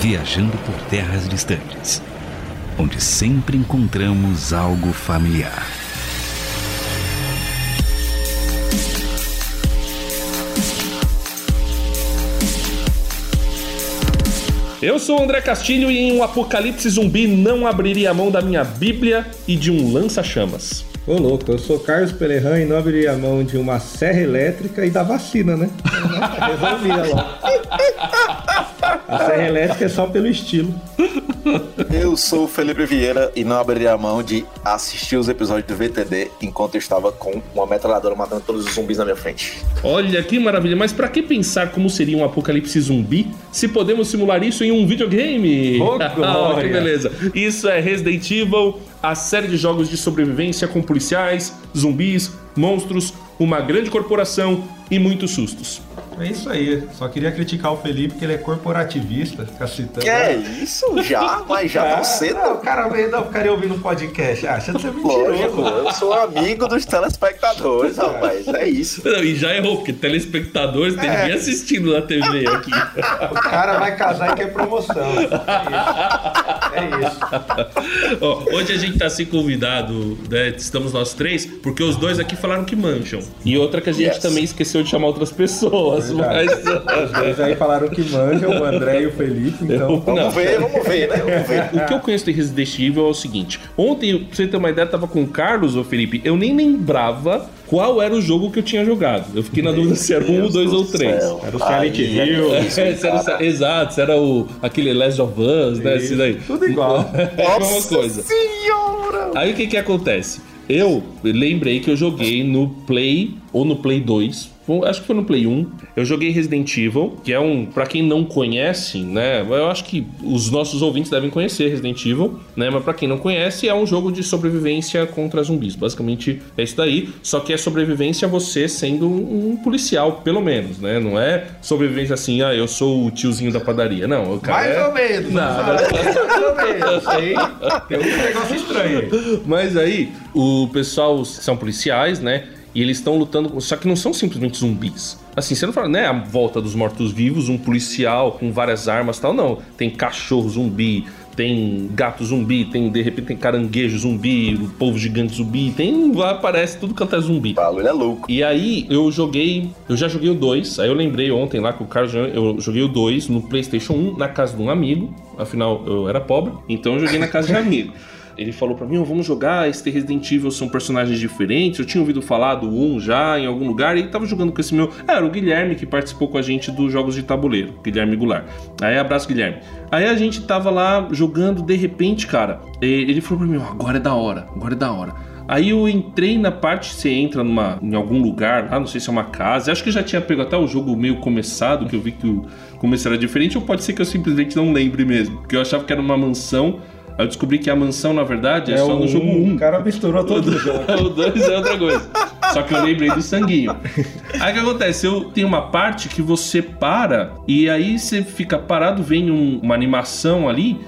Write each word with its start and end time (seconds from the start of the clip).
viajando 0.00 0.56
por 0.58 0.74
terras 0.88 1.28
distantes, 1.28 2.00
onde 2.78 3.02
sempre 3.02 3.56
encontramos 3.56 4.52
algo 4.52 4.92
familiar. 4.92 5.66
Eu 14.80 15.00
sou 15.00 15.18
o 15.18 15.22
André 15.24 15.40
Castilho 15.40 15.90
e 15.90 15.98
em 15.98 16.12
um 16.16 16.22
apocalipse 16.22 16.88
zumbi 16.88 17.26
não 17.26 17.66
abriria 17.66 18.12
a 18.12 18.14
mão 18.14 18.30
da 18.30 18.40
minha 18.40 18.62
Bíblia 18.62 19.26
e 19.48 19.56
de 19.56 19.72
um 19.72 19.92
lança-chamas. 19.92 20.84
Ô 21.08 21.14
louco, 21.14 21.50
eu 21.50 21.58
sou 21.58 21.78
Carlos 21.78 22.12
Pelerran 22.12 22.60
e 22.60 22.66
não 22.66 22.76
abriria 22.76 23.12
a 23.12 23.16
mão 23.16 23.42
de 23.42 23.56
uma 23.56 23.80
serra 23.80 24.20
elétrica 24.20 24.84
e 24.84 24.90
da 24.90 25.02
vacina, 25.02 25.56
né? 25.56 25.70
Resolvia 26.46 26.96
logo. 26.96 27.28
A 29.08 29.18
serra 29.24 29.48
elétrica 29.48 29.86
é 29.86 29.88
só 29.88 30.06
pelo 30.06 30.26
estilo. 30.26 30.74
Eu 31.90 32.14
sou 32.14 32.44
o 32.44 32.48
Felipe 32.48 32.84
Vieira 32.84 33.32
e 33.34 33.42
não 33.42 33.56
abriria 33.56 33.94
a 33.94 33.96
mão 33.96 34.22
de 34.22 34.44
assistir 34.62 35.16
os 35.16 35.30
episódios 35.30 35.66
do 35.66 35.74
VTD 35.74 36.30
enquanto 36.42 36.74
eu 36.74 36.78
estava 36.78 37.10
com 37.10 37.40
uma 37.54 37.66
metralhadora 37.66 38.14
matando 38.14 38.42
todos 38.46 38.66
os 38.66 38.74
zumbis 38.74 38.98
na 38.98 39.04
minha 39.06 39.16
frente. 39.16 39.64
Olha 39.82 40.22
que 40.22 40.38
maravilha, 40.38 40.76
mas 40.76 40.92
pra 40.92 41.08
que 41.08 41.22
pensar 41.22 41.70
como 41.70 41.88
seria 41.88 42.18
um 42.18 42.24
apocalipse 42.24 42.78
zumbi 42.80 43.30
se 43.50 43.66
podemos 43.66 44.08
simular 44.08 44.42
isso 44.42 44.62
em 44.62 44.70
um 44.70 44.86
videogame? 44.86 45.80
Oh, 45.80 45.96
que 46.60 46.68
beleza. 46.68 47.10
Isso 47.34 47.66
é 47.66 47.80
Resident 47.80 48.30
Evil, 48.30 48.78
a 49.02 49.14
série 49.14 49.48
de 49.48 49.56
jogos 49.56 49.88
de 49.88 49.96
sobrevivência 49.96 50.66
com 50.66 50.82
policiais, 50.82 51.54
zumbis, 51.76 52.32
monstros, 52.56 53.14
uma 53.38 53.60
grande 53.60 53.90
corporação 53.90 54.64
e 54.90 54.98
muitos 54.98 55.32
sustos. 55.32 55.80
É 56.20 56.26
isso 56.26 56.48
aí. 56.50 56.82
Só 56.96 57.08
queria 57.08 57.30
criticar 57.32 57.72
o 57.72 57.76
Felipe, 57.76 58.14
que 58.16 58.24
ele 58.24 58.34
é 58.34 58.38
corporativista, 58.38 59.44
fica 59.46 59.66
citando. 59.66 60.00
Que 60.00 60.08
é 60.10 60.34
isso? 60.36 60.86
Já? 61.02 61.42
Mas 61.48 61.70
já 61.70 61.84
tão 61.84 61.98
Ah, 62.00 62.04
cedo? 62.04 62.34
não, 62.34 62.54
o 62.54 62.58
cara 62.58 62.88
veio 62.88 63.10
não 63.10 63.24
ficaria 63.24 63.52
ouvindo 63.52 63.74
um 63.74 63.80
podcast. 63.80 64.46
Ah, 64.46 64.54
Achando 64.56 64.80
ser 64.80 64.92
mentiroso. 64.92 65.30
Lógico, 65.30 65.60
eu 65.62 65.92
sou 65.92 66.12
amigo 66.12 66.66
dos 66.68 66.84
telespectadores, 66.84 67.96
rapaz. 67.96 68.48
É 68.48 68.68
isso. 68.68 69.02
Não, 69.08 69.22
e 69.22 69.34
já 69.36 69.54
errou, 69.54 69.76
porque 69.76 69.92
telespectadores 69.92 70.94
tem 70.96 71.08
É. 71.08 71.20
ninguém 71.22 71.36
assistindo 71.36 71.92
na 71.92 72.02
TV 72.02 72.46
aqui. 72.48 72.70
O 73.30 73.34
cara 73.34 73.78
vai 73.78 73.96
casar 73.96 74.32
e 74.32 74.34
quer 74.34 74.52
promoção. 74.52 75.06
É 75.18 75.22
isso. 75.24 75.38
É 76.74 77.06
isso. 77.06 78.18
Ó, 78.20 78.44
hoje 78.56 78.72
a 78.72 78.76
gente 78.78 78.98
tá 78.98 79.06
assim 79.06 79.24
convidado, 79.24 80.18
né? 80.30 80.48
Estamos 80.56 80.92
nós 80.92 81.14
três, 81.14 81.46
porque 81.46 81.82
os 81.82 81.96
dois 81.96 82.18
aqui 82.18 82.36
falaram 82.36 82.64
que 82.64 82.76
mancham. 82.76 83.20
E 83.44 83.56
outra 83.56 83.80
que 83.80 83.90
a 83.90 83.92
gente 83.92 84.08
Yes. 84.08 84.18
também 84.18 84.44
esqueceu 84.44 84.82
de 84.82 84.88
chamar 84.90 85.06
outras 85.08 85.30
pessoas, 85.30 86.07
mas. 86.12 86.50
Os 86.52 87.12
dois 87.12 87.40
aí 87.40 87.54
falaram 87.56 87.88
que 87.88 88.02
manjam, 88.10 88.50
o 88.60 88.64
André 88.64 89.02
e 89.02 89.06
o 89.06 89.12
Felipe, 89.12 89.64
então. 89.64 89.90
Eu- 89.90 90.00
Vamos 90.00 90.34
ver, 90.34 90.58
vamos 90.60 90.86
ver, 90.86 91.08
né? 91.08 91.16
Vamos 91.16 91.48
ver. 91.48 91.82
O 91.82 91.86
que 91.86 91.94
eu 91.94 92.00
conheço 92.00 92.24
de 92.24 92.32
Resident 92.32 92.78
Evil 92.78 93.06
é 93.06 93.10
o 93.10 93.14
seguinte: 93.14 93.60
ontem, 93.76 94.18
pra 94.24 94.34
você 94.36 94.46
ter 94.46 94.56
uma 94.56 94.70
ideia, 94.70 94.84
eu 94.86 94.90
tava 94.90 95.06
com 95.06 95.22
o 95.22 95.26
Carlos, 95.28 95.76
ô 95.76 95.84
Felipe, 95.84 96.20
eu 96.24 96.36
nem 96.36 96.54
lembrava 96.56 97.48
qual 97.66 98.00
era 98.00 98.14
o 98.14 98.20
jogo 98.20 98.50
que 98.50 98.58
eu 98.58 98.62
tinha 98.62 98.84
jogado. 98.84 99.26
Eu 99.34 99.42
fiquei 99.42 99.62
na 99.62 99.70
dúvida 99.72 99.94
se 99.94 100.14
era 100.14 100.24
um, 100.24 100.48
dois 100.48 100.70
do 100.70 100.78
ou 100.78 100.84
três. 100.86 101.22
céu. 101.22 101.40
Era 101.46 101.56
o 101.56 101.60
Silent 101.60 101.98
é 101.98 102.02
Hill. 102.02 102.54
É, 102.54 102.66
era 102.80 103.44
exato, 103.44 103.94
se 103.94 104.00
era 104.00 104.16
o, 104.20 104.46
aquele 104.62 104.92
Last 104.94 105.20
of 105.20 105.34
Us, 105.40 105.78
né? 105.78 105.96
Esse 105.96 106.14
daí. 106.14 106.34
Tudo 106.46 106.66
igual. 106.66 107.10
É 107.36 107.44
a 107.46 107.58
mesma 107.58 107.74
Nossa 107.74 107.94
coisa. 107.94 108.22
senhora! 108.22 109.30
Aí 109.34 109.52
o 109.52 109.54
que 109.54 109.66
que 109.66 109.76
acontece? 109.76 110.40
Eu 110.68 111.02
lembrei 111.22 111.80
que 111.80 111.90
eu 111.90 111.96
joguei 111.96 112.44
no 112.44 112.68
Play 112.68 113.34
ou 113.52 113.64
no 113.64 113.76
Play 113.76 114.00
2, 114.00 114.44
ou 114.46 114.57
acho 114.84 115.00
que 115.00 115.06
foi 115.06 115.16
no 115.16 115.24
Play 115.24 115.46
1. 115.46 115.66
Eu 115.96 116.04
joguei 116.04 116.30
Resident 116.30 116.76
Evil, 116.76 117.16
que 117.24 117.32
é 117.32 117.40
um, 117.40 117.66
Pra 117.66 117.86
quem 117.86 118.02
não 118.02 118.24
conhece, 118.24 118.98
né? 118.98 119.40
Eu 119.42 119.68
acho 119.68 119.84
que 119.84 120.06
os 120.22 120.50
nossos 120.50 120.82
ouvintes 120.82 121.10
devem 121.10 121.30
conhecer 121.30 121.68
Resident 121.68 122.04
Evil, 122.04 122.38
né? 122.56 122.70
Mas 122.70 122.82
pra 122.82 122.94
quem 122.94 123.08
não 123.08 123.18
conhece, 123.18 123.68
é 123.68 123.74
um 123.74 123.86
jogo 123.86 124.10
de 124.10 124.22
sobrevivência 124.22 125.06
contra 125.06 125.42
zumbis. 125.42 125.74
Basicamente 125.74 126.40
é 126.56 126.62
isso 126.62 126.76
daí, 126.76 127.08
só 127.22 127.40
que 127.40 127.52
é 127.52 127.56
sobrevivência 127.56 128.26
você 128.28 128.68
sendo 128.68 129.08
um, 129.08 129.56
policial, 129.62 130.20
pelo 130.24 130.40
menos, 130.40 130.78
né? 130.78 130.98
Não 130.98 131.18
é 131.18 131.46
sobrevivência 131.60 132.14
assim, 132.14 132.42
ah, 132.42 132.54
eu 132.54 132.68
sou 132.68 133.06
o 133.06 133.10
tiozinho 133.10 133.52
da 133.52 133.60
padaria. 133.60 134.06
Não, 134.06 134.34
o 134.34 134.40
cara 134.40 134.58
Mais 134.58 134.76
é... 134.76 134.86
ou 134.86 134.92
menos. 134.92 135.32
Não, 135.32 135.64
Mais 135.64 136.16
ou 136.16 136.56
menos. 136.56 137.04
Tem, 137.04 137.98
tem 137.98 137.98
um 137.98 138.22
negócio 138.22 138.56
estranho 138.56 138.98
aí. 138.98 139.42
Mas 139.46 139.76
aí, 139.76 140.12
o 140.34 140.68
pessoal 140.72 141.24
são 141.24 141.56
policiais, 141.56 142.20
né? 142.20 142.44
E 142.74 142.82
eles 142.82 142.98
estão 142.98 143.16
lutando, 143.16 143.60
só 143.60 143.76
que 143.76 143.88
não 143.88 143.96
são 143.96 144.12
simplesmente 144.12 144.58
zumbis. 144.58 145.18
Assim, 145.34 145.54
você 145.54 145.66
não 145.66 145.72
fala, 145.72 145.88
né? 145.88 146.06
A 146.06 146.12
volta 146.12 146.60
dos 146.60 146.74
mortos-vivos, 146.74 147.48
um 147.48 147.56
policial 147.56 148.32
com 148.32 148.52
várias 148.52 148.88
armas 148.88 149.18
e 149.18 149.20
tal. 149.20 149.32
Não. 149.32 149.58
Tem 149.76 149.88
cachorro 149.90 150.48
zumbi, 150.48 151.06
tem 151.38 151.88
gato 151.94 152.24
zumbi, 152.24 152.64
tem, 152.64 152.90
de 152.90 153.00
repente, 153.00 153.26
tem 153.26 153.36
caranguejo 153.36 153.96
zumbi, 153.96 154.54
o 154.56 154.68
povo 154.70 154.98
gigante 154.98 155.36
zumbi, 155.36 155.70
tem. 155.70 156.12
Aparece 156.20 156.78
tudo 156.78 156.94
quanto 156.94 157.14
é 157.14 157.20
zumbi. 157.20 157.52
O 157.52 157.54
bagulho 157.54 157.86
é 157.86 157.92
louco. 157.92 158.26
E 158.28 158.42
aí 158.42 158.84
eu 158.90 159.10
joguei, 159.12 159.70
eu 159.88 159.96
já 159.96 160.08
joguei 160.08 160.30
o 160.30 160.34
2, 160.34 160.80
aí 160.80 160.88
eu 160.88 160.94
lembrei 160.94 161.30
ontem 161.30 161.60
lá 161.60 161.72
que 161.72 161.80
o 161.80 161.86
Carlos, 161.86 162.12
eu 162.12 162.60
joguei 162.60 162.82
o 162.82 162.88
2 162.88 163.28
no 163.28 163.40
PlayStation 163.42 163.92
1 163.92 164.16
na 164.16 164.26
casa 164.26 164.56
de 164.56 164.62
um 164.62 164.68
amigo, 164.68 165.14
afinal 165.38 165.84
eu 165.86 166.08
era 166.08 166.20
pobre, 166.20 166.52
então 166.68 166.94
eu 166.94 167.00
joguei 167.00 167.20
na 167.20 167.28
casa 167.28 167.46
de 167.46 167.54
um 167.54 167.58
amigo. 167.58 167.92
Ele 168.38 168.52
falou 168.52 168.76
pra 168.76 168.86
mim, 168.86 168.98
"Ô, 168.98 169.04
vamos 169.04 169.26
jogar, 169.26 169.68
esse 169.68 169.90
Resident 169.90 170.30
Evil 170.30 170.50
são 170.50 170.68
personagens 170.68 171.18
diferentes, 171.18 171.80
eu 171.80 171.84
tinha 171.84 172.00
ouvido 172.00 172.22
falar 172.22 172.54
do 172.54 172.68
1 172.68 173.00
já 173.00 173.38
em 173.38 173.46
algum 173.46 173.66
lugar, 173.66 173.96
e 173.96 174.00
ele 174.00 174.08
tava 174.08 174.24
jogando 174.26 174.52
com 174.52 174.60
esse 174.60 174.74
meu... 174.74 174.90
Ah, 175.06 175.14
era 175.16 175.26
o 175.26 175.30
Guilherme 175.30 175.74
que 175.74 175.84
participou 175.84 176.28
com 176.28 176.38
a 176.38 176.42
gente 176.42 176.70
dos 176.70 176.92
jogos 176.92 177.14
de 177.14 177.24
tabuleiro, 177.24 177.74
Guilherme 177.82 178.14
Goulart. 178.14 178.44
Aí 178.80 178.96
abraço, 178.96 179.26
Guilherme. 179.26 179.58
Aí 179.90 180.06
a 180.06 180.14
gente 180.14 180.42
tava 180.42 180.70
lá 180.70 181.08
jogando, 181.10 181.62
de 181.62 181.74
repente, 181.74 182.26
cara, 182.26 182.60
ele 182.80 183.20
falou 183.20 183.44
pra 183.44 183.48
mim, 183.48 183.62
"Ó, 183.62 183.72
agora 183.72 183.96
é 183.96 184.00
da 184.00 184.14
hora, 184.14 184.46
agora 184.54 184.74
é 184.74 184.76
da 184.76 184.92
hora. 184.92 185.14
Aí 185.48 185.70
eu 185.70 185.88
entrei 185.88 186.36
na 186.36 186.52
parte, 186.52 186.92
você 186.94 187.08
entra 187.08 187.42
numa, 187.42 187.78
em 187.80 187.94
algum 187.94 188.20
lugar, 188.20 188.68
lá, 188.70 188.78
não 188.78 188.86
sei 188.86 189.00
se 189.00 189.08
é 189.08 189.12
uma 189.12 189.24
casa. 189.24 189.72
Acho 189.72 189.82
que 189.82 189.90
já 189.90 190.02
tinha 190.02 190.20
pego 190.20 190.42
até 190.42 190.58
o 190.58 190.66
jogo 190.66 190.94
meio 190.94 191.16
começado, 191.20 191.86
que 191.86 191.96
eu 191.96 192.00
vi 192.02 192.12
que 192.12 192.26
o 192.26 192.44
começo 192.76 193.08
era 193.08 193.16
diferente, 193.16 193.56
ou 193.56 193.64
pode 193.64 193.82
ser 193.82 193.94
que 193.94 194.02
eu 194.02 194.04
simplesmente 194.04 194.54
não 194.54 194.74
lembre 194.74 195.06
mesmo. 195.06 195.38
Porque 195.38 195.56
eu 195.56 195.62
achava 195.62 195.84
que 195.84 195.92
era 195.92 196.02
uma 196.02 196.18
mansão. 196.18 196.80
Aí 197.18 197.24
eu 197.24 197.26
descobri 197.26 197.58
que 197.58 197.68
a 197.68 197.74
mansão, 197.74 198.14
na 198.14 198.22
verdade, 198.22 198.72
é, 198.72 198.76
só 198.78 198.94
no 198.96 199.08
jogo 199.08 199.26
1. 199.26 199.54
O 199.54 199.58
cara 199.58 199.80
misturou 199.80 200.22
todo 200.24 200.46
o 200.54 200.58
jogo. 200.58 200.84
o 201.06 201.08
2 201.10 201.48
é 201.48 201.56
outra 201.56 201.76
coisa. 201.76 202.08
Só 202.52 202.62
que 202.62 202.72
eu 202.72 202.82
lembrei 202.82 203.10
do 203.10 203.20
sanguinho. 203.20 203.76
Aí 204.40 204.52
o 204.52 204.54
que 204.54 204.60
acontece? 204.60 205.06
Eu 205.06 205.24
tenho 205.24 205.48
uma 205.48 205.62
parte 205.62 206.08
que 206.08 206.22
você 206.22 206.62
para 206.62 207.32
e 207.46 207.68
aí 207.68 207.98
você 207.98 208.22
fica 208.22 208.56
parado, 208.58 209.02
vem 209.02 209.30
um- 209.30 209.58
uma 209.62 209.74
animação 209.74 210.48
ali 210.48 210.78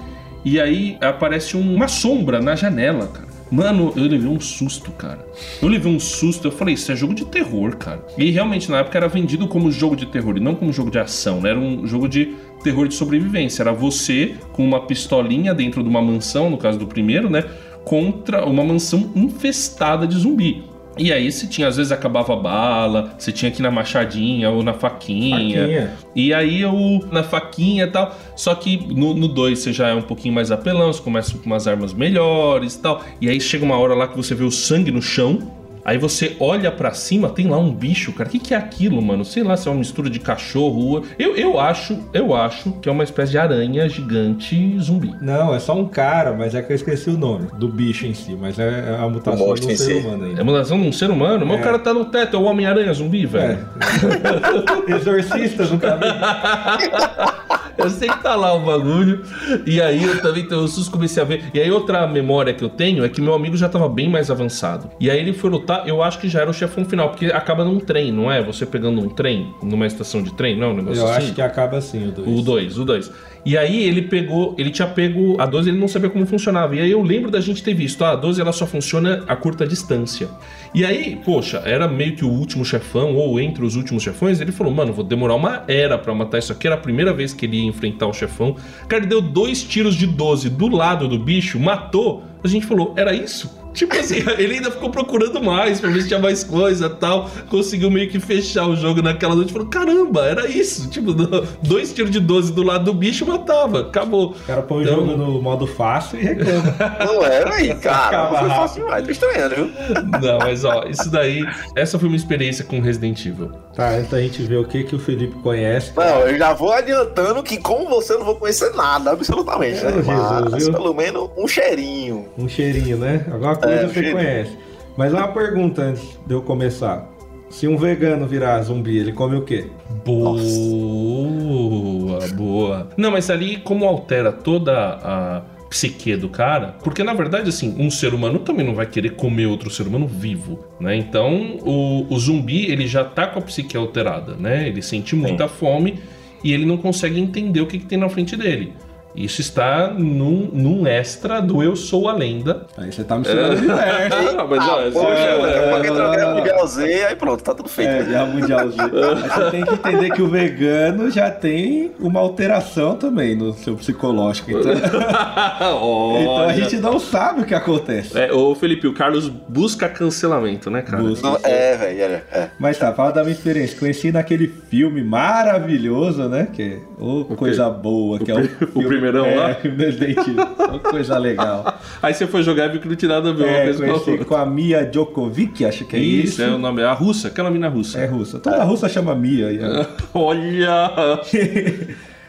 e 0.45 0.59
aí 0.59 0.97
aparece 1.01 1.55
um- 1.57 1.75
uma 1.75 1.87
sombra 1.89 2.39
na 2.41 2.55
janela, 2.55 3.07
cara. 3.07 3.29
Mano, 3.51 3.91
eu 3.97 4.03
levei 4.03 4.29
um 4.29 4.39
susto, 4.39 4.91
cara. 4.91 5.19
Eu 5.61 5.67
levei 5.67 5.91
um 5.93 5.99
susto, 5.99 6.47
eu 6.47 6.51
falei, 6.53 6.73
isso 6.75 6.89
é 6.89 6.95
jogo 6.95 7.13
de 7.13 7.25
terror, 7.25 7.75
cara. 7.75 7.99
E 8.17 8.31
realmente 8.31 8.71
na 8.71 8.77
época 8.77 8.97
era 8.97 9.09
vendido 9.09 9.45
como 9.45 9.69
jogo 9.69 9.93
de 9.93 10.05
terror 10.05 10.37
e 10.37 10.39
não 10.39 10.55
como 10.55 10.71
jogo 10.71 10.89
de 10.89 10.97
ação, 10.97 11.41
né? 11.41 11.49
Era 11.49 11.59
um 11.59 11.85
jogo 11.85 12.07
de 12.07 12.33
terror 12.61 12.87
de 12.87 12.95
sobrevivência. 12.95 13.63
Era 13.63 13.71
você 13.71 14.35
com 14.53 14.63
uma 14.63 14.81
pistolinha 14.81 15.53
dentro 15.53 15.83
de 15.83 15.89
uma 15.89 16.01
mansão, 16.01 16.49
no 16.49 16.57
caso 16.57 16.79
do 16.79 16.87
primeiro, 16.87 17.29
né? 17.29 17.43
Contra 17.83 18.45
uma 18.45 18.63
mansão 18.63 19.11
infestada 19.15 20.07
de 20.07 20.17
zumbi. 20.17 20.63
E 20.97 21.11
aí 21.11 21.31
você 21.31 21.47
tinha, 21.47 21.67
às 21.67 21.77
vezes 21.77 21.91
acabava 21.91 22.33
a 22.33 22.35
bala, 22.35 23.15
você 23.17 23.31
tinha 23.31 23.49
que 23.49 23.61
ir 23.61 23.63
na 23.63 23.71
machadinha 23.71 24.49
ou 24.49 24.61
na 24.61 24.73
faquinha. 24.73 25.61
Faquinha. 25.61 25.93
E 26.15 26.33
aí 26.33 26.61
eu 26.61 26.73
na 27.11 27.23
faquinha 27.23 27.85
e 27.85 27.87
tal. 27.87 28.15
Só 28.35 28.53
que 28.53 28.77
no 28.93 29.27
2 29.27 29.57
você 29.57 29.71
já 29.71 29.89
é 29.89 29.93
um 29.93 30.01
pouquinho 30.01 30.35
mais 30.35 30.51
apelão, 30.51 30.91
você 30.91 31.01
começa 31.01 31.37
com 31.37 31.45
umas 31.45 31.67
armas 31.67 31.93
melhores 31.93 32.75
e 32.75 32.81
tal. 32.81 33.03
E 33.21 33.29
aí 33.29 33.39
chega 33.39 33.63
uma 33.63 33.77
hora 33.77 33.95
lá 33.95 34.07
que 34.07 34.17
você 34.17 34.35
vê 34.35 34.43
o 34.43 34.51
sangue 34.51 34.91
no 34.91 35.01
chão. 35.01 35.60
Aí 35.83 35.97
você 35.97 36.35
olha 36.39 36.71
pra 36.71 36.93
cima, 36.93 37.29
tem 37.29 37.47
lá 37.47 37.57
um 37.57 37.73
bicho, 37.73 38.13
cara. 38.13 38.29
O 38.29 38.31
que, 38.31 38.39
que 38.39 38.53
é 38.53 38.57
aquilo, 38.57 39.01
mano? 39.01 39.25
Sei 39.25 39.43
lá 39.43 39.57
se 39.57 39.67
é 39.67 39.71
uma 39.71 39.77
mistura 39.79 40.09
de 40.09 40.19
cachorro. 40.19 41.03
Eu, 41.17 41.35
eu 41.35 41.59
acho, 41.59 41.97
eu 42.13 42.35
acho 42.35 42.71
que 42.81 42.87
é 42.87 42.91
uma 42.91 43.03
espécie 43.03 43.31
de 43.31 43.37
aranha 43.37 43.87
gigante 43.89 44.77
zumbi. 44.79 45.13
Não, 45.21 45.53
é 45.53 45.59
só 45.59 45.75
um 45.75 45.87
cara, 45.87 46.33
mas 46.33 46.53
é 46.55 46.61
que 46.61 46.71
eu 46.71 46.75
esqueci 46.75 47.09
o 47.09 47.17
nome 47.17 47.47
do 47.57 47.67
bicho 47.67 48.05
em 48.05 48.13
si. 48.13 48.37
Mas 48.39 48.59
é 48.59 48.97
a 48.99 49.07
mutação 49.07 49.53
do 49.53 49.71
em 49.71 49.75
ser 49.75 49.77
si. 49.77 49.93
humano 49.93 50.25
É 50.25 50.27
ainda. 50.29 50.43
mutação 50.43 50.79
de 50.81 50.87
um 50.87 50.91
ser 50.91 51.09
humano, 51.09 51.45
mas 51.45 51.57
É. 51.57 51.61
o 51.61 51.63
cara 51.63 51.79
tá 51.79 51.93
no 51.93 52.05
teto, 52.05 52.35
é 52.37 52.39
o 52.39 52.43
Homem-Aranha 52.43 52.93
zumbi, 52.93 53.25
velho. 53.25 53.59
É. 54.87 54.91
Exorcista 54.95 55.65
nunca 55.65 55.97
vi. 55.97 56.05
Eu 57.83 57.89
sei 57.89 58.09
que 58.09 58.21
tá 58.21 58.35
lá 58.35 58.53
o 58.53 58.59
bagulho. 58.61 59.23
E 59.65 59.81
aí 59.81 60.03
eu 60.03 60.21
também 60.21 60.47
um 60.51 60.67
susto, 60.67 60.91
comecei 60.91 61.21
a 61.21 61.25
ver. 61.25 61.45
E 61.53 61.59
aí 61.59 61.71
outra 61.71 62.05
memória 62.07 62.53
que 62.53 62.63
eu 62.63 62.69
tenho 62.69 63.03
é 63.03 63.09
que 63.09 63.21
meu 63.21 63.33
amigo 63.33 63.55
já 63.57 63.69
tava 63.69 63.87
bem 63.87 64.09
mais 64.09 64.29
avançado. 64.29 64.89
E 64.99 65.09
aí 65.09 65.19
ele 65.19 65.33
foi 65.33 65.49
lutar, 65.49 65.87
eu 65.87 66.01
acho 66.01 66.19
que 66.19 66.27
já 66.29 66.41
era 66.41 66.49
o 66.49 66.53
chefão 66.53 66.85
final, 66.85 67.09
porque 67.09 67.27
acaba 67.27 67.63
num 67.63 67.79
trem, 67.79 68.11
não 68.11 68.31
é? 68.31 68.43
Você 68.43 68.65
pegando 68.65 69.01
um 69.01 69.09
trem, 69.09 69.53
numa 69.61 69.85
estação 69.87 70.21
de 70.21 70.33
trem, 70.33 70.57
não? 70.57 70.69
é 70.69 70.71
Um 70.71 70.75
negócio 70.77 71.01
Eu 71.01 71.07
assim? 71.07 71.17
acho 71.25 71.33
que 71.33 71.41
acaba 71.41 71.77
assim 71.77 72.07
o 72.07 72.11
2. 72.11 72.27
O 72.39 72.41
2, 72.41 72.77
o 72.77 72.85
2. 72.85 73.11
E 73.43 73.57
aí 73.57 73.83
ele 73.83 74.03
pegou, 74.03 74.55
ele 74.57 74.69
tinha 74.69 74.87
pego 74.87 75.41
a 75.41 75.45
12, 75.45 75.69
ele 75.69 75.77
não 75.79 75.87
sabia 75.87 76.09
como 76.09 76.25
funcionava. 76.25 76.75
E 76.75 76.81
aí 76.81 76.91
eu 76.91 77.01
lembro 77.01 77.31
da 77.31 77.41
gente 77.41 77.63
ter 77.63 77.73
visto, 77.73 78.03
ah, 78.03 78.11
a 78.11 78.15
12 78.15 78.39
ela 78.39 78.53
só 78.53 78.67
funciona 78.67 79.23
a 79.27 79.35
curta 79.35 79.65
distância. 79.65 80.29
E 80.73 80.85
aí, 80.85 81.19
poxa, 81.25 81.61
era 81.65 81.87
meio 81.87 82.15
que 82.15 82.23
o 82.23 82.29
último 82.29 82.63
chefão, 82.63 83.15
ou 83.15 83.39
entre 83.39 83.65
os 83.65 83.75
últimos 83.75 84.03
chefões, 84.03 84.39
ele 84.39 84.51
falou, 84.51 84.73
mano, 84.73 84.93
vou 84.93 85.03
demorar 85.03 85.35
uma 85.35 85.63
era 85.67 85.97
pra 85.97 86.13
matar 86.13 86.37
isso 86.37 86.51
aqui. 86.51 86.67
Era 86.67 86.75
a 86.75 86.79
primeira 86.79 87.13
vez 87.13 87.33
que 87.33 87.45
ele 87.45 87.57
ia 87.57 87.65
enfrentar 87.65 88.07
o 88.07 88.13
chefão. 88.13 88.55
Cara, 88.87 89.03
ele 89.03 89.09
deu 89.09 89.21
dois 89.21 89.63
tiros 89.63 89.95
de 89.95 90.05
12 90.05 90.49
do 90.49 90.67
lado 90.67 91.07
do 91.07 91.17
bicho, 91.17 91.59
matou. 91.59 92.23
A 92.43 92.47
gente 92.47 92.65
falou, 92.65 92.93
era 92.95 93.13
isso? 93.13 93.60
Tipo 93.73 93.95
assim, 93.95 94.17
ele 94.37 94.55
ainda 94.55 94.71
ficou 94.71 94.89
procurando 94.89 95.41
mais 95.41 95.79
pra 95.79 95.89
ver 95.89 96.01
se 96.01 96.07
tinha 96.07 96.19
mais 96.19 96.43
coisa 96.43 96.89
tal. 96.89 97.29
Conseguiu 97.49 97.89
meio 97.89 98.09
que 98.09 98.19
fechar 98.19 98.67
o 98.67 98.75
jogo 98.75 99.01
naquela 99.01 99.35
noite. 99.35 99.53
Falou: 99.53 99.67
caramba, 99.67 100.25
era 100.25 100.47
isso. 100.47 100.89
Tipo, 100.89 101.13
dois 101.63 101.93
tiros 101.93 102.11
de 102.11 102.19
12 102.19 102.51
do 102.53 102.63
lado 102.63 102.85
do 102.85 102.93
bicho 102.93 103.25
matava. 103.25 103.81
Acabou. 103.81 104.31
O 104.31 104.45
cara 104.45 104.61
põe 104.61 104.83
Então- 104.83 105.03
o 105.03 105.07
jogo 105.07 105.17
no 105.17 105.41
modo 105.41 105.65
fácil 105.67 106.19
e 106.19 106.23
reclama. 106.23 106.75
Não 107.05 107.23
era 107.25 107.55
aí, 107.55 107.73
cara. 107.75 108.29
Não 108.31 108.39
foi 108.39 108.49
fácil 108.49 108.83
demais, 108.83 109.05
tô 109.05 109.11
estranhando, 109.11 109.55
viu? 109.55 109.71
Não, 110.21 110.39
mas 110.39 110.63
ó, 110.65 110.83
isso 110.87 111.09
daí. 111.09 111.43
Essa 111.75 111.97
foi 111.97 112.07
uma 112.07 112.15
experiência 112.17 112.63
com 112.65 112.79
Resident 112.81 113.25
Evil. 113.25 113.51
tá, 113.75 113.89
antes 113.91 114.09
da 114.11 114.21
gente 114.21 114.41
ver 114.43 114.57
o 114.57 114.65
que, 114.65 114.83
que 114.83 114.95
o 114.95 114.99
Felipe 114.99 115.35
conhece. 115.41 115.91
Não, 115.95 116.19
eu 116.21 116.37
já 116.37 116.53
vou 116.53 116.71
adiantando 116.73 117.41
que, 117.43 117.57
como 117.57 117.89
você, 117.89 118.13
eu 118.13 118.19
não 118.19 118.25
vou 118.25 118.35
conhecer 118.35 118.73
nada, 118.75 119.11
absolutamente, 119.11 119.83
né? 119.83 119.91
Jesus, 119.93 120.05
Mas, 120.51 120.63
viu? 120.65 120.73
pelo 120.73 120.93
menos, 120.93 121.29
um 121.37 121.47
cheirinho. 121.47 122.25
Um 122.37 122.47
cheirinho, 122.47 122.97
né? 122.97 123.25
Alguma 123.31 123.55
coisa 123.61 123.83
É, 123.83 123.87
você 123.87 124.11
conhece. 124.11 124.57
Mas 124.97 125.13
uma 125.13 125.27
pergunta 125.29 125.83
antes 125.83 126.19
de 126.25 126.33
eu 126.33 126.41
começar. 126.41 127.09
Se 127.49 127.67
um 127.67 127.77
vegano 127.77 128.25
virar 128.27 128.61
zumbi, 128.61 128.97
ele 128.97 129.11
come 129.11 129.35
o 129.35 129.41
quê? 129.41 129.67
Boa, 130.05 130.39
boa. 132.33 132.89
Não, 132.95 133.11
mas 133.11 133.29
ali, 133.29 133.57
como 133.57 133.85
altera 133.85 134.31
toda 134.31 134.71
a 134.73 135.41
psique 135.69 136.15
do 136.17 136.27
cara, 136.29 136.75
porque 136.83 137.03
na 137.03 137.13
verdade, 137.13 137.49
assim, 137.49 137.75
um 137.79 137.89
ser 137.89 138.13
humano 138.13 138.39
também 138.39 138.65
não 138.65 138.75
vai 138.75 138.85
querer 138.85 139.11
comer 139.11 139.45
outro 139.47 139.69
ser 139.69 139.87
humano 139.87 140.05
vivo, 140.05 140.65
né? 140.79 140.95
Então, 140.95 141.57
o, 141.61 142.13
o 142.13 142.19
zumbi, 142.19 142.69
ele 142.69 142.85
já 142.87 143.05
tá 143.05 143.27
com 143.27 143.39
a 143.39 143.41
psique 143.41 143.77
alterada, 143.77 144.35
né? 144.35 144.67
Ele 144.67 144.81
sente 144.81 145.15
muita 145.15 145.47
fome 145.47 145.99
e 146.43 146.53
ele 146.53 146.65
não 146.65 146.77
consegue 146.77 147.19
entender 147.19 147.61
o 147.61 147.67
que, 147.67 147.79
que 147.79 147.85
tem 147.85 147.97
na 147.97 148.09
frente 148.09 148.35
dele. 148.35 148.73
Isso 149.15 149.41
está 149.41 149.89
num, 149.89 150.49
num 150.51 150.87
extra 150.87 151.41
do 151.41 151.61
Eu 151.61 151.75
Sou 151.75 152.07
a 152.07 152.13
Lenda. 152.13 152.65
Aí 152.77 152.91
você 152.91 153.03
tá 153.03 153.17
misturando 153.17 153.57
universo. 153.57 153.81
Ah, 154.31 154.33
não, 154.33 154.47
mas 154.47 154.59
Ah, 154.63 154.75
ó, 154.75 154.91
poxa, 154.91 155.07
é- 155.13 155.41
a 155.41 155.47
é, 155.47 156.21
é. 156.21 156.33
Mundial 156.33 156.67
Z, 156.67 157.05
aí 157.05 157.15
pronto, 157.15 157.43
tá 157.43 157.53
tudo 157.53 157.69
feito. 157.69 157.89
É, 157.89 158.03
Guerra 158.03 158.25
Mundial 158.25 158.69
Z. 158.69 158.77
Você 158.77 159.51
tem 159.51 159.65
que 159.65 159.73
entender 159.73 160.11
que 160.11 160.21
o 160.21 160.27
vegano 160.27 161.09
já 161.09 161.29
tem 161.29 161.91
uma 161.99 162.19
alteração 162.19 162.95
também 162.95 163.35
no 163.35 163.53
seu 163.53 163.75
psicológico. 163.75 164.51
Então, 164.51 164.71
então 164.73 165.67
a 165.67 165.75
Olha. 165.75 166.53
gente 166.53 166.77
não 166.77 166.99
sabe 166.99 167.41
o 167.41 167.45
que 167.45 167.55
acontece. 167.55 168.17
É, 168.17 168.31
ô 168.31 168.53
Felipe, 168.55 168.87
o 168.87 168.93
Carlos 168.93 169.27
busca 169.27 169.89
cancelamento, 169.89 170.69
né, 170.69 170.81
cara? 170.81 171.03
Busca. 171.03 171.27
Não, 171.27 171.37
é, 171.43 171.75
velho, 171.77 172.01
é, 172.01 172.23
é. 172.31 172.49
Mas 172.59 172.77
tá, 172.77 172.93
fala 172.93 173.11
da 173.11 173.21
minha 173.23 173.33
experiência. 173.33 173.77
Conheci 173.77 174.11
naquele 174.11 174.47
filme 174.47 175.03
maravilhoso, 175.03 176.27
né? 176.27 176.47
Que 176.51 176.61
é 176.61 176.79
ô, 177.03 177.25
coisa 177.35 177.69
boa, 177.69 178.19
que 178.19 178.31
é 178.31 178.35
o, 178.35 178.49
o 178.75 178.87
primeirão 179.01 179.25
é, 179.25 179.35
lá? 179.35 179.57
coisa 180.79 181.17
legal. 181.17 181.79
Aí 182.01 182.13
você 182.13 182.27
foi 182.27 182.43
jogar 182.43 182.67
e 182.67 182.69
viu 182.69 182.81
que 182.81 182.87
não 182.87 182.95
tinha 182.95 183.09
nada 183.09 183.29
a 183.29 183.33
ver 183.33 183.47
É, 183.47 183.63
com 183.65 183.83
a 183.83 183.87
conheci 183.87 184.11
outra. 184.11 184.25
com 184.25 184.35
a 184.35 184.45
Mia 184.45 184.85
Djokovic, 184.85 185.65
acho 185.65 185.85
que 185.85 185.95
é 185.95 185.99
isso. 185.99 186.33
Isso, 186.33 186.41
é 186.43 186.49
o 186.49 186.57
nome, 186.57 186.81
é 186.81 186.85
a 186.85 186.93
russa, 186.93 187.27
aquela 187.29 187.49
mina 187.49 187.67
russa. 187.67 187.99
É 187.99 188.05
russa. 188.05 188.39
Toda 188.39 188.63
russa 188.63 188.87
chama 188.87 189.15
Mia. 189.15 189.49
Olha! 190.13 190.91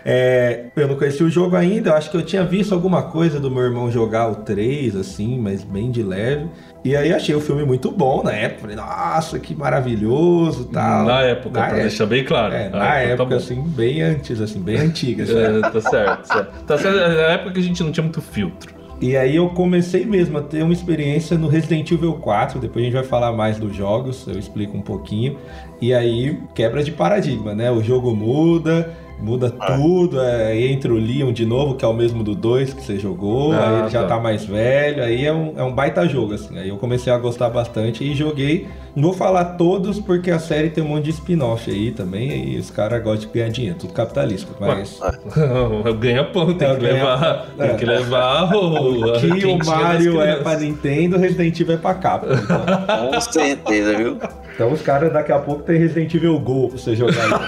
É, 0.04 0.64
eu 0.74 0.88
não 0.88 0.96
conheci 0.96 1.22
o 1.22 1.30
jogo 1.30 1.54
ainda, 1.54 1.90
eu 1.90 1.94
acho 1.94 2.10
que 2.10 2.16
eu 2.16 2.22
tinha 2.22 2.42
visto 2.44 2.74
alguma 2.74 3.04
coisa 3.04 3.38
do 3.38 3.48
meu 3.48 3.62
irmão 3.62 3.88
jogar 3.88 4.28
o 4.28 4.36
3, 4.36 4.96
assim, 4.96 5.38
mas 5.38 5.62
bem 5.62 5.92
de 5.92 6.02
leve. 6.02 6.48
E 6.84 6.96
aí 6.96 7.12
achei 7.12 7.32
o 7.34 7.40
filme 7.40 7.64
muito 7.64 7.90
bom 7.92 8.22
na 8.24 8.32
época. 8.32 8.62
Falei, 8.62 8.76
nossa, 8.76 9.38
que 9.38 9.54
maravilhoso 9.54 10.64
tal. 10.64 11.04
Na 11.06 11.20
época, 11.22 11.50
Na 11.50 11.66
pra 11.66 11.66
época. 11.68 11.80
deixar 11.82 12.06
bem 12.06 12.24
claro. 12.24 12.54
É, 12.54 12.68
Na 12.68 12.78
na 12.78 12.94
época, 12.96 13.16
tá 13.18 13.24
bom. 13.30 13.36
assim, 13.36 13.62
bem 13.62 14.02
antes, 14.02 14.40
assim, 14.40 14.60
bem 14.60 14.78
antiga. 14.80 15.24
sabe? 15.26 15.40
É, 15.58 15.60
tá 15.70 15.80
certo, 15.80 16.26
certo. 16.26 16.64
Tá 16.64 16.78
certo, 16.78 16.98
é 16.98 17.26
a 17.26 17.30
época 17.32 17.52
que 17.52 17.60
a 17.60 17.62
gente 17.62 17.82
não 17.82 17.92
tinha 17.92 18.02
muito 18.02 18.20
filtro. 18.20 18.74
E 19.00 19.16
aí 19.16 19.34
eu 19.34 19.48
comecei 19.50 20.04
mesmo 20.06 20.38
a 20.38 20.42
ter 20.42 20.62
uma 20.62 20.72
experiência 20.72 21.36
no 21.36 21.48
Resident 21.48 21.90
Evil 21.90 22.14
4, 22.14 22.60
depois 22.60 22.82
a 22.82 22.86
gente 22.86 22.94
vai 22.94 23.02
falar 23.02 23.32
mais 23.32 23.58
dos 23.58 23.74
jogos, 23.74 24.24
eu 24.28 24.38
explico 24.38 24.76
um 24.76 24.82
pouquinho. 24.82 25.36
E 25.80 25.92
aí 25.92 26.38
quebra 26.54 26.84
de 26.84 26.92
paradigma, 26.92 27.52
né? 27.52 27.68
O 27.70 27.82
jogo 27.82 28.14
muda, 28.14 28.90
muda 29.22 29.54
Ah. 29.60 29.76
tudo, 29.76 30.20
é, 30.20 30.46
aí 30.48 30.72
entra 30.72 30.92
o 30.92 30.96
Leon 30.96 31.32
de 31.32 31.46
novo, 31.46 31.74
que 31.76 31.84
é 31.84 31.88
o 31.88 31.92
mesmo 31.94 32.22
do 32.22 32.34
2 32.34 32.74
que 32.74 32.82
você 32.84 32.98
jogou, 32.98 33.52
Ah, 33.52 33.68
aí 33.68 33.80
ele 33.80 33.88
já 33.90 34.02
tá. 34.02 34.08
tá 34.16 34.20
mais 34.20 34.44
velho, 34.44 35.02
aí 35.02 35.24
é 35.24 35.32
um, 35.32 35.54
é 35.56 35.62
um 35.62 35.72
baita 35.72 36.06
jogo, 36.08 36.34
assim. 36.34 36.58
Aí 36.58 36.68
eu 36.68 36.76
comecei 36.76 37.12
a 37.12 37.16
gostar 37.18 37.48
bastante 37.48 38.04
e 38.04 38.14
joguei. 38.14 38.66
Não 38.94 39.04
vou 39.04 39.12
falar 39.14 39.44
todos, 39.56 39.98
porque 39.98 40.30
a 40.30 40.38
série 40.38 40.68
tem 40.68 40.84
um 40.84 40.88
monte 40.88 41.04
de 41.04 41.10
spin-off 41.10 41.70
aí 41.70 41.92
também, 41.92 42.52
e 42.54 42.58
os 42.58 42.70
caras 42.70 43.02
gostam 43.02 43.28
de 43.30 43.38
ganhar 43.38 43.48
dinheiro, 43.50 43.78
tudo 43.78 43.92
capitalista. 43.94 44.52
Mas 44.60 45.00
Ganha 45.98 46.24
pão, 46.24 46.52
tem 46.52 46.68
É, 46.68 46.74
que 46.76 46.82
levar. 46.82 47.46
Tem 47.56 47.76
que 47.76 47.84
É. 47.84 47.86
levar 47.86 48.54
o. 48.54 49.06
o 49.08 49.12
que 49.20 49.46
o 49.46 49.58
Mario 49.64 50.20
é 50.20 50.36
pra 50.36 50.56
Nintendo, 50.58 51.16
Resident 51.18 51.58
Evil 51.60 51.74
é 51.74 51.78
pra 51.78 51.94
Capcom. 51.94 52.32
Então. 52.34 52.62
Com 53.12 53.20
certeza, 53.20 53.96
viu? 53.96 54.18
Então 54.62 54.72
os 54.72 54.80
caras 54.80 55.12
daqui 55.12 55.32
a 55.32 55.40
pouco 55.40 55.64
tem 55.64 55.76
Resident 55.76 56.14
Evil 56.14 56.38
Go 56.38 56.68
pra 56.68 56.78
você 56.78 56.94
jogar 56.94 57.20
aí. 57.20 57.32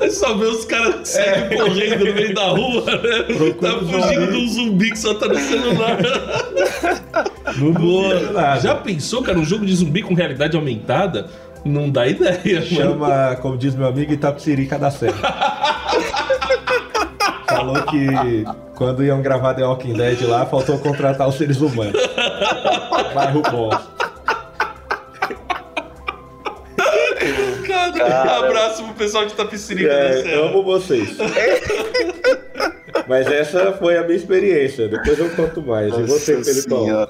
É 0.00 0.10
só 0.10 0.34
ver 0.34 0.46
os 0.46 0.64
caras 0.64 0.94
que 0.96 1.08
saem 1.08 1.48
correndo 1.48 2.04
no 2.04 2.14
meio 2.14 2.34
da 2.34 2.48
rua, 2.48 2.84
né? 2.84 3.22
Procura 3.36 3.72
tá 3.72 3.78
fugindo 3.80 4.30
de 4.30 4.36
um 4.36 4.48
zumbi 4.48 4.90
que 4.90 4.98
só 4.98 5.14
tá 5.14 5.26
no 5.26 5.38
celular. 5.38 5.98
Não 7.56 8.32
nada. 8.32 8.60
Já 8.60 8.74
pensou, 8.76 9.22
cara, 9.22 9.38
um 9.38 9.44
jogo 9.44 9.66
de 9.66 9.74
zumbi 9.74 10.02
com 10.02 10.14
realidade 10.14 10.56
aumentada? 10.56 11.28
Não 11.64 11.90
dá 11.90 12.06
ideia, 12.06 12.60
mano. 12.60 12.66
Chama, 12.66 13.36
como 13.42 13.58
diz 13.58 13.74
meu 13.74 13.86
amigo, 13.86 14.12
Itapsirica 14.12 14.78
da 14.78 14.90
Serra. 14.90 15.18
Falou 17.48 17.82
que 17.84 18.44
quando 18.74 19.02
iam 19.02 19.20
gravar 19.20 19.54
The 19.54 19.64
Walking 19.64 19.94
Dead 19.94 20.20
lá, 20.22 20.46
faltou 20.46 20.78
contratar 20.78 21.26
os 21.26 21.34
seres 21.34 21.60
humanos. 21.60 22.00
Bairro 23.14 23.42
bom. 23.50 23.70
Cara, 27.66 28.38
abraço 28.38 28.84
pro 28.84 28.94
pessoal 28.94 29.26
de 29.26 29.34
Tapicirica 29.34 29.92
É, 29.92 30.34
amo 30.34 30.62
vocês. 30.62 31.16
Mas 33.06 33.26
essa 33.26 33.72
foi 33.72 33.96
a 33.98 34.02
minha 34.02 34.16
experiência. 34.16 34.88
Depois 34.88 35.18
eu 35.18 35.30
conto 35.30 35.62
mais. 35.62 35.92
e 35.96 36.02
você, 36.02 36.36
Nossa 36.36 36.52
Felipão? 36.52 37.08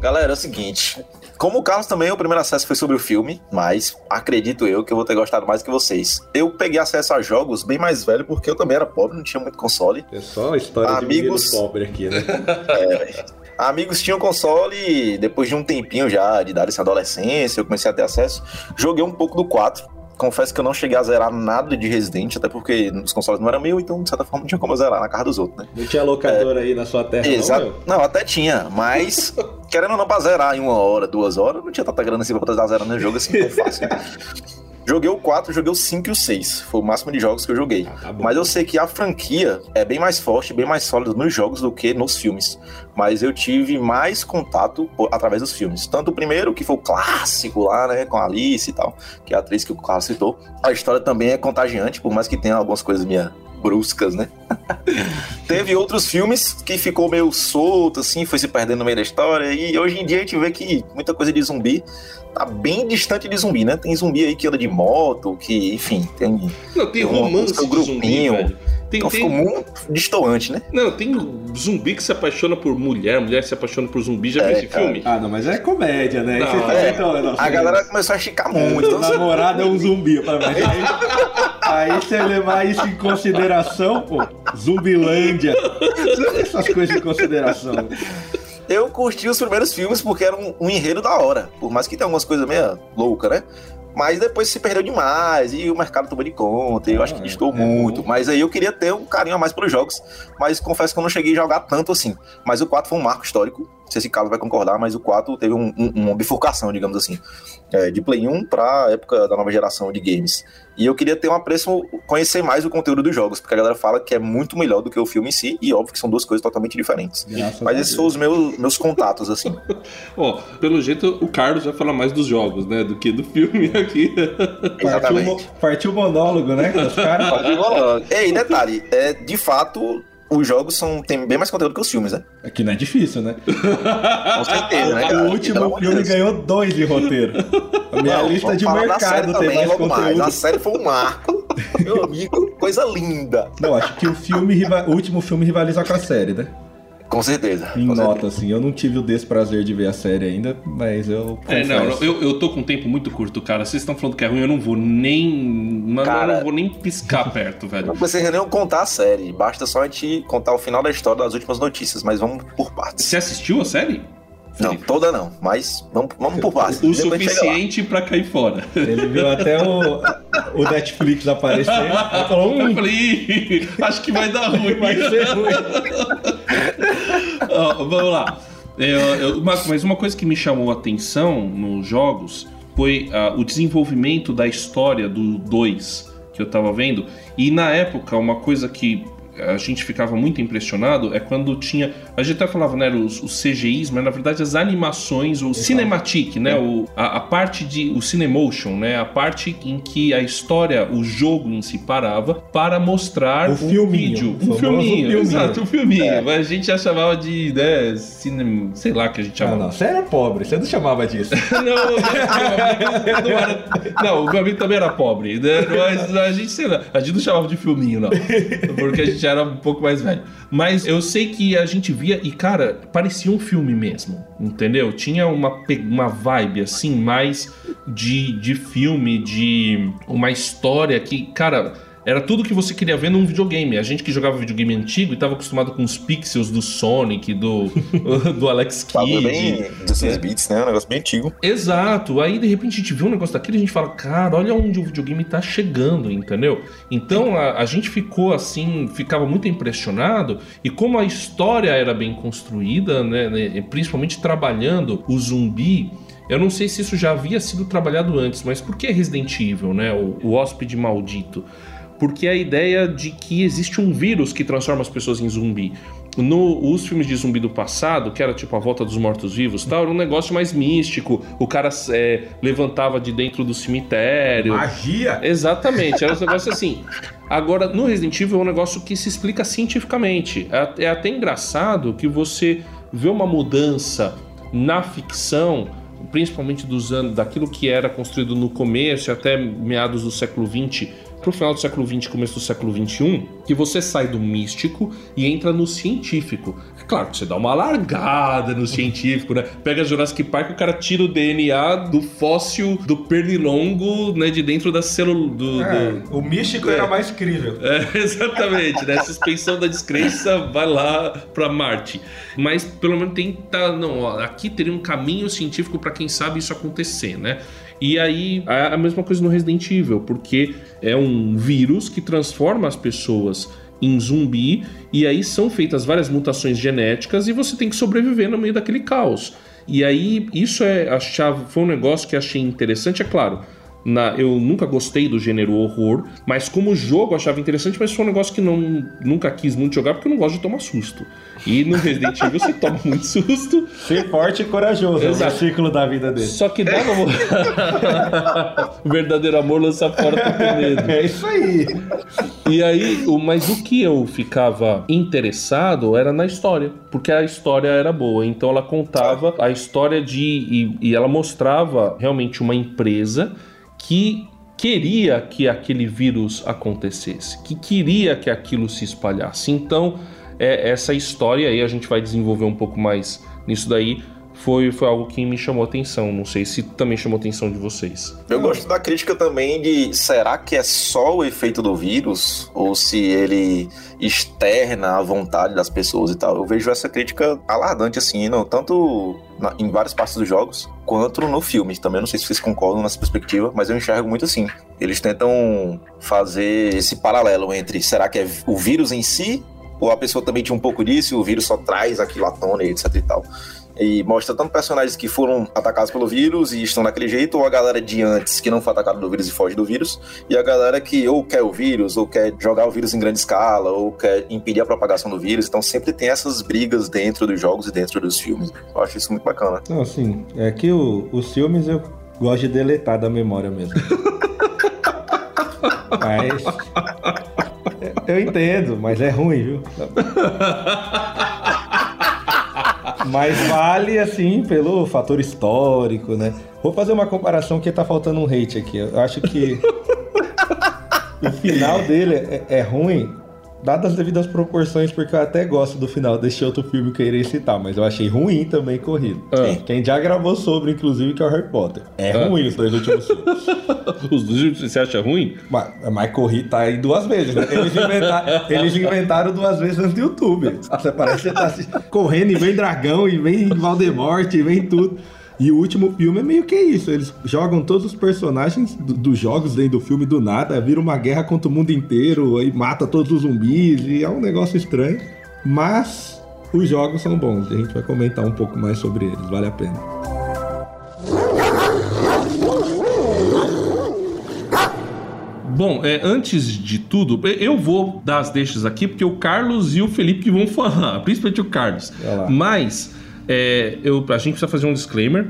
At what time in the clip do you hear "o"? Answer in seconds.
0.32-0.36, 1.58-1.62, 2.10-2.16, 2.96-2.98, 35.08-35.18, 35.70-35.74, 36.10-36.14, 36.80-36.82, 46.10-46.12, 46.76-46.78, 49.72-49.76, 78.98-79.00, 95.70-95.76, 102.60-102.66, 104.94-105.00, 112.64-112.70, 114.98-115.04, 121.20-121.26, 125.90-125.94, 135.24-135.30, 144.06-144.14, 144.86-144.90, 148.98-149.02, 160.54-160.58, 166.78-166.90, 169.62-170.02, 170.54-170.64, 183.36-183.44, 195.42-195.52, 196.56-196.86, 197.90-198.00, 200.90-201.02, 203.50-203.52, 204.42-204.52, 214.24-214.30, 244.80-244.82, 255.06-255.18, 259.92-260.16, 260.28-260.32, 271.38-271.46, 300.52-300.54, 301.02-301.08, 306.18-306.22, 345.08-345.10, 348.84-348.88, 353.48-353.62, 381.16-381.24, 398.46-398.56, 401.16-401.24, 411.42-411.50, 412.66-412.70, 420.72-421.08, 441.20-441.30, 451.26-451.28, 465.50-465.56, 471.48-471.50, 489.04-489.16, 489.82-489.88, 491.40-491.44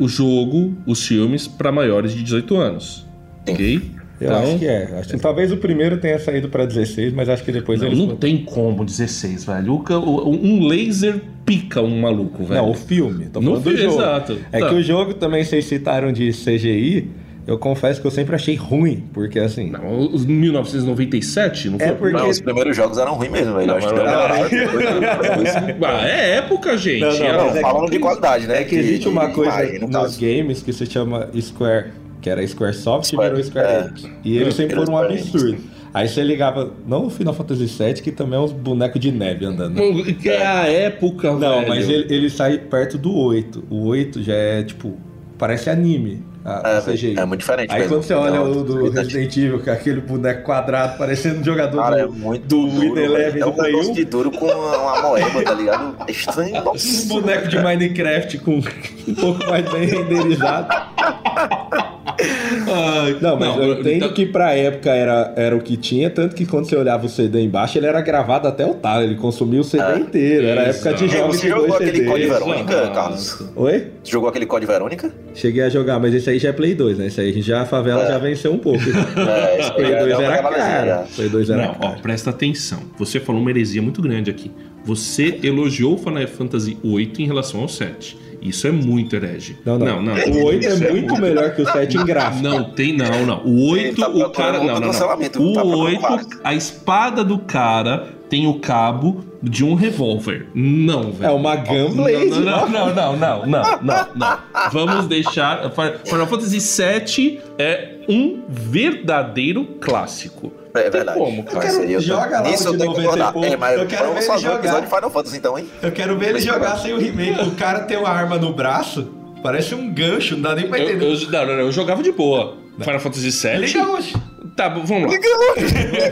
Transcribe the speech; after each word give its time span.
o 0.00 0.08
jogo, 0.08 0.74
os 0.86 1.06
filmes, 1.06 1.46
para 1.46 1.70
maiores 1.70 2.12
de 2.14 2.22
18 2.22 2.56
anos. 2.56 3.06
Ok? 3.48 3.90
Eu 4.18 4.34
acho 4.34 4.58
que 4.58 4.66
é. 4.66 4.84
Acho 4.98 5.10
que 5.10 5.18
talvez 5.18 5.52
o 5.52 5.58
primeiro 5.58 5.98
tenha 5.98 6.18
saído 6.18 6.48
pra 6.48 6.64
16, 6.64 7.12
mas 7.12 7.28
acho 7.28 7.44
que 7.44 7.52
depois 7.52 7.78
Não, 7.80 7.88
eles. 7.88 7.98
não 7.98 8.16
tem 8.16 8.38
como 8.42 8.82
16, 8.82 9.44
velho. 9.44 9.84
Um 10.26 10.66
laser 10.66 11.20
pica 11.44 11.82
um 11.82 12.00
maluco, 12.00 12.42
velho. 12.44 12.62
Não, 12.62 12.70
o 12.70 12.74
filme. 12.74 13.26
Tô 13.26 13.40
No 13.42 13.48
falando 13.60 13.64
do 13.64 13.70
filme, 13.70 13.84
jogo. 13.84 14.00
exato. 14.02 14.38
É 14.50 14.60
Tá. 14.60 14.68
que 14.70 14.74
o 14.74 14.82
jogo 14.82 15.12
também 15.14 15.44
vocês 15.44 15.66
citaram 15.66 16.12
de 16.12 16.30
CGI. 16.32 17.10
Eu 17.46 17.58
confesso 17.58 18.00
que 18.00 18.06
eu 18.06 18.10
sempre 18.10 18.34
achei 18.34 18.56
ruim, 18.56 19.04
porque 19.12 19.38
assim. 19.38 19.70
Não, 19.70 20.00
os 20.12 20.26
1997, 20.26 21.70
não 21.70 21.78
foi? 21.78 21.88
É 21.88 21.92
porque- 21.92 22.16
Não, 22.16 22.28
os 22.28 22.40
primeiros 22.40 22.76
jogos 22.76 22.98
eram 22.98 23.14
ruins 23.14 23.30
mesmo, 23.30 23.54
velho. 23.54 23.66
Não, 23.68 23.74
Eu 23.78 23.78
acho 23.78 24.48
que. 24.48 25.84
Ah, 25.84 26.08
é 26.08 26.30
época, 26.38 26.76
gente. 26.76 27.00
Não, 27.00 27.10
não, 27.10 27.16
É- 27.16 27.32
mas 27.32 27.36
Não, 27.36 27.50
é 27.50 27.52
que- 27.54 27.60
falando 27.60 27.90
de 27.90 27.98
qualidade, 27.98 28.46
né? 28.46 28.60
É 28.62 28.64
que 28.64 28.74
existe 28.76 29.08
uma 29.08 29.30
coisa 29.30 29.52
imagem, 29.62 29.80
no 29.80 29.86
nos 29.86 29.96
caso. 29.96 30.20
games 30.20 30.62
que 30.62 30.72
se 30.72 30.86
chama 30.86 31.28
Square, 31.40 31.90
que 32.20 32.28
era 32.30 32.46
Squaresoft 32.46 33.04
e 33.06 33.08
Square, 33.14 33.30
virou 33.30 33.44
Square 33.44 33.68
é. 33.68 33.80
Enix. 33.80 34.10
E 34.24 34.36
eles 34.38 34.54
sempre 34.54 34.74
Virou 34.74 34.86
foram 34.86 34.98
um 34.98 35.02
absurdo. 35.12 35.56
Aí 35.94 36.08
você 36.08 36.22
ligava, 36.22 36.72
não 36.86 37.06
o 37.06 37.10
Final 37.10 37.32
Fantasy 37.32 37.64
VII, 37.66 37.94
que 38.02 38.12
também 38.12 38.38
é 38.38 38.42
uns 38.42 38.52
bonecos 38.52 39.00
de 39.00 39.10
neve 39.10 39.46
andando. 39.46 39.80
Que 40.20 40.28
é 40.28 40.44
a 40.46 40.66
época, 40.68 41.32
Não, 41.32 41.38
velho. 41.60 41.68
mas 41.68 41.88
ele, 41.88 42.06
ele 42.14 42.28
sai 42.28 42.58
perto 42.58 42.98
do 42.98 43.14
8. 43.16 43.64
O 43.70 43.86
8 43.86 44.22
já 44.22 44.34
é 44.34 44.62
tipo, 44.62 44.94
parece 45.38 45.70
anime. 45.70 46.22
A, 46.46 46.80
É, 47.18 47.20
é 47.20 47.24
muito 47.24 47.40
diferente 47.40 47.72
Aí 47.72 47.80
mesmo. 47.80 47.94
quando 47.96 48.02
você 48.04 48.14
olha 48.14 48.36
Não, 48.36 48.50
o 48.52 48.62
do. 48.62 48.90
Resident 48.90 49.36
Evil, 49.36 49.60
com 49.64 49.70
aquele 49.70 50.00
boneco 50.00 50.44
quadrado 50.44 50.96
parecendo 50.96 51.40
um 51.40 51.44
jogador 51.44 51.82
Cara, 51.82 52.00
é 52.02 52.06
do, 52.06 52.12
muito 52.12 52.46
do 52.46 52.68
duro. 52.68 53.00
Eleven 53.00 53.42
É 53.42 53.46
um 53.46 53.90
1. 53.90 53.92
de 53.94 54.04
duro 54.04 54.30
com 54.30 54.46
uma, 54.46 54.78
uma 54.78 55.02
moeba, 55.02 55.42
tá 55.42 55.54
ligado? 55.54 55.96
É 56.06 56.10
estranho. 56.10 56.56
Um 56.62 56.64
Nossa. 56.64 57.08
boneco 57.08 57.48
de 57.48 57.58
Minecraft 57.60 58.38
com 58.38 58.60
um 59.08 59.14
pouco 59.14 59.44
mais 59.50 59.68
bem 59.72 59.86
renderizado. 59.86 60.68
Ai, 62.18 63.16
Não, 63.20 63.38
mas 63.38 63.56
eu 63.56 63.72
entendo 63.74 63.96
então- 63.96 64.12
que 64.12 64.26
pra 64.26 64.52
época 64.54 64.90
era, 64.90 65.32
era 65.36 65.56
o 65.56 65.60
que 65.60 65.76
tinha, 65.76 66.08
tanto 66.10 66.34
que 66.34 66.46
quando 66.46 66.66
você 66.68 66.76
olhava 66.76 67.06
o 67.06 67.08
CD 67.08 67.42
embaixo, 67.42 67.78
ele 67.78 67.86
era 67.86 68.00
gravado 68.00 68.48
até 68.48 68.64
o 68.66 68.74
talo, 68.74 69.02
ele 69.04 69.14
consumia 69.16 69.60
o 69.60 69.64
CD 69.64 69.82
É. 69.84 69.98
inteiro. 69.98 70.46
Era 70.46 70.62
a 70.62 70.64
época 70.64 70.94
de 70.94 71.08
jogos 71.08 71.36
Você 71.36 71.42
de 71.42 71.48
jogou 71.48 71.74
aquele 71.76 72.04
Code 72.04 72.22
CDs. 72.22 72.28
Verônica, 72.32 72.72
Exato. 72.72 72.92
Carlos? 72.94 73.40
Oi? 73.56 73.86
Você 74.02 74.12
jogou 74.12 74.28
aquele 74.28 74.46
Code 74.46 74.66
Verônica? 74.66 75.12
Cheguei 75.34 75.62
a 75.62 75.68
jogar, 75.68 75.98
mas 75.98 76.14
esse 76.14 76.30
aí 76.30 76.38
já 76.38 76.48
é 76.48 76.52
Play 76.52 76.74
2, 76.74 76.98
né? 76.98 77.06
Esse 77.06 77.20
aí 77.20 77.40
já 77.42 77.62
a 77.62 77.66
favela 77.66 78.04
É. 78.04 78.08
já 78.08 78.18
venceu 78.18 78.52
um 78.52 78.58
pouco. 78.58 78.80
É, 79.26 79.60
esse 79.60 79.72
Play 79.72 79.94
aí 79.94 80.00
2 80.00 80.06
deu 80.16 80.18
uma 80.26 80.34
era 80.34 80.42
cara. 80.48 81.04
Play 81.14 81.28
2 81.28 81.50
era 81.50 81.62
Não, 81.62 81.70
ó, 81.70 81.74
cara. 81.74 81.98
presta 82.02 82.30
atenção. 82.30 82.80
Você 82.98 83.20
falou 83.20 83.40
uma 83.40 83.50
heresia 83.50 83.82
muito 83.82 84.00
grande 84.00 84.30
aqui. 84.30 84.50
Você 84.84 85.38
elogiou 85.42 85.94
o 85.94 85.98
Final 85.98 86.26
Fantasy 86.28 86.76
VIII 86.82 87.12
em 87.18 87.26
relação 87.26 87.60
ao 87.60 87.68
7. 87.68 88.16
Isso 88.48 88.66
é 88.66 88.72
muito 88.72 89.14
herege. 89.16 89.56
Não, 89.64 89.78
não. 89.78 90.02
não. 90.02 90.14
O 90.14 90.44
8 90.44 90.66
é 90.66 90.68
Isso 90.68 90.92
muito 90.92 91.20
melhor 91.20 91.54
que 91.54 91.62
o 91.62 91.66
7 91.66 91.96
em 91.96 92.04
gráfico. 92.04 92.42
Não, 92.42 92.64
tem 92.64 92.96
não, 92.96 93.26
não. 93.26 93.44
O 93.44 93.70
8, 93.70 93.84
Ele 93.84 93.96
tá 93.96 94.08
o 94.08 94.30
cara. 94.30 94.58
Não, 94.58 94.66
não, 94.66 94.80
não. 94.80 94.90
tá 94.92 95.14
O 95.14 95.18
procurando 95.18 95.78
8, 95.78 96.00
vários. 96.00 96.28
a 96.44 96.54
espada 96.54 97.24
do 97.24 97.38
cara 97.38 98.08
tem 98.28 98.46
o 98.46 98.54
cabo 98.54 99.24
de 99.42 99.64
um 99.64 99.74
revólver. 99.74 100.48
Não, 100.54 101.12
velho. 101.12 101.30
É 101.30 101.32
uma 101.32 101.56
Gunblade. 101.56 102.30
Não, 102.30 102.68
não, 102.68 102.68
não, 102.68 102.94
não, 102.94 103.16
não, 103.16 103.46
não, 103.46 103.80
não, 103.82 104.08
não. 104.14 104.38
Vamos 104.72 105.06
deixar. 105.06 105.70
Final 106.04 106.26
Fantasy 106.26 106.58
VII 106.58 107.40
é 107.58 107.96
um 108.08 108.42
verdadeiro 108.48 109.64
clássico. 109.80 110.52
É 110.80 110.90
verdade. 110.90 111.18
como, 111.18 111.42
cara? 111.44 111.66
Eu 111.84 112.00
Joga 112.00 112.40
lá 112.40 112.48
Nisso 112.48 112.64
o 112.64 112.66
eu 112.68 112.72
de 112.72 112.78
tenho 112.78 112.92
que 112.94 113.02
90 113.02 113.02
e 113.02 113.04
concordar. 113.04 113.32
pouco. 113.32 113.48
É, 113.48 113.56
mas 113.56 113.78
Eu 113.80 113.86
quero 113.86 114.12
ver 114.14 114.22
ele 114.22 114.30
um 114.32 114.38
jogar. 114.38 114.54
episódio 114.58 114.82
de 114.88 114.94
Final 114.94 115.10
Fantasy 115.10 115.36
então, 115.36 115.58
hein? 115.58 115.66
Eu 115.82 115.92
quero 115.92 116.18
ver 116.18 116.28
ele 116.30 116.40
jogar 116.40 116.76
sem 116.78 116.92
o 116.92 116.98
remake. 116.98 117.40
O 117.48 117.50
cara 117.52 117.80
tem 117.80 117.96
uma 117.96 118.08
arma 118.10 118.36
no 118.38 118.52
braço, 118.52 119.08
parece 119.42 119.74
um 119.74 119.92
gancho, 119.92 120.34
não 120.34 120.42
dá 120.42 120.54
nem 120.54 120.68
pra 120.68 120.78
Eu, 120.78 120.84
entender. 120.90 121.04
eu, 121.06 121.30
não, 121.30 121.46
não, 121.46 121.54
não, 121.54 121.60
eu 121.62 121.72
jogava 121.72 122.02
de 122.02 122.12
boa. 122.12 122.56
Final 122.78 123.00
Fantasy 123.00 123.30
VII. 123.30 123.56
Liga 123.58 123.88
hoje. 123.90 124.14
Tá, 124.54 124.68
bom, 124.70 124.84
vamos 124.84 125.12
lá. 125.12 125.18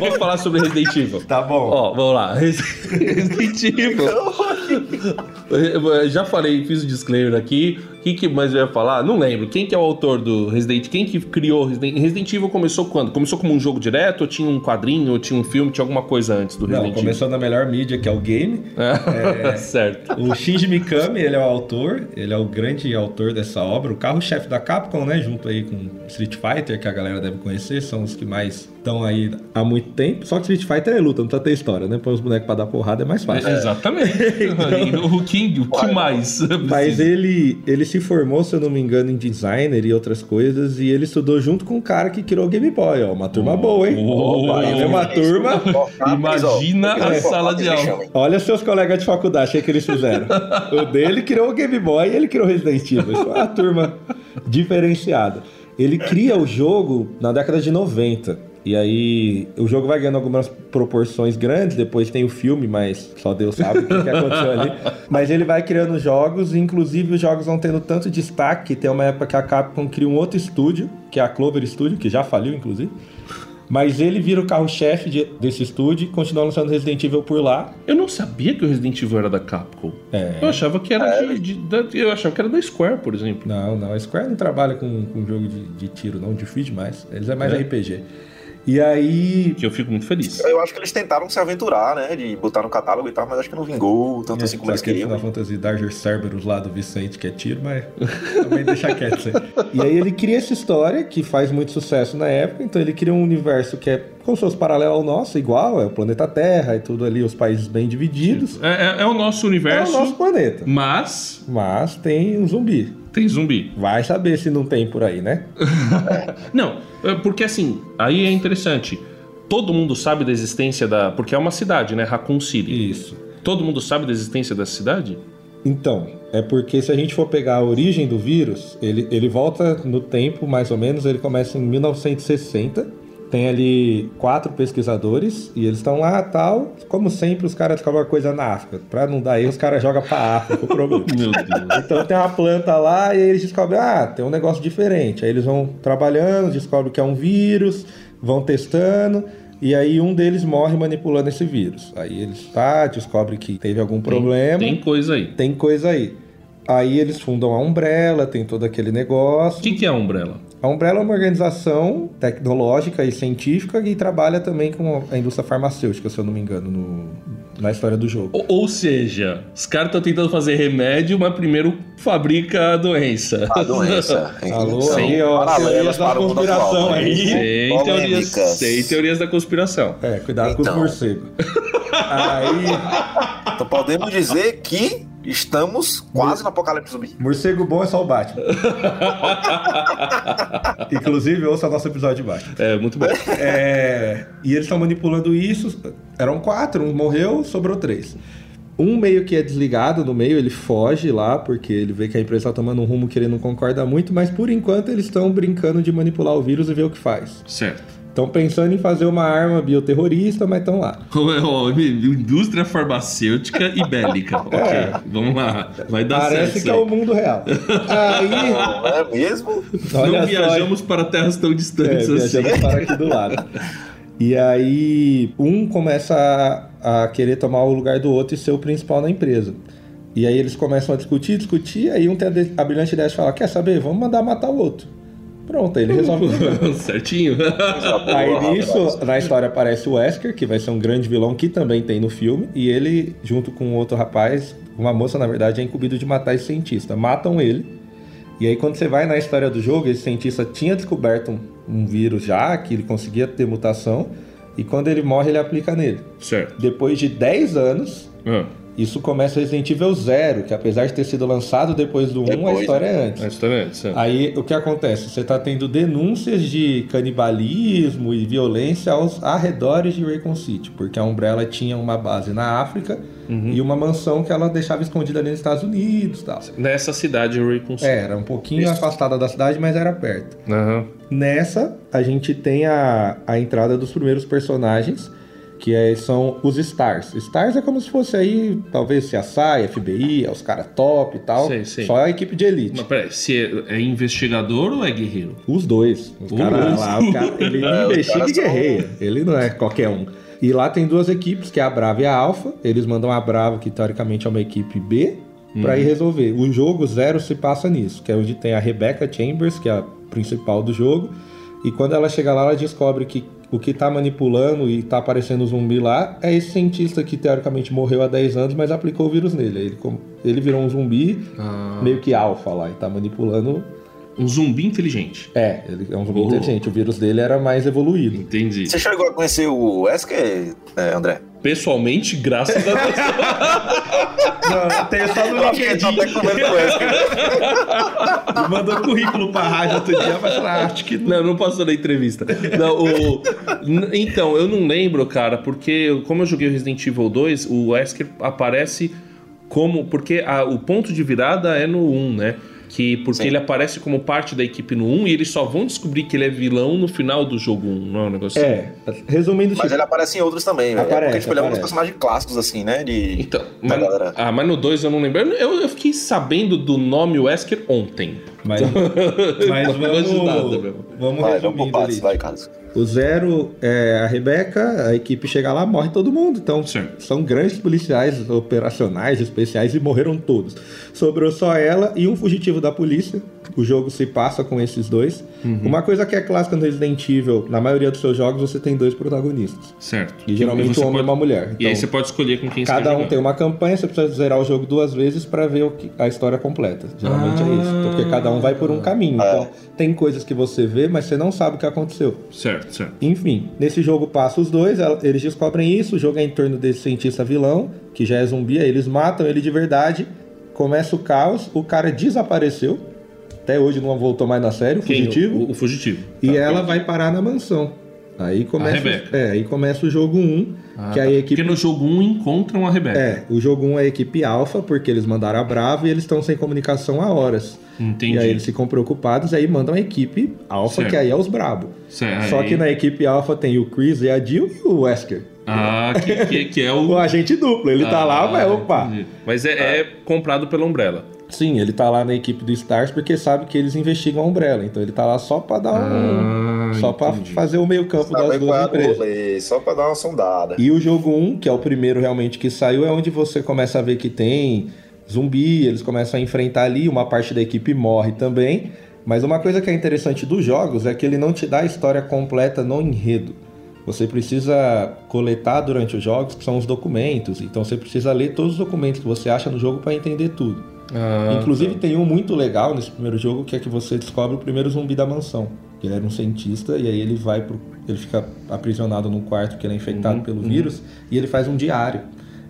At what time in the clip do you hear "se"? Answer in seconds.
37.84-37.93, 38.44-38.54, 91.28-91.38, 104.36-104.40, 114.36-114.50, 126.82-126.90, 166.08-166.16, 287.80-287.88, 293.12-293.36, 307.20-307.34, 383.90-384.06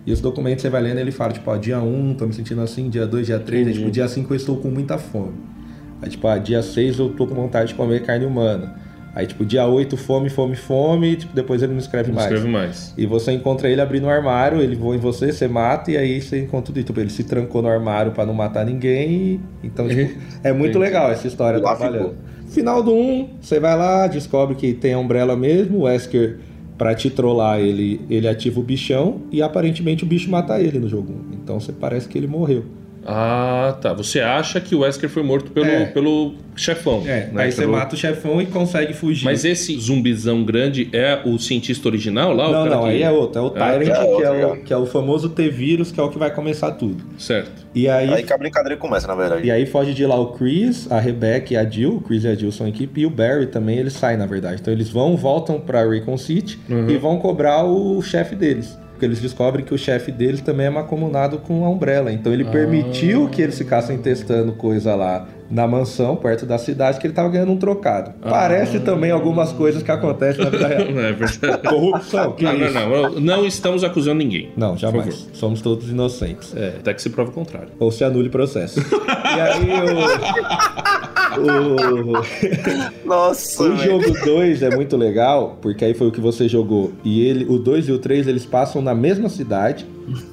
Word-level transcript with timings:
E 0.05 0.11
os 0.11 0.21
documentos 0.21 0.61
você 0.61 0.69
vai 0.69 0.81
lendo, 0.81 0.99
ele 0.99 1.11
fala, 1.11 1.33
tipo, 1.33 1.49
ó, 1.49 1.57
dia 1.57 1.79
1, 1.79 2.13
tô 2.13 2.27
me 2.27 2.33
sentindo 2.33 2.61
assim, 2.61 2.89
dia 2.89 3.07
2, 3.07 3.25
dia 3.25 3.39
3, 3.39 3.67
aí, 3.67 3.73
tipo, 3.73 3.89
dia 3.89 4.07
5 4.07 4.31
eu 4.33 4.37
estou 4.37 4.57
com 4.57 4.69
muita 4.69 4.97
fome. 4.97 5.33
Aí, 6.01 6.09
tipo, 6.09 6.27
ah, 6.27 6.37
dia 6.37 6.61
6 6.61 6.99
eu 6.99 7.09
tô 7.09 7.25
com 7.25 7.33
vontade 7.33 7.69
de 7.69 7.75
comer 7.75 8.03
carne 8.03 8.25
humana. 8.25 8.75
Aí, 9.15 9.25
tipo, 9.25 9.45
dia 9.45 9.65
8, 9.65 9.95
fome, 9.97 10.29
fome, 10.29 10.55
fome, 10.55 11.13
e, 11.13 11.15
tipo, 11.15 11.33
depois 11.33 11.63
ele 11.63 11.71
não 11.71 11.79
escreve 11.79 12.09
não 12.09 12.15
mais. 12.15 12.27
escreve 12.27 12.47
mais. 12.51 12.93
E 12.97 13.05
você 13.05 13.31
encontra 13.31 13.69
ele 13.69 13.79
abrindo 13.81 14.05
um 14.05 14.09
armário, 14.09 14.61
ele 14.61 14.75
voa 14.75 14.93
em 14.95 14.99
você, 14.99 15.31
você 15.31 15.47
mata, 15.47 15.89
e 15.89 15.97
aí 15.97 16.21
você 16.21 16.41
encontra 16.43 16.65
tudo. 16.73 16.83
Tipo, 16.83 16.99
ele 16.99 17.09
se 17.09 17.23
trancou 17.23 17.61
no 17.61 17.69
armário 17.69 18.11
pra 18.11 18.25
não 18.25 18.33
matar 18.33 18.65
ninguém. 18.65 19.09
e- 19.11 19.39
Então, 19.63 19.87
tipo, 19.87 20.01
é 20.43 20.51
muito 20.51 20.71
Entendi. 20.71 20.77
legal 20.85 21.09
essa 21.11 21.25
história 21.27 21.59
trabalhando. 21.61 22.13
Final 22.49 22.83
do 22.83 22.93
1, 22.93 23.29
você 23.41 23.59
vai 23.59 23.75
lá, 23.75 24.05
descobre 24.05 24.53
que 24.55 24.73
tem 24.73 24.93
a 24.93 24.99
Umbrella 24.99 25.35
mesmo, 25.35 25.79
o 25.79 25.81
Wesker, 25.83 26.37
pra 26.77 26.93
te 26.93 27.09
trollar, 27.09 27.59
ele, 27.59 28.01
ele 28.09 28.27
ativa 28.27 28.59
o 28.59 28.63
bichão, 28.63 29.21
e 29.31 29.41
aparentemente 29.41 30.03
o 30.03 30.07
bicho 30.07 30.29
mata 30.29 30.59
ele 30.59 30.79
no 30.79 30.89
jogo 30.89 31.13
1. 31.31 31.33
Então 31.35 31.59
você 31.59 31.71
parece 31.71 32.07
que 32.07 32.17
ele 32.17 32.27
morreu. 32.27 32.65
Ah, 33.05 33.77
tá. 33.81 33.93
Você 33.93 34.19
acha 34.19 34.59
que 34.59 34.73
o 34.75 34.79
Wesker 34.79 35.09
foi 35.09 35.21
morto 35.23 35.51
pelo, 35.51 35.65
É. 35.67 35.85
pelo 35.85 36.33
chefão. 36.55 37.03
É, 37.05 37.29
né? 37.31 37.43
aí 37.43 37.51
você 37.51 37.61
Pelo- 37.61 37.73
mata 37.73 37.93
o 37.95 37.97
chefão 37.97 38.41
e 38.41 38.45
consegue 38.45 38.93
fugir. 38.93 39.25
Mas 39.25 39.45
esse 39.45 39.77
zumbizão 39.79 40.43
grande 40.43 40.89
é 40.91 41.19
o 41.25 41.37
cientista 41.37 41.87
original 41.87 42.33
lá? 42.33 42.49
o 42.49 42.51
Não, 42.51 42.63
cara 42.63 42.75
não, 42.75 42.83
que- 42.83 42.89
aí 42.89 43.03
é 43.03 43.11
outro, 43.11 43.39
é 43.39 43.41
o 43.43 43.47
Ah, 43.47 43.51
Tyrant, 43.51 43.81
é 43.87 43.91
que, 43.91 44.05
outro, 44.07 44.23
é 44.25 44.31
o, 44.45 44.53
é. 44.53 44.57
que 44.57 44.73
é 44.73 44.77
o 44.77 44.85
famoso 44.85 45.29
T-Vírus, 45.29 45.91
que 45.91 45.99
é 45.99 46.03
o 46.03 46.09
que 46.09 46.17
vai 46.17 46.33
começar 46.33 46.71
tudo. 46.71 47.03
Certo. 47.17 47.65
E 47.75 47.87
aí, 47.89 48.11
Aí 48.11 48.23
que 48.23 48.31
a 48.33 48.37
brincadeira 48.37 48.77
começa, 48.77 49.05
na 49.07 49.15
verdade. 49.15 49.45
E 49.45 49.51
aí 49.51 49.65
foge 49.65 49.93
de 49.93 50.05
lá 50.05 50.19
o 50.19 50.27
Chris, 50.33 50.89
a 50.91 50.99
Rebecca 50.99 51.53
e 51.53 51.57
a 51.57 51.69
Jill. 51.69 51.97
O 51.97 52.01
Chris 52.01 52.23
e 52.23 52.27
a 52.29 52.33
Jill 52.35 52.51
são 52.51 52.67
equipe. 52.67 53.01
E 53.01 53.05
o 53.05 53.09
Barry 53.09 53.47
também, 53.47 53.77
ele 53.77 53.89
sai, 53.89 54.15
na 54.17 54.25
verdade. 54.25 54.61
Então 54.61 54.73
eles 54.73 54.89
vão, 54.89 55.15
voltam 55.17 55.59
pra 55.59 55.87
Recon 55.87 56.17
City 56.17 56.57
Uhum. 56.69 56.89
e 56.89 56.97
vão 56.97 57.17
cobrar 57.17 57.63
o 57.65 58.01
chefe 58.01 58.33
deles. 58.35 58.77
Porque 59.05 59.13
eles 59.13 59.21
descobrem 59.21 59.63
que 59.63 59.73
o 59.73 59.77
chefe 59.77 60.11
deles 60.11 60.41
também 60.41 60.65
é 60.65 60.69
macomunado 60.69 61.37
com 61.37 61.63
a 61.63 61.69
Umbrella. 61.69 62.11
Então 62.11 62.33
ele 62.33 62.43
permitiu 62.43 63.29
que 63.29 63.41
eles 63.41 63.55
ficassem 63.57 63.97
testando 63.99 64.53
coisa 64.53 64.95
lá 64.95 65.27
na 65.49 65.67
mansão, 65.67 66.15
perto 66.15 66.43
da 66.43 66.57
cidade, 66.57 66.99
que 66.99 67.05
ele 67.05 67.13
tava 67.13 67.29
ganhando 67.29 67.51
um 67.51 67.57
trocado. 67.57 68.13
Parece 68.19 68.79
também 68.79 69.11
algumas 69.11 69.51
coisas 69.51 69.83
que 69.83 69.91
acontecem 69.91 70.43
na 70.43 70.49
vida 70.49 70.67
real. 70.67 70.91
Não 70.91 71.01
é 71.05 71.13
verdade. 71.13 71.61
Corrupção, 71.67 72.31
que 72.31 72.43
Não, 72.43 72.51
é 72.51 72.57
não, 72.57 72.65
isso? 72.67 72.79
não, 73.13 73.21
não 73.21 73.45
estamos 73.45 73.83
acusando 73.83 74.17
ninguém. 74.17 74.49
Não, 74.57 74.75
jamais. 74.75 75.29
Somos 75.33 75.61
todos 75.61 75.87
inocentes. 75.87 76.55
É, 76.55 76.69
até 76.79 76.93
que 76.95 77.01
se 77.01 77.11
prova 77.11 77.29
o 77.29 77.33
contrário. 77.33 77.69
Ou 77.79 77.91
se 77.91 78.03
anule 78.03 78.29
o 78.29 78.31
processo. 78.31 78.79
e 79.35 79.41
aí 79.41 79.67
o. 81.39 82.11
o... 82.11 83.07
Nossa, 83.07 83.63
O 83.63 83.75
jogo 83.77 84.11
2 84.23 84.63
é 84.63 84.75
muito 84.75 84.95
legal, 84.95 85.57
porque 85.61 85.85
aí 85.85 85.93
foi 85.93 86.07
o 86.07 86.11
que 86.11 86.21
você 86.21 86.47
jogou. 86.47 86.93
E 87.03 87.25
ele, 87.25 87.45
o 87.45 87.57
2 87.57 87.89
e 87.89 87.91
o 87.91 87.99
3 87.99 88.27
eles 88.27 88.45
passam 88.45 88.81
na 88.81 88.95
mesma 88.95 89.29
cidade. 89.29 89.85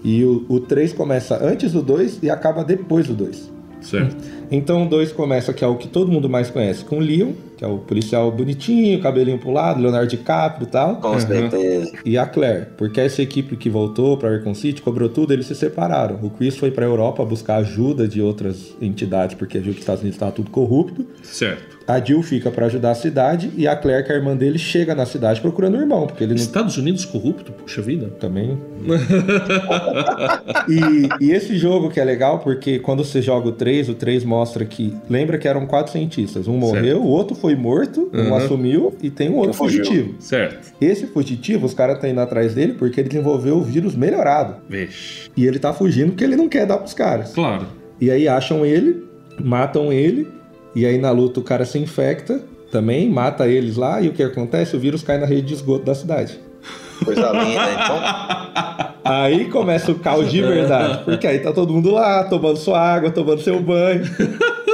E 0.04 0.22
o, 0.24 0.44
o 0.48 0.60
3 0.60 0.92
começa 0.92 1.38
antes 1.42 1.72
do 1.72 1.82
2 1.82 2.20
e 2.22 2.30
acaba 2.30 2.62
depois 2.62 3.06
do 3.06 3.14
2. 3.14 3.50
Certo. 3.80 4.16
Então 4.50 4.84
o 4.84 4.88
2 4.88 5.12
começa, 5.12 5.52
que 5.52 5.64
é 5.64 5.66
o 5.66 5.76
que 5.76 5.88
todo 5.88 6.12
mundo 6.12 6.28
mais 6.28 6.50
conhece, 6.50 6.84
com 6.84 6.98
o 6.98 7.00
Leon, 7.00 7.32
que 7.62 7.66
é 7.66 7.68
o 7.68 7.78
policial 7.78 8.28
bonitinho, 8.32 9.00
cabelinho 9.00 9.38
pro 9.38 9.52
lado, 9.52 9.80
Leonardo 9.80 10.08
DiCaprio 10.08 10.66
e 10.66 10.70
tal. 10.70 10.96
Com 10.96 11.18
certeza. 11.20 11.92
E 12.04 12.18
a 12.18 12.26
Claire, 12.26 12.66
porque 12.76 13.00
essa 13.00 13.22
equipe 13.22 13.56
que 13.56 13.70
voltou 13.70 14.16
pra 14.16 14.30
Recon 14.30 14.52
City, 14.52 14.82
cobrou 14.82 15.08
tudo, 15.08 15.32
eles 15.32 15.46
se 15.46 15.54
separaram. 15.54 16.18
O 16.20 16.30
Chris 16.30 16.56
foi 16.56 16.72
pra 16.72 16.84
Europa 16.84 17.24
buscar 17.24 17.58
ajuda 17.58 18.08
de 18.08 18.20
outras 18.20 18.74
entidades, 18.82 19.36
porque 19.36 19.60
viu 19.60 19.72
que 19.72 19.78
os 19.78 19.82
Estados 19.82 20.02
Unidos 20.02 20.16
estava 20.16 20.32
tudo 20.32 20.50
corrupto. 20.50 21.06
Certo. 21.22 21.78
A 21.86 21.98
Jill 22.00 22.22
fica 22.22 22.50
pra 22.50 22.66
ajudar 22.66 22.92
a 22.92 22.94
cidade 22.94 23.50
e 23.56 23.66
a 23.66 23.74
Claire, 23.76 24.04
que 24.04 24.12
é 24.12 24.14
a 24.14 24.18
irmã 24.18 24.36
dele, 24.36 24.58
chega 24.58 24.94
na 24.94 25.04
cidade 25.06 25.40
procurando 25.40 25.76
o 25.76 25.80
irmão, 25.80 26.06
porque 26.06 26.22
ele 26.24 26.34
não 26.34 26.40
Estados 26.40 26.76
Unidos 26.76 27.04
corrupto? 27.04 27.52
Puxa 27.52 27.82
vida. 27.82 28.08
também. 28.20 28.58
e, 30.68 31.24
e 31.26 31.32
esse 31.32 31.56
jogo 31.56 31.90
que 31.90 32.00
é 32.00 32.04
legal 32.04 32.38
porque 32.40 32.78
quando 32.78 33.04
você 33.04 33.20
joga 33.22 33.48
o 33.48 33.52
3, 33.52 33.88
o 33.88 33.94
3 33.94 34.24
mostra 34.24 34.64
que. 34.64 34.94
Lembra 35.08 35.38
que 35.38 35.46
eram 35.48 35.66
quatro 35.66 35.92
cientistas. 35.92 36.46
Um 36.48 36.56
morreu, 36.56 37.00
o 37.02 37.06
outro 37.06 37.34
foi 37.34 37.54
morto, 37.54 38.10
um 38.12 38.22
Uhum. 38.22 38.34
assumiu 38.36 38.94
e 39.02 39.10
tem 39.10 39.28
um 39.28 39.36
outro 39.36 39.52
Fugiu. 39.54 39.84
fugitivo. 39.84 40.14
Certo. 40.20 40.72
Esse 40.80 41.06
fugitivo, 41.06 41.66
os 41.66 41.74
caras 41.74 41.96
estão 41.96 42.08
indo 42.08 42.20
atrás 42.20 42.54
dele 42.54 42.74
porque 42.74 43.00
ele 43.00 43.08
desenvolveu 43.08 43.56
o 43.56 43.62
vírus 43.62 43.94
melhorado. 43.94 44.56
Vixe. 44.68 45.30
E 45.36 45.46
ele 45.46 45.58
tá 45.58 45.72
fugindo 45.72 46.10
porque 46.10 46.24
ele 46.24 46.36
não 46.36 46.48
quer 46.48 46.66
dar 46.66 46.78
pros 46.78 46.94
caras. 46.94 47.32
Claro. 47.32 47.66
E 48.00 48.10
aí 48.10 48.26
acham 48.28 48.64
ele, 48.64 49.04
matam 49.40 49.92
ele, 49.92 50.26
e 50.74 50.86
aí 50.86 50.98
na 50.98 51.10
luta 51.10 51.40
o 51.40 51.42
cara 51.42 51.64
se 51.64 51.78
infecta 51.78 52.40
também, 52.70 53.08
mata 53.08 53.46
eles 53.46 53.76
lá, 53.76 54.00
e 54.00 54.08
o 54.08 54.12
que 54.12 54.22
acontece? 54.22 54.74
O 54.74 54.80
vírus 54.80 55.02
cai 55.02 55.18
na 55.18 55.26
rede 55.26 55.42
de 55.42 55.54
esgoto 55.54 55.84
da 55.84 55.94
cidade. 55.94 56.38
Coisa 57.04 57.30
linda. 57.32 57.70
Então, 57.72 58.92
Aí 59.04 59.46
começa 59.46 59.90
o 59.90 59.96
caos 59.96 60.30
de 60.30 60.40
verdade. 60.40 61.04
Porque 61.04 61.26
aí 61.26 61.40
tá 61.40 61.52
todo 61.52 61.72
mundo 61.72 61.90
lá, 61.90 62.24
tomando 62.24 62.56
sua 62.56 62.80
água, 62.80 63.10
tomando 63.10 63.40
seu 63.40 63.60
banho. 63.60 64.04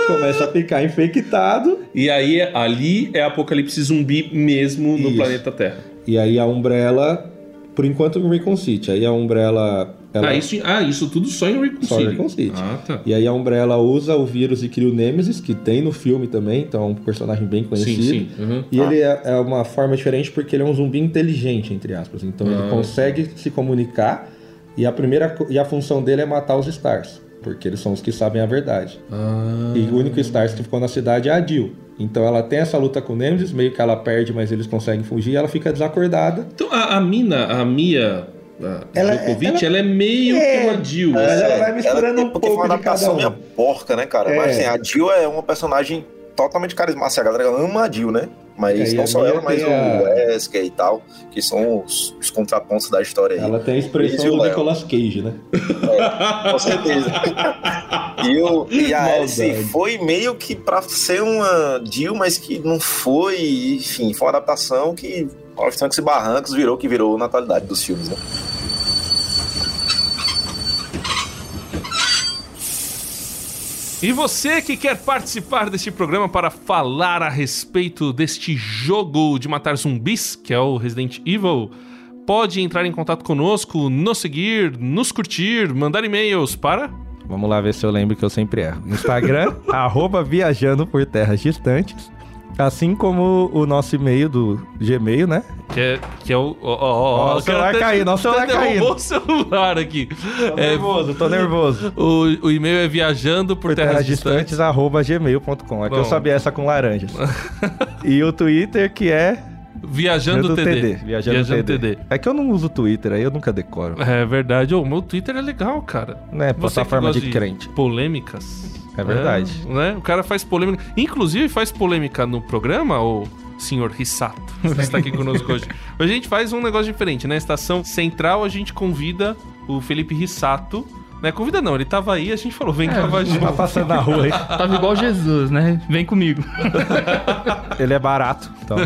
Começa 0.06 0.44
a 0.44 0.48
ficar 0.48 0.82
infectado. 0.84 1.78
E 1.94 2.10
aí, 2.10 2.40
ali 2.40 3.10
é 3.14 3.22
apocalipse 3.22 3.82
zumbi 3.82 4.30
mesmo 4.32 4.98
no 4.98 5.08
Isso. 5.08 5.16
planeta 5.16 5.50
Terra. 5.50 5.78
E 6.06 6.18
aí 6.18 6.38
a 6.38 6.46
Umbrella, 6.46 7.30
por 7.78 7.84
enquanto, 7.84 8.18
no 8.18 8.28
Recon 8.28 8.56
City. 8.56 8.90
Aí 8.90 9.06
a 9.06 9.12
Umbrella. 9.12 9.94
Ela, 10.12 10.30
Ah, 10.30 10.34
isso, 10.34 10.56
ah, 10.64 10.82
isso 10.82 11.08
tudo 11.08 11.28
só 11.28 11.48
em 11.48 11.60
Recon 11.60 11.82
Só 11.82 11.94
em 11.94 11.98
City. 11.98 12.10
Recon 12.10 12.28
City. 12.28 12.52
Ah, 12.56 12.78
tá. 12.84 13.00
E 13.06 13.14
aí 13.14 13.24
a 13.24 13.32
Umbrella 13.32 13.76
usa 13.76 14.16
o 14.16 14.26
vírus 14.26 14.64
e 14.64 14.68
cria 14.68 14.88
o 14.88 14.92
Nemesis, 14.92 15.40
que 15.40 15.54
tem 15.54 15.80
no 15.80 15.92
filme 15.92 16.26
também, 16.26 16.62
então 16.62 16.82
é 16.82 16.86
um 16.86 16.94
personagem 16.96 17.46
bem 17.46 17.62
conhecido. 17.62 18.02
Sim, 18.02 18.28
sim. 18.36 18.42
Uhum. 18.42 18.64
E 18.72 18.80
ele 18.80 18.98
é, 19.00 19.20
é 19.26 19.36
uma 19.36 19.62
forma 19.64 19.94
diferente 19.96 20.28
porque 20.32 20.56
ele 20.56 20.64
é 20.64 20.66
um 20.66 20.74
zumbi 20.74 20.98
inteligente, 20.98 21.72
entre 21.72 21.94
aspas. 21.94 22.24
Então 22.24 22.48
Ah. 22.48 22.50
ele 22.50 22.68
consegue 22.70 23.28
se 23.36 23.48
comunicar 23.48 24.28
e 24.76 24.84
a 24.84 24.90
primeira 24.90 25.36
e 25.48 25.56
a 25.56 25.64
função 25.64 26.02
dele 26.02 26.22
é 26.22 26.26
matar 26.26 26.56
os 26.56 26.66
Stars, 26.66 27.22
porque 27.42 27.68
eles 27.68 27.80
são 27.80 27.92
os 27.92 28.00
que 28.00 28.10
sabem 28.12 28.40
a 28.42 28.46
verdade. 28.46 29.00
Ah. 29.10 29.72
E 29.74 29.80
o 29.80 29.96
único 29.96 30.18
Stars 30.20 30.54
que 30.54 30.62
ficou 30.62 30.78
na 30.80 30.88
cidade 30.88 31.28
é 31.28 31.32
a 31.32 31.44
Jill. 31.46 31.72
Então 31.98 32.24
ela 32.24 32.42
tem 32.42 32.60
essa 32.60 32.78
luta 32.78 33.00
com 33.02 33.12
o 33.12 33.16
Nemesis, 33.16 33.52
meio 33.52 33.72
que 33.72 33.80
ela 33.80 33.96
perde, 33.96 34.32
mas 34.32 34.52
eles 34.52 34.66
conseguem 34.66 35.04
fugir, 35.04 35.32
e 35.32 35.36
ela 35.36 35.48
fica 35.48 35.72
desacordada. 35.72 36.46
Então, 36.54 36.72
a, 36.72 36.96
a 36.96 37.00
mina, 37.00 37.46
a 37.46 37.64
Mia 37.64 38.28
a 38.62 38.80
Ela- 38.94 39.14
Djokovic, 39.16 39.64
ela- 39.64 39.78
ela, 39.78 39.78
é 39.78 39.82
meio 39.82 40.36
É. 40.36 40.58
que 40.60 40.66
uma 40.68 40.84
Jill. 40.84 41.10
Mas 41.12 41.30
assim. 41.30 41.42
ela 41.44 41.58
vai 41.58 41.72
misturando 41.74 42.16
tem- 42.16 42.24
um 42.26 42.30
pouco 42.30 42.46
uma 42.48 42.62
de 42.64 42.68
cada 42.68 42.74
adaptação 42.74 43.14
um. 43.14 43.16
meio 43.16 43.30
porca, 43.56 43.96
né, 43.96 44.04
cara? 44.06 44.30
É. 44.32 44.36
Mas 44.36 44.56
assim, 44.56 44.66
a 44.66 44.78
Jill 44.82 45.10
é 45.12 45.26
uma 45.28 45.42
personagem 45.42 46.04
totalmente 46.44 46.74
carismática. 46.74 47.20
A 47.20 47.24
galera 47.24 47.48
ama 47.50 47.82
a 47.82 47.90
Jill, 47.90 48.10
né? 48.12 48.28
Mas 48.56 48.92
É, 48.92 48.96
não 48.96 49.04
a 49.04 49.06
só 49.06 49.24
ela, 49.24 49.40
mas 49.40 49.62
tem 49.62 49.70
o 49.70 49.74
a- 49.74 50.02
Wesker 50.02 50.64
e 50.64 50.70
tal, 50.70 51.00
que 51.30 51.40
são 51.40 51.84
os, 51.84 52.14
os 52.20 52.28
contrapontos 52.30 52.90
da 52.90 53.00
história 53.00 53.36
aí. 53.36 53.40
Ela 53.42 53.60
tem 53.60 53.74
a 53.74 53.76
Eles 53.76 53.86
expressão 53.86 54.34
o 54.34 54.38
do. 54.38 54.44
Nicolas 54.44 54.82
Cage, 54.82 55.22
né? 55.22 55.34
Com 56.50 56.58
certeza. 56.58 57.08
e, 58.24 58.42
o, 58.42 58.66
e 58.70 58.92
a 58.94 59.04
Alice 59.14 59.62
foi 59.70 59.98
meio 59.98 60.34
que 60.34 60.56
pra 60.56 60.82
ser 60.82 61.22
uma 61.22 61.80
Jill, 61.84 62.14
mas 62.16 62.36
que 62.38 62.58
não 62.58 62.80
foi. 62.80 63.76
Enfim, 63.76 64.12
foi 64.12 64.26
uma 64.26 64.36
adaptação 64.38 64.92
que, 64.94 65.28
aos 65.56 65.76
trancos 65.76 65.98
e 65.98 66.02
barrancos, 66.02 66.52
virou 66.52 66.76
que 66.76 66.88
virou 66.88 67.16
na 67.16 67.26
atualidade 67.26 67.66
dos 67.66 67.82
filmes, 67.84 68.08
né? 68.08 68.16
E 74.00 74.12
você 74.12 74.62
que 74.62 74.76
quer 74.76 74.96
participar 74.96 75.68
deste 75.68 75.90
programa 75.90 76.28
para 76.28 76.50
falar 76.50 77.20
a 77.20 77.28
respeito 77.28 78.12
deste 78.12 78.54
jogo 78.54 79.36
de 79.40 79.48
matar 79.48 79.76
zumbis, 79.76 80.36
que 80.36 80.54
é 80.54 80.58
o 80.58 80.76
Resident 80.76 81.18
Evil, 81.26 81.72
pode 82.24 82.60
entrar 82.60 82.86
em 82.86 82.92
contato 82.92 83.24
conosco, 83.24 83.90
nos 83.90 84.18
seguir, 84.18 84.78
nos 84.78 85.10
curtir, 85.10 85.74
mandar 85.74 86.04
e-mails 86.04 86.54
para. 86.54 86.88
Vamos 87.26 87.50
lá 87.50 87.60
ver 87.60 87.74
se 87.74 87.84
eu 87.84 87.90
lembro 87.90 88.16
que 88.16 88.24
eu 88.24 88.30
sempre 88.30 88.60
erro. 88.60 88.84
Instagram, 88.86 89.56
arroba 89.68 90.22
viajando 90.22 90.86
por 90.86 91.04
terras 91.04 91.40
distantes. 91.40 92.08
Assim 92.58 92.92
como 92.94 93.48
o 93.54 93.64
nosso 93.66 93.94
e-mail 93.94 94.28
do 94.28 94.60
Gmail, 94.80 95.28
né? 95.28 95.44
Que 95.72 95.80
é, 95.80 95.98
que 96.24 96.32
é 96.32 96.36
o. 96.36 96.56
Ó, 96.60 96.72
ó, 96.74 97.30
ó, 97.30 97.34
o 97.34 97.36
o 97.38 97.40
celular 97.40 97.68
até- 97.70 97.78
caindo, 97.78 98.08
ó, 98.10 98.14
o 98.14 98.18
celular 98.18 98.46
caindo. 98.48 98.84
o 98.92 98.98
celular 98.98 99.78
aqui. 99.78 100.06
Tô 100.06 100.58
É, 100.58 100.70
nervoso, 100.70 101.14
tô 101.14 101.28
nervoso. 101.28 101.92
o, 101.96 102.46
o 102.46 102.50
e-mail 102.50 102.78
é 102.78 102.88
viajando 102.88 103.54
por, 103.56 103.68
Por 103.68 103.74
terras, 103.76 103.90
terras 103.92 104.06
distantes. 104.06 104.38
distantes, 104.48 104.60
arroba 104.60 105.02
gmail.com. 105.04 105.86
É 105.86 105.88
que 105.88 105.94
eu 105.96 106.04
sabia 106.04 106.32
essa 106.32 106.50
com 106.50 106.66
laranjas. 106.66 107.12
e 108.04 108.22
o 108.24 108.32
Twitter, 108.32 108.92
que 108.92 109.08
é 109.10 109.40
Viajando 109.80 110.48
do 110.48 110.56
TD. 110.56 110.94
Viajando, 111.04 111.62
TD. 111.62 111.98
É 112.10 112.18
que 112.18 112.28
eu 112.28 112.34
não 112.34 112.50
uso 112.50 112.66
o 112.66 112.68
Twitter, 112.68 113.12
aí 113.12 113.22
eu 113.22 113.30
nunca 113.30 113.52
decoro. 113.52 113.94
É 114.02 114.26
verdade. 114.26 114.74
Ô, 114.74 114.84
meu 114.84 115.00
Twitter 115.00 115.36
é 115.36 115.40
legal, 115.40 115.80
cara. 115.82 116.18
É 116.32 116.52
que 116.52 116.58
plataforma 116.60 117.08
gosta 117.08 117.20
de 117.20 117.30
crente. 117.30 117.68
Polêmicas. 117.68 118.44
É 119.00 119.04
verdade. 119.04 119.62
É, 119.68 119.72
né? 119.72 119.94
O 119.96 120.00
cara 120.00 120.22
faz 120.22 120.42
polêmica. 120.44 120.82
Inclusive, 120.96 121.48
faz 121.48 121.70
polêmica 121.72 122.26
no 122.26 122.40
programa, 122.40 123.00
o 123.00 123.26
senhor 123.58 123.90
Rissato, 123.90 124.40
que 124.62 124.80
está 124.80 124.98
aqui 124.98 125.10
conosco 125.10 125.50
hoje. 125.52 125.64
A 125.98 126.06
gente 126.06 126.28
faz 126.28 126.52
um 126.52 126.60
negócio 126.60 126.92
diferente, 126.92 127.26
né? 127.26 127.36
Estação 127.36 127.82
Central, 127.84 128.44
a 128.44 128.48
gente 128.48 128.72
convida 128.72 129.36
o 129.66 129.80
Felipe 129.80 130.14
Rissato. 130.14 130.86
Né? 131.22 131.32
Convida 131.32 131.60
não, 131.60 131.74
ele 131.74 131.84
tava 131.84 132.14
aí, 132.14 132.30
a 132.30 132.36
gente 132.36 132.54
falou, 132.54 132.72
vem 132.72 132.88
cá, 132.88 133.06
vai 133.06 133.24
Tá 133.24 133.30
junto. 133.32 133.52
passando 133.54 133.88
na 133.88 133.96
rua 134.00 134.24
aí. 134.24 134.30
Tava 134.56 134.72
igual 134.76 134.94
Jesus, 134.94 135.50
né? 135.50 135.82
Vem 135.90 136.04
comigo. 136.06 136.44
Ele 137.78 137.92
é 137.94 137.98
barato, 137.98 138.50
então. 138.62 138.76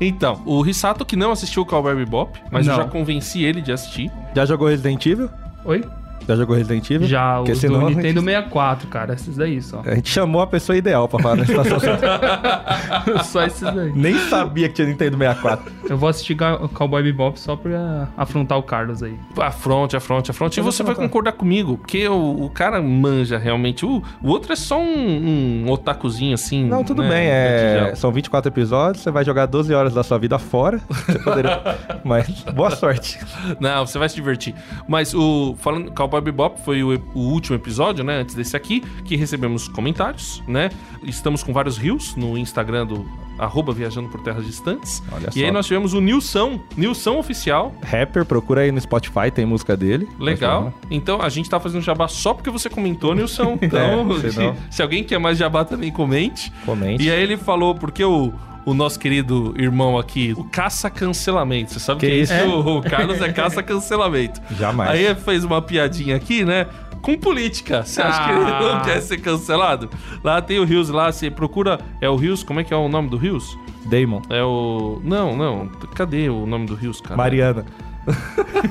Então, 0.00 0.42
o 0.44 0.60
Rissato 0.60 1.04
que 1.06 1.16
não 1.16 1.30
assistiu 1.32 1.62
o 1.62 1.66
Cowboy 1.66 1.94
Bebop, 1.94 2.38
mas 2.50 2.66
eu 2.66 2.76
Não. 2.76 2.82
já 2.82 2.88
convenci 2.88 3.44
ele 3.44 3.62
de 3.62 3.72
assistir. 3.72 4.10
Já 4.34 4.44
jogou 4.44 4.68
Resident 4.68 5.06
Evil? 5.06 5.30
Oi? 5.64 5.82
Já 6.26 6.36
jogou 6.36 6.56
Resident 6.56 6.90
Evil? 6.90 7.06
Já, 7.06 7.36
Porque 7.36 7.52
os 7.52 7.58
senão 7.58 7.80
do 7.80 7.86
a 7.86 7.88
gente- 7.90 7.96
Nintendo 7.98 8.20
64, 8.22 8.88
cara. 8.88 9.14
Esses 9.14 9.36
daí 9.36 9.60
só. 9.62 9.82
A 9.84 9.94
gente 9.94 10.08
chamou 10.08 10.40
a 10.42 10.46
pessoa 10.46 10.76
ideal 10.76 11.08
pra 11.08 11.18
falar 11.20 11.44
central. 11.46 11.80
só 13.24 13.44
esses 13.44 13.60
daí. 13.62 13.92
Nem 13.94 14.18
sabia 14.28 14.68
que 14.68 14.74
tinha 14.74 14.88
Nintendo 14.88 15.16
64. 15.16 15.72
Eu 15.88 15.98
vou 15.98 16.08
assistir 16.08 16.36
Cowboy 16.72 17.02
Bebop 17.02 17.38
só 17.38 17.56
pra 17.56 18.08
afrontar 18.16 18.58
o 18.58 18.62
Carlos 18.62 19.02
aí. 19.02 19.16
Afronte, 19.38 19.96
afronte, 19.96 20.30
afronte. 20.30 20.58
E 20.58 20.62
você 20.62 20.82
vai 20.82 20.94
concordar 20.94 21.32
comigo, 21.32 21.76
porque 21.78 22.06
o, 22.08 22.44
o 22.44 22.50
cara 22.50 22.80
manja 22.80 23.38
realmente. 23.38 23.84
O, 23.84 24.02
o 24.22 24.28
outro 24.28 24.52
é 24.52 24.56
só 24.56 24.80
um, 24.80 25.64
um 25.66 25.70
otakuzinho 25.70 26.34
assim. 26.34 26.64
Não, 26.66 26.82
tudo 26.84 27.02
né, 27.02 27.08
bem. 27.08 27.26
É... 27.28 27.92
São 27.94 28.10
24 28.10 28.50
episódios, 28.50 29.02
você 29.02 29.10
vai 29.10 29.24
jogar 29.24 29.46
12 29.46 29.72
horas 29.74 29.94
da 29.94 30.02
sua 30.02 30.18
vida 30.18 30.38
fora. 30.38 30.80
Você 31.04 31.18
poderia... 31.18 31.60
Mas 32.02 32.28
boa 32.54 32.70
sorte. 32.70 33.18
Não, 33.60 33.86
você 33.86 33.98
vai 33.98 34.08
se 34.08 34.14
divertir. 34.14 34.54
Mas 34.88 35.14
o. 35.14 35.54
Falando, 35.58 35.90
Cowboy 35.92 36.13
Bebop 36.20 36.60
foi 36.64 36.82
o, 36.82 37.00
o 37.14 37.20
último 37.20 37.56
episódio, 37.56 38.04
né? 38.04 38.20
Antes 38.20 38.34
desse 38.34 38.56
aqui, 38.56 38.82
que 39.04 39.16
recebemos 39.16 39.68
comentários, 39.68 40.42
né? 40.46 40.70
Estamos 41.02 41.42
com 41.42 41.52
vários 41.52 41.76
rios 41.76 42.14
no 42.16 42.36
Instagram 42.38 42.86
do 42.86 43.04
arroba 43.38 43.72
Viajando 43.72 44.08
por 44.08 44.20
Terras 44.22 44.46
Distantes. 44.46 45.02
Olha 45.10 45.28
e 45.34 45.40
só. 45.40 45.44
aí 45.46 45.50
nós 45.50 45.66
tivemos 45.66 45.92
o 45.92 46.00
Nilson, 46.00 46.60
Nilson 46.76 47.18
Oficial. 47.18 47.74
Rapper, 47.82 48.24
procura 48.24 48.62
aí 48.62 48.70
no 48.72 48.80
Spotify, 48.80 49.30
tem 49.32 49.44
música 49.44 49.76
dele. 49.76 50.08
Legal. 50.18 50.72
Então 50.90 51.20
a 51.20 51.28
gente 51.28 51.48
tá 51.50 51.58
fazendo 51.58 51.82
jabá 51.82 52.06
só 52.08 52.32
porque 52.32 52.50
você 52.50 52.68
comentou, 52.70 53.14
Nilson. 53.14 53.58
Então, 53.64 54.10
É, 54.24 54.30
se, 54.30 54.76
se 54.76 54.82
alguém 54.82 55.02
quer 55.02 55.18
mais 55.18 55.38
jabá 55.38 55.64
também 55.64 55.90
comente. 55.90 56.52
Comente. 56.66 57.02
E 57.02 57.10
aí 57.10 57.22
ele 57.22 57.36
falou, 57.36 57.74
porque 57.74 58.04
o, 58.04 58.32
o 58.64 58.72
nosso 58.74 58.98
querido 58.98 59.54
irmão 59.58 59.98
aqui, 59.98 60.32
o 60.36 60.44
caça-cancelamento. 60.44 61.72
Você 61.72 61.80
sabe 61.80 62.00
Que 62.00 62.06
que, 62.06 62.12
é 62.12 62.16
isso? 62.16 62.32
isso? 62.34 62.44
O, 62.48 62.78
o 62.78 62.82
Carlos 62.82 63.20
é 63.20 63.30
caça-cancelamento. 63.32 64.40
Jamais. 64.58 64.90
Aí 64.90 65.04
ele 65.04 65.14
fez 65.16 65.44
uma 65.44 65.60
piadinha 65.60 66.16
aqui, 66.16 66.44
né? 66.44 66.66
Com 67.02 67.18
política. 67.18 67.82
Você 67.84 68.00
acha 68.00 68.24
que 68.24 68.30
ele 68.30 68.40
não 68.40 68.76
Ah. 68.76 68.80
quer 68.84 69.00
ser 69.02 69.18
cancelado? 69.18 69.90
Lá 70.22 70.40
tem 70.40 70.58
o 70.58 70.64
Rios 70.64 70.88
lá, 70.88 71.12
você 71.12 71.30
procura. 71.30 71.78
É 72.00 72.08
o 72.08 72.16
Rios, 72.16 72.42
como 72.42 72.60
é 72.60 72.64
que 72.64 72.72
é 72.72 72.76
o 72.76 72.88
nome 72.88 73.10
do 73.10 73.16
Rios? 73.18 73.58
Damon. 73.84 74.22
É 74.30 74.42
o. 74.42 75.00
Não, 75.04 75.36
não. 75.36 75.68
Cadê 75.94 76.30
o 76.30 76.46
nome 76.46 76.64
do 76.66 76.74
Rios, 76.74 77.00
cara? 77.02 77.16
Mariana. 77.16 77.66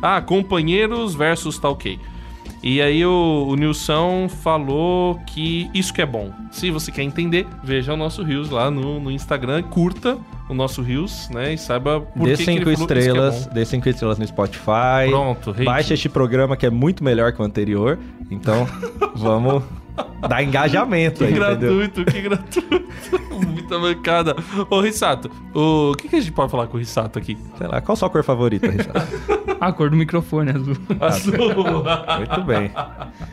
Ah, 0.00 0.20
companheiros 0.20 1.14
versus 1.14 1.58
tá 1.58 1.68
ok. 1.68 1.98
E 2.62 2.80
aí 2.80 3.04
o, 3.04 3.46
o 3.48 3.56
Nilson 3.56 4.28
falou 4.28 5.18
que 5.26 5.68
isso 5.74 5.92
que 5.92 6.00
é 6.00 6.06
bom. 6.06 6.30
Se 6.50 6.70
você 6.70 6.92
quer 6.92 7.02
entender, 7.02 7.46
veja 7.62 7.92
o 7.92 7.96
nosso 7.96 8.22
Rios 8.22 8.50
lá 8.50 8.70
no, 8.70 9.00
no 9.00 9.10
Instagram, 9.10 9.62
curta 9.64 10.16
o 10.48 10.54
nosso 10.54 10.80
Rios, 10.80 11.28
né? 11.30 11.54
E 11.54 11.58
saiba 11.58 12.00
por 12.00 12.24
Dê 12.26 12.36
que, 12.36 12.44
que 12.44 12.50
ele 12.50 12.58
cinco 12.60 12.72
falou 12.72 12.86
que 12.86 12.94
que 12.94 12.98
é 13.00 13.06
estrelas, 13.06 13.46
bom. 13.46 13.54
dê 13.54 13.64
cinco 13.64 13.88
estrelas 13.88 14.18
no 14.18 14.26
Spotify. 14.26 15.08
Pronto. 15.08 15.54
Baixa 15.64 15.94
este 15.94 16.08
programa 16.08 16.56
que 16.56 16.64
é 16.64 16.70
muito 16.70 17.02
melhor 17.02 17.32
que 17.32 17.42
o 17.42 17.44
anterior. 17.44 17.98
Então, 18.30 18.66
vamos 19.16 19.64
dar 20.28 20.42
engajamento 20.42 21.18
Que 21.18 21.24
aí, 21.24 21.30
entendeu? 21.32 21.58
gratuito, 21.58 22.04
que 22.04 22.20
gratuito. 22.20 22.82
Muita 23.52 23.78
bancada. 23.78 24.36
Ô, 24.70 24.80
Rissato, 24.80 25.30
o 25.54 25.94
que, 25.96 26.08
que 26.08 26.16
a 26.16 26.20
gente 26.20 26.32
pode 26.32 26.50
falar 26.50 26.66
com 26.66 26.76
o 26.76 26.80
Rissato 26.80 27.18
aqui? 27.18 27.36
Sei 27.58 27.66
lá, 27.66 27.80
qual 27.80 27.94
a 27.94 27.96
sua 27.96 28.08
cor 28.10 28.22
favorita, 28.22 28.68
Richard? 28.70 29.06
A 29.60 29.72
cor 29.72 29.90
do 29.90 29.96
microfone 29.96 30.50
é 30.50 30.54
azul. 30.56 30.76
Azul. 31.00 31.84
Muito 32.18 32.42
bem. 32.44 32.70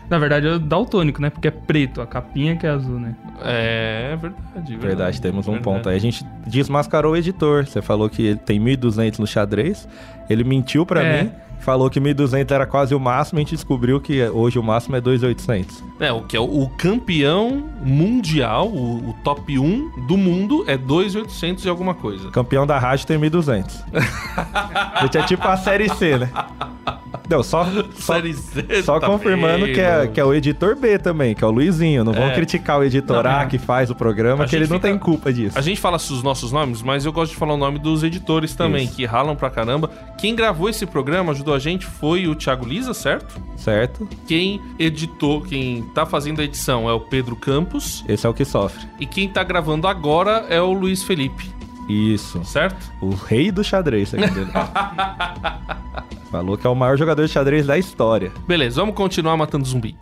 Na 0.10 0.18
verdade 0.20 0.48
é 0.48 0.60
daltônico, 0.60 1.22
né? 1.22 1.30
Porque 1.30 1.48
é 1.48 1.52
preto, 1.52 2.02
a 2.02 2.08
capinha 2.08 2.56
que 2.56 2.66
é 2.66 2.70
azul, 2.70 3.00
né? 3.00 3.16
é 3.44 4.16
verdade, 4.20 4.42
verdade. 4.56 4.78
Verdade, 4.78 5.22
temos 5.22 5.48
um 5.48 5.54
Verdade. 5.54 5.64
ponto 5.76 5.90
aí. 5.90 5.96
A 5.96 6.00
gente 6.00 6.26
desmascarou 6.46 7.14
o 7.14 7.18
editor. 7.18 7.66
Você 7.66 7.82
falou 7.82 8.10
que 8.10 8.22
ele 8.24 8.40
tem 8.40 8.60
1.200 8.60 9.20
no 9.20 9.28
xadrez. 9.28 9.88
Ele 10.30 10.44
mentiu 10.44 10.86
pra 10.86 11.04
É. 11.04 11.24
mim. 11.24 11.32
Falou 11.70 11.88
que 11.88 12.02
1.200 12.02 12.50
era 12.50 12.66
quase 12.66 12.96
o 12.96 13.00
máximo. 13.00 13.38
A 13.38 13.42
gente 13.42 13.54
descobriu 13.54 14.02
que 14.02 14.24
hoje 14.30 14.58
o 14.58 14.64
máximo 14.64 14.96
é 14.96 15.02
2.800. 15.02 15.84
É, 16.00 16.12
o 16.12 16.24
que 16.24 16.36
é 16.36 16.40
o, 16.40 16.68
campeão 16.80 17.64
mundial, 17.84 18.68
o, 18.68 19.10
o 19.10 19.16
top 19.24 19.60
1 19.60 20.08
do 20.08 20.18
mundo 20.18 20.64
é 20.66 20.76
2.800 20.76 21.66
e 21.66 21.70
alguma 21.70 21.94
coisa. 21.94 22.32
Campeão 22.32 22.66
da 22.66 22.80
rádio 22.80 23.06
tem 23.06 23.20
1.200. 23.20 23.84
a 24.96 25.02
gente 25.06 25.18
é 25.20 25.22
tipo 25.22 25.48
a 25.48 25.58
série 25.58 25.88
C, 25.90 26.18
né? 26.18 26.32
Não, 27.30 27.44
só, 27.44 27.64
só, 27.94 28.20
Z, 28.20 28.82
só 28.84 29.00
tá 29.00 29.06
confirmando 29.06 29.66
bem, 29.66 29.76
que 29.76 29.80
é, 29.80 29.98
mano. 30.00 30.12
que 30.12 30.20
é 30.20 30.26
o 30.26 30.34
editor 30.34 30.76
B 30.76 30.98
também, 30.98 31.36
que 31.36 31.44
é 31.44 31.48
o 31.48 31.52
Luizinho. 31.52 32.04
Não 32.04 32.12
vão 32.12 32.24
É. 32.24 32.34
criticar 32.34 32.80
o 32.80 32.84
editor 32.84 33.24
Não, 33.24 33.30
A 33.30 33.44
é. 33.44 33.46
que 33.46 33.60
faz 33.60 33.92
o 33.92 33.96
programa, 33.96 34.46
que 34.48 34.56
ele 34.56 34.66
não 34.66 34.78
fica- 34.78 34.88
tem 34.88 34.98
culpa 34.98 35.32
disso. 35.32 35.56
A 35.56 35.62
gente 35.62 35.80
fala 35.80 35.98
os 35.98 36.24
nossos 36.24 36.52
nomes, 36.52 36.82
mas 36.82 37.06
eu 37.06 37.14
gosto 37.14 37.32
de 37.34 37.38
falar 37.38 37.54
o 37.54 37.58
nome 37.58 37.78
dos 37.78 38.04
editores 38.04 38.56
também, 38.56 38.86
Isso. 38.86 38.96
que 38.96 39.06
ralam 39.06 39.36
pra 39.36 39.52
caramba. 39.52 39.92
Quem 40.18 40.36
gravou 40.36 40.70
esse 40.70 40.88
programa, 40.88 41.32
ajudou 41.32 41.54
a 41.54 41.59
gente, 41.60 41.86
foi 41.86 42.28
o 42.28 42.36
Thiago 42.36 42.66
Lisa, 42.66 42.94
certo? 42.94 43.42
Certo? 43.56 44.08
Quem 44.28 44.62
editou, 44.80 45.42
quem 45.42 45.84
tá 45.94 46.06
fazendo 46.06 46.42
a 46.42 46.44
edição 46.44 46.90
é 46.90 46.94
o 46.94 47.00
Pedro 47.00 47.36
Campos. 47.36 48.04
Esse 48.08 48.26
é 48.26 48.30
o 48.30 48.34
que 48.34 48.46
sofre. 48.46 48.88
E 49.00 49.06
quem 49.06 49.30
tá 49.30 49.44
gravando 49.44 49.88
agora 49.88 50.46
é 50.50 50.62
o 50.62 50.72
Luiz 50.72 51.04
Felipe, 51.04 51.50
Isso. 51.88 52.44
certo? 52.46 52.92
O 53.02 53.10
rei 53.10 53.52
do 53.52 53.64
xadrez. 53.64 54.14
Falou 56.32 56.58
que 56.58 56.66
é 56.66 56.70
o 56.70 56.76
maior 56.76 56.98
jogador 56.98 57.26
de 57.26 57.32
xadrez 57.32 57.66
da 57.66 57.78
história. 57.78 58.32
Beleza, 58.48 58.82
vamos 58.82 58.96
continuar 58.96 59.36
matando 59.36 59.66
zumbi. 59.66 59.96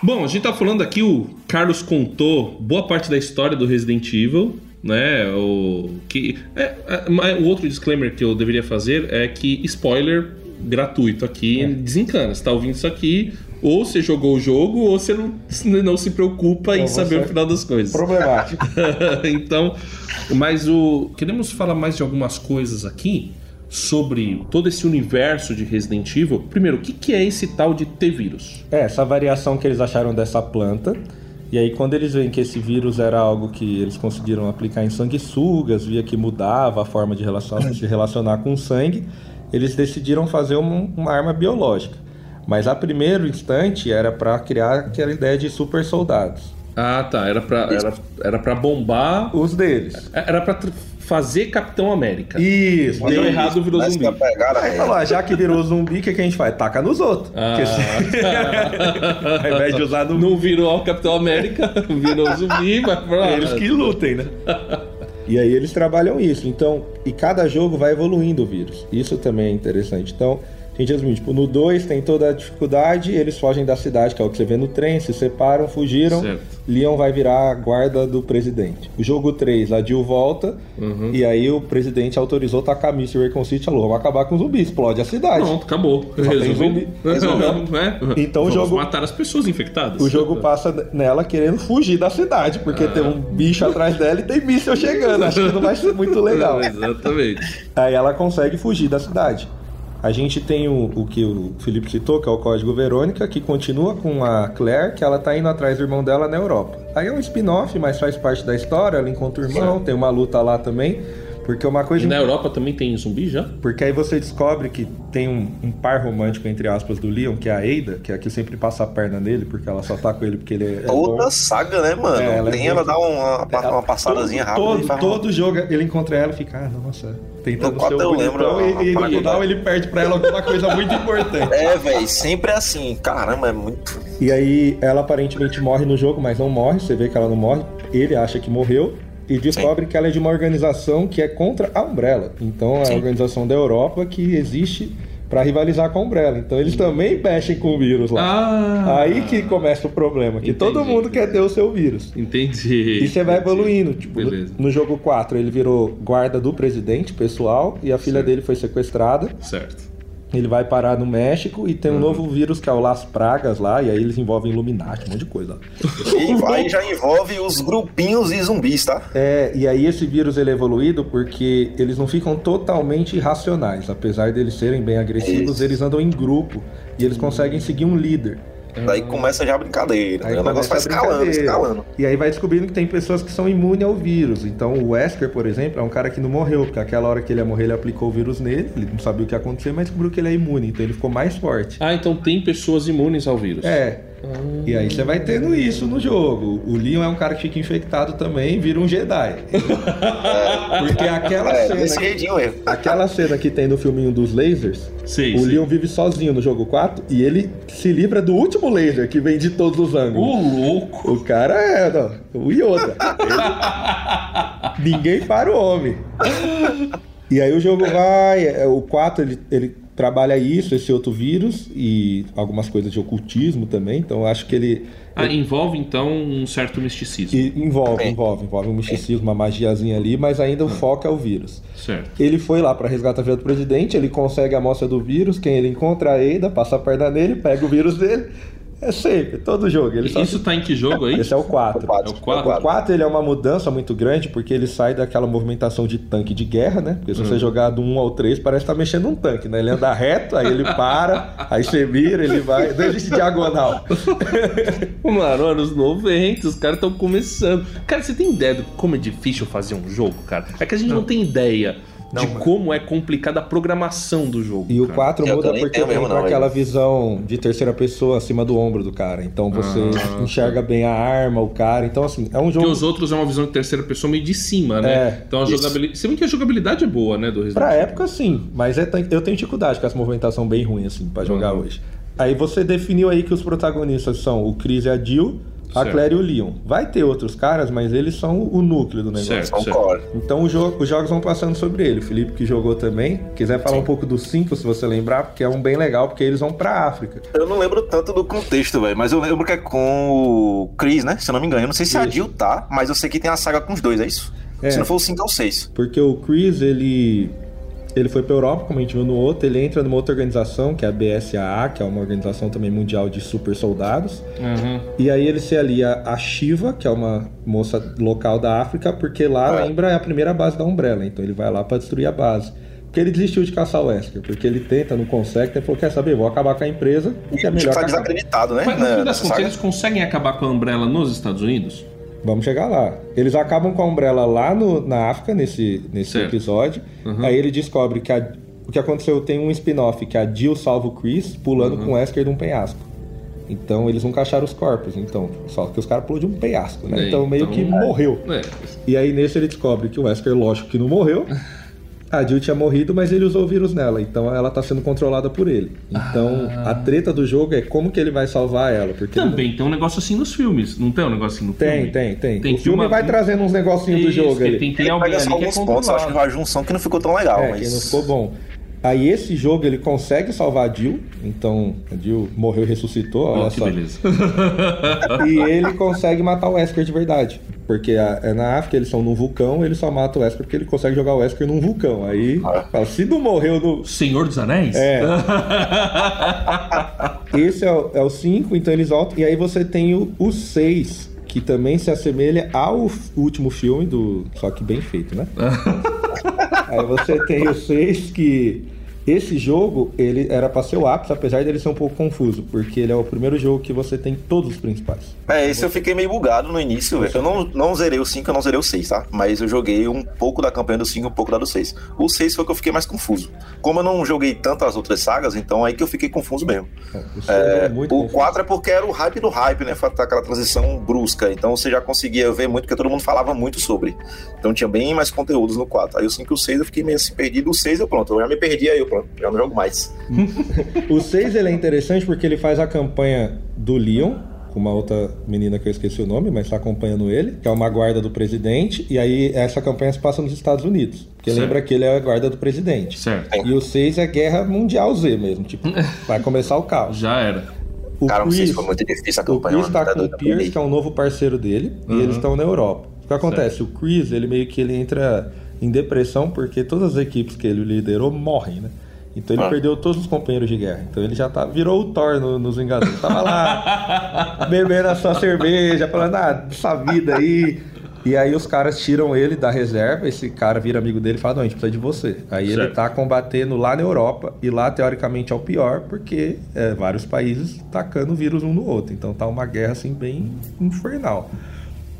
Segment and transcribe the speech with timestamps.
[0.00, 4.06] Bom, a gente tá falando aqui, o Carlos contou boa parte da história do Resident
[4.12, 5.28] Evil, né?
[5.30, 11.24] O, que, é, é, o outro disclaimer que eu deveria fazer é que spoiler gratuito
[11.24, 12.34] aqui desencana.
[12.34, 15.34] Você tá ouvindo isso aqui, ou você jogou o jogo, ou você não,
[15.82, 17.92] não se preocupa em saber o final das coisas.
[17.92, 18.66] Problemático.
[19.24, 19.74] então,
[20.34, 23.32] mas o queremos falar mais de algumas coisas aqui
[23.68, 26.40] sobre todo esse universo de Resident Evil.
[26.48, 28.64] Primeiro, o que, que é esse tal de T-vírus?
[28.70, 30.96] É, essa variação que eles acharam dessa planta.
[31.50, 34.90] E aí, quando eles veem que esse vírus era algo que eles conseguiram aplicar em
[34.90, 39.08] sanguessugas, via que mudava a forma de relacion- se relacionar com o sangue,
[39.52, 41.96] eles decidiram fazer uma, uma arma biológica.
[42.46, 46.42] Mas a primeiro instante era para criar aquela ideia de super soldados.
[46.76, 47.26] Ah, tá.
[47.26, 49.34] Era pra, era, era pra bombar.
[49.36, 50.10] Os deles.
[50.12, 50.58] Era pra
[51.08, 52.38] fazer Capitão América.
[52.40, 54.12] Isso, Deu errado, virou zumbi.
[54.12, 56.54] pegada, Aí falou, ah, já que virou zumbi, o que, que a gente faz?
[56.54, 57.32] Taca nos outros.
[57.34, 57.56] Ah.
[57.56, 58.26] Porque se-
[59.48, 63.32] Ao invés de usar no Não virou o Capitão América, virou zumbi, mas pra...
[63.32, 64.26] Eles que lutem, né?
[65.26, 66.46] e aí eles trabalham isso.
[66.46, 68.86] Então, e cada jogo vai evoluindo o vírus.
[68.92, 70.12] Isso também é interessante.
[70.14, 70.40] Então,
[70.82, 74.24] gente resume, tipo, no 2 tem toda a dificuldade, eles fogem da cidade, que é
[74.24, 76.20] o que você vê no trem, se separam, fugiram.
[76.22, 76.58] Certo.
[76.68, 78.90] Leon vai virar a guarda do presidente.
[78.98, 81.10] O jogo 3, a Jill volta, Uhum.
[81.14, 84.68] e aí o presidente autorizou tacar míssil Recon City, falou, vamos acabar com os zumbis,
[84.68, 85.44] explode a cidade.
[85.44, 86.04] Pronto, acabou.
[86.16, 86.54] Resolvi.
[86.54, 86.88] zumbi.
[87.02, 87.98] Resolvemos, né?
[88.16, 90.00] Então o Vamos jogo- matar as pessoas infectadas.
[90.02, 94.22] O jogo passa nela querendo fugir da cidade, porque tem um bicho atrás dela e
[94.22, 95.24] tem míssil chegando.
[95.24, 96.60] Acho que não vai ser muito legal.
[96.62, 97.68] Exatamente.
[97.74, 99.48] Aí ela consegue fugir da cidade.
[100.02, 103.40] A gente tem o, o que o Felipe citou, que é o Código Verônica, que
[103.40, 106.78] continua com a Claire, que ela tá indo atrás do irmão dela na Europa.
[106.94, 110.08] Aí é um spin-off, mas faz parte da história, ela encontra o irmão, tem uma
[110.10, 111.00] luta lá também.
[111.44, 112.06] Porque uma E coisa.
[112.06, 113.42] na Europa também tem zumbi já?
[113.62, 117.48] Porque aí você descobre que tem um, um par romântico, entre aspas, do Leon, que
[117.48, 119.96] é a Ada, que é a que sempre passa a perna nele, porque ela só
[119.96, 120.76] tá com ele porque ele é.
[120.84, 121.04] é bom.
[121.16, 122.20] Toda saga, né, mano?
[122.20, 124.84] É, ela é Nem muito- ela dá uma, uma, uma passadazinha todo, rápida.
[124.94, 127.18] e Todo, todo jogo ele encontra ela e fica, ah, nossa,
[127.56, 130.02] tentando No ser o eu lembro bonitão a- e, e no final ele perde pra
[130.02, 131.54] ela alguma coisa muito importante.
[131.54, 132.96] É, velho, sempre é assim.
[133.02, 133.98] Caramba, é muito.
[134.20, 137.36] E aí ela aparentemente morre no jogo, mas não morre, você vê que ela não
[137.36, 137.62] morre.
[137.92, 138.94] Ele acha que morreu
[139.28, 142.32] e descobre que ela é de uma organização que é contra a Umbrella.
[142.40, 142.94] Então é a Sim.
[142.96, 144.94] organização da Europa que existe
[145.28, 146.38] pra rivalizar com a Umbrella.
[146.38, 148.22] Então eles também mexem com o vírus lá.
[148.22, 149.00] Ah!
[149.02, 150.94] Aí que começa o problema, que todo Entendi.
[150.94, 152.12] mundo quer ter o seu vírus.
[152.16, 153.00] Entendi.
[153.02, 153.50] E você vai Entendi.
[153.50, 153.94] evoluindo.
[153.94, 154.54] Tipo, no, Beleza.
[154.58, 158.26] no jogo 4 ele virou guarda do presidente pessoal e a filha Certo.
[158.26, 159.28] dele foi sequestrada.
[159.40, 159.87] Certo.
[160.32, 161.76] Ele vai parar no México e Uhum.
[161.78, 165.06] tem um novo vírus que é o Las Pragas lá, e aí eles envolvem Illuminati,
[165.06, 165.58] um monte de coisa.
[166.18, 169.10] E vai já envolve os grupinhos de zumbis, tá?
[169.14, 173.88] É, e aí esse vírus ele é evoluído porque eles não ficam totalmente irracionais.
[173.88, 175.64] Apesar deles serem bem agressivos, Isso.
[175.64, 176.62] eles andam em grupo
[176.98, 178.38] e eles conseguem seguir um líder.
[178.86, 180.26] Daí começa já a brincadeira.
[180.26, 180.40] Aí né?
[180.40, 181.84] O negócio vai escalando, escalando.
[181.98, 184.44] E aí vai descobrindo que tem pessoas que são imunes ao vírus.
[184.44, 187.32] Então o Wesker, por exemplo, é um cara que não morreu, porque aquela hora que
[187.32, 189.72] ele ia morrer, ele aplicou o vírus nele, ele não sabia o que ia acontecer,
[189.72, 191.76] mas descobriu que ele é imune, então ele ficou mais forte.
[191.80, 193.64] Ah, então tem pessoas imunes ao vírus.
[193.64, 194.07] É.
[194.66, 196.60] E aí você vai tendo isso no jogo.
[196.66, 199.36] O Leon é um cara que fica infectado também, vira um Jedi.
[200.80, 201.86] Porque aquela É, cena.
[201.86, 202.54] jeitinho mesmo.
[202.66, 205.48] Aquela cena que tem no filminho dos lasers, Sei, o sei.
[205.48, 209.38] Leon vive sozinho no jogo 4 e ele se livra do último laser que vem
[209.38, 210.28] de todos os ângulos.
[210.28, 211.12] Ô, louco!
[211.12, 212.96] O cara é não, o Yoda.
[214.80, 215.96] Ele- Ninguém para o homem.
[217.30, 221.68] E aí o jogo vai, é, o 4 ele, ele trabalha isso, esse outro vírus
[221.74, 224.86] e algumas coisas de ocultismo também, então eu acho que ele,
[225.16, 227.36] Ah, envolve então um certo misticismo.
[227.36, 228.08] e envolve, É.
[228.08, 231.60] envolve, envolve um misticismo, uma magiazinha ali, mas ainda o foco é o vírus.
[231.74, 232.10] Certo.
[232.22, 235.36] Ele foi lá pra resgatar a filha do presidente, ele consegue a amostra do vírus,
[235.40, 238.26] quem ele encontra a Ada, passa a perna nele, pega o vírus dele
[238.80, 239.96] É sempre, todo jogo.
[239.96, 240.22] Ele só...
[240.22, 241.18] Isso tá em que jogo aí?
[241.18, 241.82] Esse é o 4.
[241.82, 242.12] O quatro.
[242.12, 242.50] É o quatro?
[242.58, 246.32] O 4 ele é uma mudança muito grande porque ele sai daquela movimentação de tanque
[246.32, 246.94] de guerra, né?
[246.94, 247.24] Porque se Hum.
[247.24, 249.58] você jogar do 1 ao 3, parece que tá mexendo um tanque, né?
[249.58, 252.72] Ele anda reto, aí ele para, aí você mira, ele vai.
[252.72, 253.84] Não existe diagonal.
[255.02, 257.66] Mano, anos 90, os caras estão começando.
[257.86, 260.46] Cara, você tem ideia de como é difícil fazer um jogo, cara?
[260.60, 261.76] É que a gente não, tem ideia
[262.12, 264.66] Não, de mas- como é complicada a programação do jogo.
[264.68, 264.94] E o cara.
[264.94, 268.56] 4 Eu muda também porque tem não, aquela eu- visão de terceira pessoa acima do
[268.58, 269.22] ombro do cara.
[269.22, 271.84] Então você Ah, enxerga bem a arma, o cara.
[271.84, 272.60] Então, assim, é um jogo.
[272.60, 274.90] Porque os outros é uma visão de terceira pessoa meio de cima, né?
[274.92, 275.56] É, então a isso.
[275.58, 275.98] jogabilidade.
[275.98, 277.30] Se bem que a jogabilidade é boa, né?
[277.30, 277.82] Do Resident Pra Evil.
[277.82, 281.52] época, sim, mas é eu tenho dificuldade com essa movimentação bem ruim, assim, pra jogar
[281.52, 281.60] Uhum.
[281.60, 281.80] hoje.
[282.18, 285.40] Aí você definiu aí que os protagonistas são o Chris e a Jill,
[285.74, 285.92] a Certo.
[285.92, 286.52] Claire e o Leon.
[286.64, 289.26] Vai ter outros caras, mas eles são o núcleo do negócio.
[289.34, 289.62] Certo.
[289.62, 290.02] São core.
[290.14, 292.00] Então o jogo- os jogos vão passando sobre ele.
[292.00, 293.20] O Felipe que jogou também.
[293.36, 296.24] Quiser falar um pouco dos 5, se você lembrar, porque é um bem legal, porque
[296.24, 297.20] eles vão pra África.
[297.34, 301.04] Eu não lembro tanto do contexto, velho, mas eu lembro que é com o Chris,
[301.04, 301.16] né?
[301.18, 301.62] Se eu não me engano.
[301.62, 302.12] Eu não sei se a Isso.
[302.12, 304.32] Jill tá, mas eu sei que tem a saga com os dois, é isso?
[304.62, 304.70] É.
[304.70, 305.70] Se não for o 5 ou 6.
[305.74, 307.30] Porque o Chris, ele.
[307.96, 310.74] Ele foi pra Europa, como a gente viu no outro, ele entra numa outra organização,
[310.74, 314.22] que é a BSAA, que é uma organização também mundial de super soldados.
[314.38, 314.80] Uhum.
[314.98, 319.26] E aí ele se alia a Shiva, que é uma moça local da África, porque
[319.26, 319.64] lá É.
[319.64, 322.52] lembra é a primeira base da Umbrella, então ele vai lá pra destruir a base.
[322.84, 325.78] Porque ele desistiu de caçar o Wesker, porque ele tenta, não consegue, então ele falou,
[325.78, 328.62] quer saber, vou acabar com a empresa, que é melhor Tipo, tá desacreditado, né?
[328.64, 331.84] Mas no fim das nessa contas, eles conseguem acabar com a Umbrella nos Estados Unidos?
[332.24, 332.94] Vamos chegar lá.
[333.16, 336.26] Eles acabam com a Umbrella lá no- na África, nesse, nesse Certo.
[336.34, 336.82] episódio.
[337.06, 337.24] Uhum.
[337.24, 338.32] Aí ele descobre que a-
[338.66, 341.84] o que aconteceu tem um spin-off que a Jill salva o Chris pulando Uhum.
[341.84, 342.78] com o Wesker de um penhasco.
[343.48, 345.30] Então eles nunca acharam os corpos, então.
[345.46, 347.04] Só que os caras pulou de um penhasco, né?
[347.04, 348.18] É, Então meio então- que morreu.
[348.28, 348.42] É.
[348.86, 351.24] E aí nesse ele descobre que o Wesker, lógico que não morreu.
[352.10, 355.28] A Jill tinha morrido, mas ele usou o vírus nela, então ela tá sendo controlada
[355.28, 355.72] por ele.
[355.90, 356.70] Então Ah.
[356.70, 359.68] a treta do jogo é como que ele vai salvar ela, porque Também tem um
[359.68, 360.78] negócio assim nos filmes.
[360.78, 361.90] Não tem um negócio assim no Tem, filme?
[361.92, 362.40] tem, tem.
[362.40, 364.58] Tem o filme uma- vai trazendo uns negocinhos do jogo que ali.
[364.58, 366.18] Tem, tem Ele alguém pega só é alguns pontos, eu acho que controlado.
[366.18, 367.60] uma junção que não ficou tão legal, É, mas...
[367.60, 368.34] que não ficou bom.
[368.82, 373.42] Aí esse jogo ele consegue salvar a Jill, então a Jill morreu e ressuscitou, olha
[373.44, 373.64] Ó, que só.
[373.64, 373.98] beleza.
[375.26, 377.40] E ele consegue matar o Wesker de verdade.
[377.66, 380.56] Porque a- é na África, eles são num vulcão, ele só mata o Wesker porque
[380.56, 382.06] ele consegue jogar o Wesker num vulcão.
[382.06, 382.40] Aí,
[382.72, 382.84] Ah.
[382.86, 383.84] se não morreu no.
[383.84, 384.74] Senhor dos Anéis?
[384.74, 385.02] É.
[387.34, 389.18] Esse é o 5, então eles voltam.
[389.18, 394.50] E aí você tem o 6, que também se assemelha ao último filme, do só
[394.50, 395.28] que bem feito, né?
[396.66, 398.64] aí você tem o 6 que.
[399.08, 402.78] Esse jogo, ele era pra ser o ápice, apesar dele ser um pouco confuso, porque
[402.78, 405.16] ele é o primeiro jogo que você tem todos os principais.
[405.26, 407.12] É, esse eu fiquei meio bugado no início, velho.
[407.14, 409.06] Eu não, não zerei o 5, eu não zerei o 6, tá?
[409.10, 411.74] Mas eu joguei um pouco da campanha do 5 e um pouco da do 6.
[411.98, 413.30] O 6 foi que eu fiquei mais confuso.
[413.62, 416.68] Como eu não joguei tanto as outras sagas, então aí que eu fiquei confuso mesmo.
[417.26, 418.14] É, é muito o confuso.
[418.14, 419.74] 4 é porque era o hype do hype, né?
[419.74, 421.32] Foi aquela transição brusca.
[421.32, 423.96] Então você já conseguia ver muito, porque todo mundo falava muito sobre.
[424.38, 425.98] Então tinha bem mais conteúdos no 4.
[425.98, 427.48] Aí o 5 e o 6 eu fiquei meio assim perdido.
[427.48, 428.97] O 6 eu pronto, eu já me perdi aí, eu pronto.
[429.20, 429.94] Já não jogo mais.
[430.88, 434.14] O 6 ele é interessante porque ele faz a campanha do Leon,
[434.52, 437.50] com uma outra menina que eu esqueci o nome, mas tá acompanhando ele, que é
[437.50, 441.06] uma guarda do presidente, e aí essa campanha se passa nos Estados Unidos.
[441.16, 441.42] Porque Certo.
[441.42, 442.98] lembra que ele é a guarda do presidente.
[442.98, 443.46] Certo.
[443.46, 445.68] E o 6 é Guerra Mundial Z mesmo, tipo,
[446.08, 446.96] vai começar o caos.
[446.96, 447.58] Já era.
[448.00, 449.40] O Cara, não sei Chris, se foi muito difícil a o.
[449.40, 449.72] Chris mano.
[449.72, 452.00] tá com o Pierce, que é um novo parceiro dele, e Uhum.
[452.00, 452.88] eles estão na Europa.
[453.04, 453.62] O que acontece?
[453.62, 457.64] O Chris, ele meio que ele entra em depressão porque todas as equipes que ele
[457.64, 458.70] liderou morrem, né?
[459.18, 459.48] Então ele Ah.
[459.48, 460.86] perdeu todos os companheiros de guerra.
[460.90, 463.00] Então ele já tá, virou o Thor no- nos Vingadores.
[463.00, 467.60] Tava lá, bebendo a sua cerveja, falando, ah, essa vida aí.
[468.06, 471.34] E aí os caras tiram ele da reserva, esse cara vira amigo dele e fala,
[471.34, 472.16] não, a gente precisa de você.
[472.30, 472.74] Aí ele Certo.
[472.74, 477.60] tá combatendo lá na Europa, e lá teoricamente é o pior, porque é, vários países
[477.70, 478.94] tacando vírus um no outro.
[478.94, 481.28] Então tá uma guerra assim bem infernal.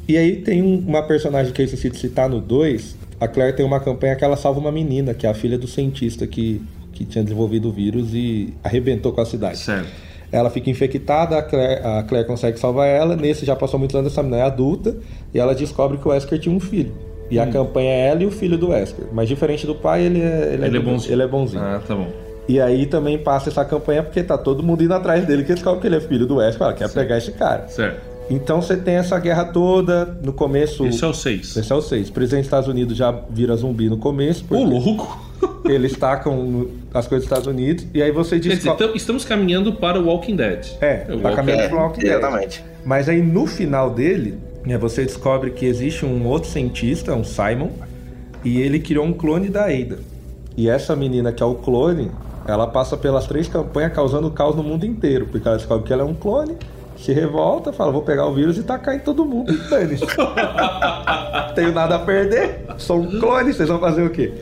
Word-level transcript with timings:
E 0.09 0.17
aí 0.17 0.37
tem 0.37 0.63
um- 0.63 0.79
uma 0.87 1.03
personagem 1.03 1.53
que 1.53 1.61
eu 1.61 1.67
esqueci 1.67 1.91
de 1.91 1.99
citar 1.99 2.29
no 2.31 2.41
2. 2.41 2.97
A 3.21 3.27
Claire 3.29 3.55
tem 3.55 3.67
uma 3.67 3.81
campanha 3.81 4.15
que 4.17 4.25
ela 4.25 4.37
salva 4.37 4.61
uma 4.61 4.73
menina, 4.73 5.13
que 5.13 5.27
é 5.27 5.31
a 5.31 5.35
filha 5.35 5.59
do 5.59 5.67
cientista 5.67 6.27
que, 6.27 6.63
que 6.99 7.05
tinha 7.05 7.23
desenvolvido 7.23 7.69
o 7.69 7.73
vírus 7.73 8.13
e 8.13 8.55
arrebentou 8.65 9.13
com 9.13 9.21
a 9.21 9.25
cidade. 9.25 9.59
Certo. 9.59 9.89
Ela 10.31 10.51
fica 10.51 10.69
infectada, 10.69 11.39
a 11.39 11.43
Claire, 11.43 11.81
a 11.83 12.03
Claire 12.03 12.27
consegue 12.27 12.59
salvar 12.59 12.87
ela. 12.89 13.17
Nesse 13.17 13.47
já 13.47 13.57
passou 13.57 13.79
muitos 13.79 13.97
anos, 13.97 14.13
essa 14.13 14.23
menina 14.23 14.43
é 14.43 14.47
adulta. 14.47 14.97
E 15.33 15.39
ela 15.39 15.55
descobre 15.55 15.97
que 15.97 16.07
o 16.07 16.11
Wesker 16.11 16.39
tinha 16.39 16.55
um 16.55 16.61
filho. 16.61 16.93
E 17.31 17.39
a 17.39 17.47
campanha 17.47 17.91
é 17.91 18.09
ela 18.09 18.23
e 18.23 18.27
o 18.27 18.31
filho 18.31 18.59
do 18.59 18.71
Wesker. 18.71 19.07
Mas 19.13 19.29
diferente 19.29 19.67
do 19.67 19.75
pai, 19.75 20.03
ele 20.03 20.21
é, 20.21 20.55
Ele 20.55 20.77
é 20.77 20.81
bonzinho. 20.81 21.13
Ele 21.13 21.23
é 21.23 21.27
bonzinho. 21.27 21.63
Ah, 21.63 21.81
tá 21.87 21.95
bom. 21.95 22.09
E 22.49 22.61
aí 22.61 22.87
também 22.87 23.19
passa 23.19 23.51
essa 23.51 23.65
campanha 23.65 24.03
porque 24.03 24.23
tá 24.23 24.37
todo 24.37 24.63
mundo 24.63 24.83
indo 24.83 24.95
atrás 24.95 25.27
dele, 25.27 25.45
que 25.45 25.53
descobre 25.53 25.81
que 25.81 25.87
ele 25.87 25.97
é 25.97 26.01
filho 26.01 26.27
do 26.27 26.37
Wesker. 26.37 26.63
Ela 26.63 26.75
quer 26.75 26.91
pegar 26.93 27.19
esse 27.19 27.33
cara. 27.33 27.69
Certo. 27.69 28.01
Então 28.31 28.61
você 28.61 28.77
tem 28.77 28.97
essa 28.97 29.19
guerra 29.19 29.45
toda. 29.47 30.05
No 30.23 30.33
começo. 30.33 30.85
Esse 30.87 31.05
é 31.05 31.07
o 31.07 31.15
6. 31.15 31.57
Esse 31.57 31.73
é 31.73 31.77
o 31.77 31.81
6. 31.81 32.09
O 32.09 32.13
presidente 32.13 32.41
dos 32.41 32.47
Estados 32.47 32.69
Unidos 32.69 32.97
já 32.97 33.11
vira 33.31 33.57
zumbi 33.57 33.89
no 33.89 33.97
começo. 33.97 34.45
Porque 34.45 34.65
louco! 34.65 35.28
Eles 35.65 35.97
tacam 35.97 36.67
as 36.95 37.07
coisas 37.07 37.27
dos 37.29 37.39
Estados 37.39 37.47
Unidos. 37.47 37.87
E 37.95 38.03
aí 38.03 38.11
você 38.11 38.37
Quer 38.37 38.41
dizer, 38.49 38.55
descobre. 38.57 38.87
tam- 38.89 38.97
estamos 38.97 39.25
caminhando 39.25 39.73
para 39.75 40.01
o 40.01 40.07
Walking 40.07 40.37
Dead. 40.37 40.67
É, 40.81 41.05
o 41.09 41.19
tá 41.19 41.29
Walking 41.29 41.37
caminhando 41.37 41.63
É, 41.63 41.69
pro 41.69 41.79
Walking 41.79 42.01
Dead. 42.01 42.11
exatamente. 42.19 42.65
Mas 42.85 43.09
aí 43.09 43.21
no 43.23 43.47
final 43.47 43.91
dele, 43.91 44.39
né, 44.65 44.77
você 44.79 45.05
descobre 45.05 45.51
que 45.51 45.67
existe 45.67 46.05
um 46.07 46.27
outro 46.27 46.49
cientista, 46.51 47.15
um 47.15 47.25
Simon, 47.25 47.71
e 48.45 48.61
ele 48.61 48.79
criou 48.81 49.05
um 49.05 49.13
clone 49.13 49.49
da 49.49 49.65
Ada. 49.65 49.99
E 50.57 50.69
essa 50.69 50.97
menina 50.97 51.33
que 51.33 51.43
é 51.43 51.47
o 51.47 51.55
clone, 51.55 52.11
ela 52.47 52.67
passa 52.67 52.97
pelas 52.97 53.27
três 53.27 53.47
campanhas 53.49 53.93
causando 53.93 54.31
caos 54.31 54.57
no 54.57 54.63
mundo 54.63 54.85
inteiro, 54.87 55.27
porque 55.31 55.47
ela 55.47 55.57
descobre 55.57 55.87
que 55.87 55.93
ela 55.93 56.03
é 56.03 56.07
um 56.07 56.15
clone, 56.15 56.57
se 56.97 57.13
revolta, 57.13 57.73
fala, 57.73 57.93
vou 57.93 58.03
pegar 58.03 58.27
o 58.27 58.35
vírus 58.35 58.57
e 58.59 58.63
tacar 58.65 58.95
em 58.97 58.99
todo 58.99 59.25
mundo 59.25 59.53
e 59.53 59.57
dane-se. 59.71 60.05
Tenho 61.55 61.73
nada 61.73 61.97
a 61.97 61.99
perder, 62.01 62.61
sou 62.77 63.01
um 63.01 63.19
clone, 63.21 63.53
vocês 63.53 63.69
vão 63.69 63.79
fazer 63.79 64.03
o 64.03 64.11
quê? 64.11 64.33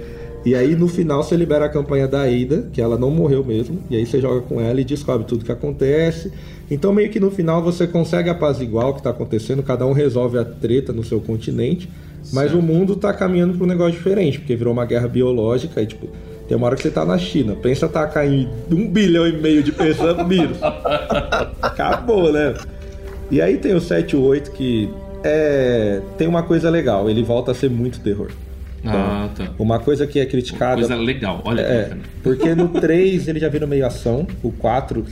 E 0.47 0.55
aí 0.55 0.77
no 0.77 0.87
final 0.87 1.25
você 1.25 1.35
libera 1.35 1.65
a 1.65 1.69
campanha 1.69 2.07
da 2.07 2.23
Ada, 2.23 2.69
que 2.73 2.81
ela 2.81 2.97
não 2.97 3.11
morreu 3.11 3.45
mesmo, 3.45 3.81
e 3.91 3.97
aí 3.97 4.07
você 4.07 4.21
joga 4.21 4.43
com 4.43 4.61
ela 4.61 4.81
e 4.81 4.85
descobre 4.85 5.27
tudo 5.27 5.45
que 5.45 5.51
acontece. 5.51 6.31
Então 6.71 6.93
meio 6.93 7.11
que 7.11 7.19
no 7.19 7.33
final 7.33 7.61
você 7.61 7.85
consegue 7.85 8.31
apaziguar 8.31 8.91
o 8.91 8.95
que 8.95 9.03
tá 9.03 9.11
acontecendo, 9.11 9.61
cada 9.61 9.85
um 9.85 9.91
resolve 9.91 10.39
a 10.39 10.45
treta 10.45 10.93
no 10.93 11.03
seu 11.03 11.21
continente, 11.21 11.91
mas 12.33 12.55
o 12.55 12.63
mundo 12.63 12.95
tá 12.95 13.13
caminhando 13.13 13.55
para 13.55 13.65
um 13.65 13.67
negócio 13.67 13.95
diferente, 13.95 14.39
porque 14.39 14.55
virou 14.55 14.73
uma 14.73 14.87
guerra 14.87 15.09
biológica 15.09 15.83
e 15.83 15.87
tipo, 15.87 16.09
tem 16.47 16.57
uma 16.57 16.69
hora 16.69 16.77
que 16.77 16.83
você 16.83 16.91
tá 16.93 17.05
na 17.05 17.19
China, 17.19 17.57
pensa 17.57 17.89
tacar 17.89 18.25
em 18.25 18.49
um 18.71 18.89
bilhão 18.89 19.27
e 19.27 19.33
meio 19.33 19.65
de 19.65 19.73
pessoas 19.73 20.17
vírus. 20.29 20.59
Acabou, 21.61 22.33
né? 22.33 22.55
E 23.33 23.43
aí 23.43 23.59
tem 23.59 23.75
o 23.75 23.81
7 23.81 24.13
e 24.13 24.17
o 24.17 24.23
8 24.23 24.53
que 24.53 24.89
é, 25.25 26.01
tem 26.17 26.29
uma 26.29 26.45
coisa 26.45 26.71
legal, 26.71 27.11
ele 27.11 27.25
volta 27.25 27.51
a 27.51 27.55
ser 27.55 27.69
muito 27.69 27.99
terror. 27.99 28.29
Ah, 28.93 29.28
tá. 29.34 29.51
Uma 29.59 29.78
coisa 29.78 30.07
que 30.07 30.18
é 30.18 30.26
criticada. 30.26 30.76
Coisa 30.76 30.95
legal, 30.97 31.41
olha 31.45 31.61
É, 31.61 31.82
bacana. 31.82 32.01
porque 32.22 32.55
no 32.55 32.68
3 32.68 33.28
ele 33.28 33.39
já 33.41 33.49
vira 33.49 33.66
meio 33.66 33.87
ação, 33.87 34.26
o 34.43 34.51
4 34.53 35.05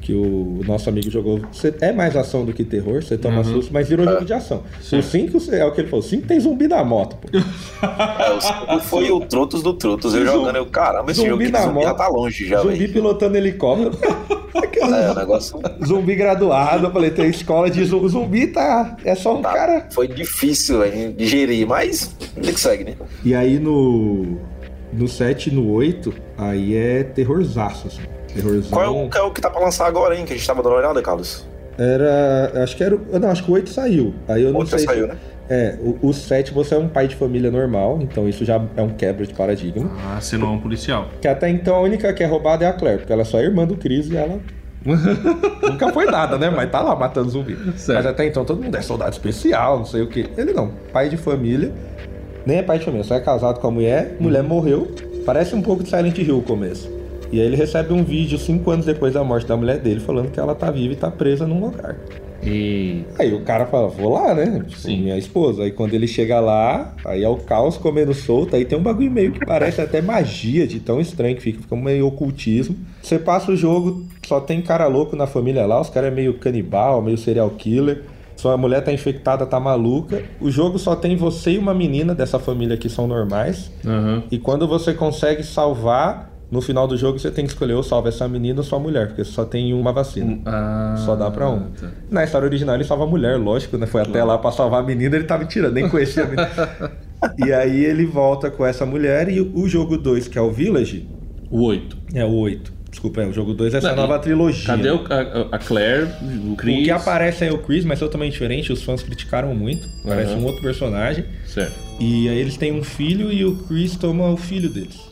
que 0.00 0.14
o 0.14 0.60
nosso 0.66 0.88
amigo 0.88 1.10
jogou 1.10 1.40
é 1.80 1.92
mais 1.92 2.16
ação 2.16 2.44
do 2.44 2.52
que 2.52 2.64
terror, 2.64 3.02
você 3.02 3.18
toma 3.18 3.44
susto, 3.44 3.72
mas 3.72 3.88
virou 3.88 4.06
jogo 4.06 4.24
de 4.24 4.32
ação. 4.32 4.62
O 4.92 5.02
5 5.02 5.38
é 5.52 5.64
o 5.64 5.72
que 5.72 5.80
ele 5.82 5.88
falou, 5.88 6.04
o 6.04 6.08
5 6.08 6.26
tem 6.26 6.40
zumbi 6.40 6.66
na 6.66 6.82
moto, 6.82 7.16
pô. 7.16 7.28
É, 7.36 8.74
o 8.76 8.80
foi 8.80 9.10
o 9.10 9.20
Trotos 9.20 9.62
do 9.62 9.74
Trotos. 9.74 10.14
Eu 10.14 10.26
jogando, 10.26 10.56
eu, 10.56 10.66
caramba, 10.66 11.10
esse 11.10 11.20
jogo 11.20 11.32
Zumbi 11.32 11.44
aqui 11.44 11.52
na 11.52 11.60
zumbi 11.62 11.82
já 11.82 11.88
moto. 11.88 11.96
tá 11.96 12.08
longe 12.08 12.48
já, 12.48 12.60
zumbi 12.60 12.78
velho. 12.78 12.92
pilotando 12.92 13.36
helicóptero. 13.36 13.90
É, 14.82 15.10
o 15.10 15.14
negócio 15.14 15.60
zumbi 15.84 16.16
graduado, 16.16 16.86
eu 16.86 16.90
falei, 16.90 17.10
tem 17.10 17.28
escola 17.28 17.70
de 17.70 17.84
zumbi, 17.84 18.08
zumbi 18.08 18.46
tá, 18.46 18.96
é 19.04 19.14
só 19.14 19.36
um 19.36 19.42
tá, 19.42 19.52
cara. 19.52 19.88
foi 19.92 20.08
difícil 20.08 20.80
velho, 20.80 21.12
de 21.12 21.26
gerir, 21.26 21.66
mas 21.68 22.16
ele 22.36 22.52
que 22.52 22.58
segue, 22.58 22.84
né? 22.84 22.94
E 23.24 23.34
aí 23.34 23.58
no 23.60 24.38
no 24.92 25.06
7 25.06 25.50
e 25.50 25.52
no 25.52 25.70
8, 25.70 26.12
aí 26.36 26.74
é 26.74 27.04
terrorzaço, 27.04 27.86
assim. 27.88 28.00
Terrorzão. 28.34 28.70
Qual 28.70 28.84
é 28.84 28.88
o, 28.88 29.08
qual 29.10 29.24
é 29.24 29.28
o 29.28 29.30
que 29.32 29.40
tá 29.40 29.50
pra 29.50 29.60
lançar 29.60 29.86
agora, 29.86 30.16
hein? 30.16 30.24
Que 30.24 30.32
a 30.32 30.36
gente 30.36 30.46
tava 30.46 30.62
dando 30.62 30.72
uma 30.72 30.78
olhada, 30.78 31.00
Carlos? 31.02 31.46
Era. 31.78 32.62
Acho 32.62 32.76
que 32.76 32.84
era. 32.84 32.94
o- 32.94 33.18
Não, 33.18 33.30
acho 33.30 33.44
que 33.44 33.50
o 33.50 33.54
8 33.54 33.70
saiu. 33.70 34.14
Aí 34.28 34.42
eu 34.42 34.52
não 34.52 34.64
sei. 34.66 34.80
saiu, 34.80 35.02
se- 35.04 35.08
né? 35.08 35.16
É, 35.48 35.74
o, 35.80 35.98
o 36.08 36.12
7 36.12 36.54
você 36.54 36.74
é 36.76 36.78
um 36.78 36.86
pai 36.88 37.08
de 37.08 37.16
família 37.16 37.50
normal, 37.50 37.98
então 38.02 38.28
isso 38.28 38.44
já 38.44 38.62
é 38.76 38.82
um 38.82 38.90
quebra 38.90 39.26
de 39.26 39.34
paradigma. 39.34 39.90
Ah, 40.06 40.20
você 40.20 40.36
não 40.36 40.48
é 40.48 40.50
um 40.52 40.60
policial. 40.60 41.08
Que 41.20 41.26
até 41.26 41.48
então 41.48 41.74
a 41.74 41.80
única 41.80 42.12
que 42.12 42.22
é 42.22 42.26
roubada 42.26 42.64
é 42.64 42.68
a 42.68 42.72
Claire, 42.72 42.98
porque 42.98 43.12
ela 43.12 43.22
é 43.22 43.24
só 43.24 43.40
irmã 43.40 43.66
do 43.66 43.76
Chris 43.76 44.08
e 44.10 44.16
ela. 44.16 44.38
Nunca 44.84 45.92
foi 45.92 46.06
nada, 46.06 46.38
né? 46.38 46.48
Mas 46.50 46.70
tá 46.70 46.80
lá 46.80 46.94
matando 46.94 47.30
zumbi. 47.30 47.56
Certo. 47.76 47.96
Mas 47.98 48.06
até 48.06 48.26
então 48.26 48.44
todo 48.44 48.62
mundo 48.62 48.74
é 48.76 48.80
soldado 48.80 49.10
especial, 49.12 49.78
não 49.78 49.84
sei 49.84 50.02
o 50.02 50.06
que. 50.06 50.26
Ele 50.36 50.52
não. 50.52 50.70
Pai 50.92 51.08
de 51.08 51.16
família. 51.16 51.72
Nem 52.46 52.58
é 52.58 52.62
pai 52.62 52.78
de 52.78 52.84
família, 52.84 53.04
só 53.04 53.14
é 53.16 53.20
casado 53.20 53.60
com 53.60 53.66
a 53.66 53.70
mulher. 53.70 54.16
Mulher 54.20 54.42
morreu. 54.42 54.88
Parece 55.26 55.54
um 55.54 55.60
pouco 55.62 55.82
de 55.82 55.90
Silent 55.90 56.16
Hill 56.16 56.38
o 56.38 56.42
começo. 56.42 56.90
E 57.32 57.40
aí 57.40 57.46
ele 57.46 57.56
recebe 57.56 57.92
um 57.92 58.02
vídeo 58.02 58.38
cinco 58.38 58.70
anos 58.70 58.86
depois 58.86 59.14
da 59.14 59.22
morte 59.22 59.46
da 59.46 59.56
mulher 59.56 59.78
dele 59.78 60.00
falando 60.00 60.30
que 60.30 60.40
ela 60.40 60.54
tá 60.54 60.70
viva 60.70 60.94
e 60.94 60.96
tá 60.96 61.10
presa 61.10 61.46
num 61.46 61.60
lugar. 61.60 61.96
E. 62.42 63.04
Aí 63.18 63.32
o 63.34 63.42
cara 63.42 63.66
fala, 63.66 63.88
vou 63.88 64.14
lá, 64.14 64.34
né? 64.34 64.64
Tipo, 64.66 64.80
Sim. 64.80 65.02
minha 65.02 65.18
esposa. 65.18 65.62
Aí 65.62 65.70
quando 65.70 65.94
ele 65.94 66.06
chega 66.06 66.40
lá, 66.40 66.94
aí 67.04 67.22
é 67.22 67.28
o 67.28 67.36
caos 67.36 67.76
comendo 67.76 68.14
solto. 68.14 68.56
Aí 68.56 68.64
tem 68.64 68.78
um 68.78 68.82
bagulho 68.82 69.10
meio 69.10 69.32
que 69.32 69.44
parece 69.44 69.80
até 69.80 70.00
magia 70.00 70.66
de 70.66 70.80
tão 70.80 71.00
estranho 71.00 71.36
que 71.36 71.42
fica, 71.42 71.62
fica 71.62 71.76
meio 71.76 72.06
ocultismo. 72.06 72.76
Você 73.02 73.18
passa 73.18 73.52
o 73.52 73.56
jogo, 73.56 74.06
só 74.26 74.40
tem 74.40 74.60
cara 74.62 74.86
louco 74.86 75.14
na 75.14 75.26
família 75.26 75.66
lá, 75.66 75.80
os 75.80 75.90
caras 75.90 76.10
é 76.10 76.14
meio 76.14 76.34
canibal, 76.34 77.02
meio 77.02 77.18
serial 77.18 77.50
killer. 77.50 78.04
Sua 78.36 78.56
mulher 78.56 78.82
tá 78.82 78.90
infectada, 78.90 79.44
tá 79.44 79.60
maluca. 79.60 80.22
O 80.40 80.50
jogo 80.50 80.78
só 80.78 80.96
tem 80.96 81.14
você 81.14 81.52
e 81.52 81.58
uma 81.58 81.74
menina 81.74 82.14
dessa 82.14 82.38
família 82.38 82.74
que 82.74 82.88
são 82.88 83.06
normais. 83.06 83.70
Aham. 83.84 84.22
E 84.30 84.38
quando 84.38 84.66
você 84.66 84.94
consegue 84.94 85.42
salvar, 85.42 86.29
no 86.50 86.60
final 86.60 86.86
do 86.88 86.96
jogo 86.96 87.18
você 87.18 87.30
tem 87.30 87.44
que 87.46 87.52
escolher 87.52 87.74
ou 87.74 87.82
salva 87.82 88.08
essa 88.08 88.26
menina 88.26 88.60
ou 88.60 88.64
sua 88.64 88.78
mulher, 88.78 89.08
porque 89.08 89.24
só 89.24 89.44
tem 89.44 89.72
uma 89.72 89.92
vacina. 89.92 90.38
Ah, 90.44 90.96
Só 91.04 91.14
dá 91.14 91.30
pra 91.30 91.48
um. 91.48 91.70
tá. 91.70 91.88
Na 92.10 92.24
história 92.24 92.46
original 92.46 92.74
ele 92.74 92.84
salva 92.84 93.04
a 93.04 93.06
mulher, 93.06 93.36
lógico, 93.38 93.76
né? 93.78 93.86
Foi 93.86 94.02
até 94.02 94.22
lá 94.24 94.36
pra 94.38 94.50
salvar 94.50 94.80
a 94.82 94.86
menina, 94.86 95.14
ele 95.16 95.24
tava 95.24 95.44
tirando, 95.44 95.74
nem 95.74 95.88
conhecia 95.88 96.24
a 96.24 96.26
menina. 96.26 96.50
e 97.38 97.52
aí 97.52 97.84
ele 97.84 98.04
volta 98.06 98.50
com 98.50 98.64
essa 98.66 98.84
mulher 98.84 99.28
e 99.28 99.40
o 99.40 99.68
jogo 99.68 99.96
2, 99.96 100.26
que 100.28 100.36
é 100.38 100.40
o 100.40 100.50
Village, 100.50 101.08
O 101.50 101.62
8. 101.64 101.96
é 102.14 102.24
o 102.24 102.32
8. 102.32 102.80
Desculpa, 102.90 103.22
é 103.22 103.26
o 103.28 103.32
jogo 103.32 103.54
2 103.54 103.72
é 103.72 103.78
essa 103.78 103.90
Não, 103.90 103.96
nova 104.02 104.18
trilogia. 104.18 104.66
Cadê 104.66 104.90
o- 104.90 105.04
a, 105.08 105.54
a 105.54 105.58
Claire, 105.60 106.08
o 106.50 106.56
Chris? 106.56 106.80
O 106.80 106.82
que 106.84 106.90
aparece 106.90 107.44
é 107.44 107.52
o 107.52 107.58
Chris, 107.58 107.84
mas 107.84 108.00
totalmente 108.00 108.32
diferente, 108.32 108.72
os 108.72 108.82
fãs 108.82 109.00
criticaram 109.00 109.54
muito. 109.54 109.86
Parece 110.04 110.32
Aham. 110.32 110.40
um 110.42 110.46
outro 110.46 110.60
personagem. 110.60 111.24
Certo, 111.46 111.72
E 112.00 112.28
aí 112.28 112.36
eles 112.38 112.56
têm 112.56 112.72
um 112.72 112.82
filho 112.82 113.30
e 113.32 113.44
o 113.44 113.54
Chris 113.68 113.94
toma 113.94 114.28
o 114.30 114.36
filho 114.36 114.68
deles. 114.68 115.08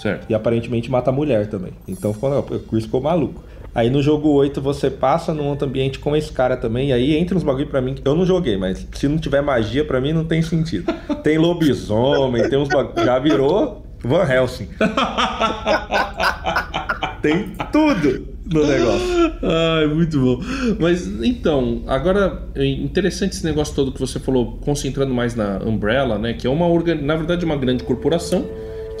Certo. 0.00 0.26
E 0.28 0.34
aparentemente 0.34 0.90
mata 0.90 1.10
a 1.10 1.12
mulher 1.12 1.48
também. 1.48 1.72
Então 1.86 2.12
ficou, 2.12 2.38
o 2.38 2.60
Chris 2.60 2.84
ficou 2.84 3.00
maluco. 3.00 3.42
Aí 3.74 3.88
no 3.88 4.02
jogo 4.02 4.28
8 4.30 4.60
você 4.60 4.90
passa 4.90 5.32
num 5.32 5.48
outro 5.48 5.68
ambiente 5.68 5.98
com 5.98 6.16
esse 6.16 6.32
cara 6.32 6.56
também. 6.56 6.88
E 6.88 6.92
aí 6.92 7.16
entra 7.16 7.36
uns 7.36 7.44
bagulho 7.44 7.68
pra 7.68 7.80
mim. 7.80 7.94
que 7.94 8.06
Eu 8.06 8.14
não 8.14 8.26
joguei, 8.26 8.56
mas 8.56 8.86
se 8.92 9.06
não 9.06 9.18
tiver 9.18 9.40
magia, 9.40 9.84
pra 9.84 10.00
mim 10.00 10.12
não 10.12 10.24
tem 10.24 10.42
sentido. 10.42 10.92
Tem 11.22 11.36
lobisomem, 11.36 12.48
tem 12.48 12.58
uns 12.58 12.68
bagulho. 12.68 13.04
Já 13.04 13.18
virou 13.18 13.84
Van 14.02 14.24
Helsing. 14.24 14.68
tem 17.20 17.52
tudo 17.70 18.26
no 18.50 18.66
negócio. 18.66 19.32
Ai, 19.42 19.86
muito 19.86 20.18
bom. 20.18 20.40
Mas 20.78 21.06
então, 21.22 21.82
agora 21.86 22.42
é 22.54 22.64
interessante 22.64 23.32
esse 23.32 23.44
negócio 23.44 23.74
todo 23.74 23.92
que 23.92 24.00
você 24.00 24.18
falou, 24.18 24.58
concentrando 24.62 25.12
mais 25.12 25.34
na 25.34 25.58
Umbrella, 25.58 26.18
né? 26.18 26.32
Que 26.32 26.46
é 26.46 26.50
uma 26.50 26.66
na 27.02 27.16
verdade 27.16 27.44
uma 27.44 27.56
grande 27.56 27.84
corporação 27.84 28.46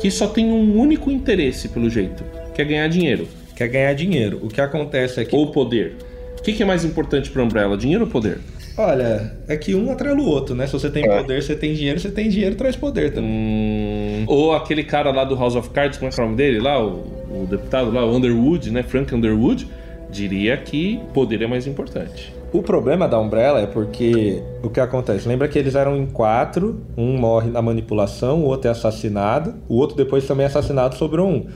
que 0.00 0.10
só 0.10 0.26
tem 0.26 0.46
um 0.50 0.78
único 0.78 1.10
interesse, 1.10 1.68
pelo 1.68 1.90
jeito, 1.90 2.24
que 2.54 2.62
é 2.62 2.64
ganhar 2.64 2.88
dinheiro 2.88 3.28
Quer 3.60 3.68
ganhar 3.68 3.92
dinheiro. 3.92 4.40
O 4.42 4.48
que 4.48 4.58
acontece 4.58 5.20
é 5.20 5.24
que. 5.26 5.36
ou 5.36 5.52
poder. 5.52 5.94
O 6.38 6.42
que, 6.42 6.54
que 6.54 6.62
é 6.62 6.66
mais 6.66 6.82
importante 6.82 7.30
pra 7.30 7.42
Umbrella, 7.42 7.76
dinheiro 7.76 8.04
ou 8.04 8.10
poder? 8.10 8.38
Olha, 8.74 9.36
é 9.46 9.54
que 9.54 9.74
um 9.74 9.92
atrela 9.92 10.18
o 10.18 10.24
outro, 10.24 10.54
né? 10.54 10.66
Se 10.66 10.72
você 10.72 10.88
tem 10.88 11.06
poder, 11.06 11.42
você 11.42 11.54
tem 11.54 11.74
dinheiro, 11.74 12.00
você 12.00 12.10
tem 12.10 12.30
dinheiro, 12.30 12.54
traz 12.54 12.74
poder 12.74 13.12
também. 13.12 13.30
Hum, 13.30 14.24
ou 14.26 14.54
aquele 14.54 14.82
cara 14.82 15.10
lá 15.10 15.24
do 15.24 15.36
House 15.36 15.56
of 15.56 15.68
Cards, 15.68 15.98
como 15.98 16.08
é 16.08 16.14
que 16.14 16.18
é 16.18 16.22
o 16.22 16.26
nome 16.26 16.38
dele 16.38 16.58
lá? 16.58 16.82
O, 16.82 17.42
o 17.42 17.46
deputado 17.50 17.90
lá, 17.90 18.02
o 18.02 18.16
Underwood, 18.16 18.70
né? 18.70 18.82
Frank 18.82 19.14
Underwood, 19.14 19.68
diria 20.08 20.56
que 20.56 20.98
poder 21.12 21.42
é 21.42 21.46
mais 21.46 21.66
importante. 21.66 22.32
O 22.52 22.62
problema 22.62 23.06
da 23.06 23.18
Umbrella 23.18 23.60
é 23.60 23.66
porque 23.66 24.42
o 24.62 24.68
que 24.68 24.80
acontece? 24.80 25.28
Lembra 25.28 25.46
que 25.46 25.56
eles 25.58 25.76
eram 25.76 25.96
em 25.96 26.06
quatro, 26.06 26.80
um 26.96 27.16
morre 27.16 27.48
na 27.48 27.62
manipulação, 27.62 28.40
o 28.40 28.46
outro 28.46 28.66
é 28.66 28.72
assassinado, 28.72 29.54
o 29.68 29.76
outro 29.76 29.96
depois 29.96 30.26
também 30.26 30.44
é 30.44 30.46
assassinado, 30.48 30.96
sobrou 30.96 31.28
um. 31.28 31.46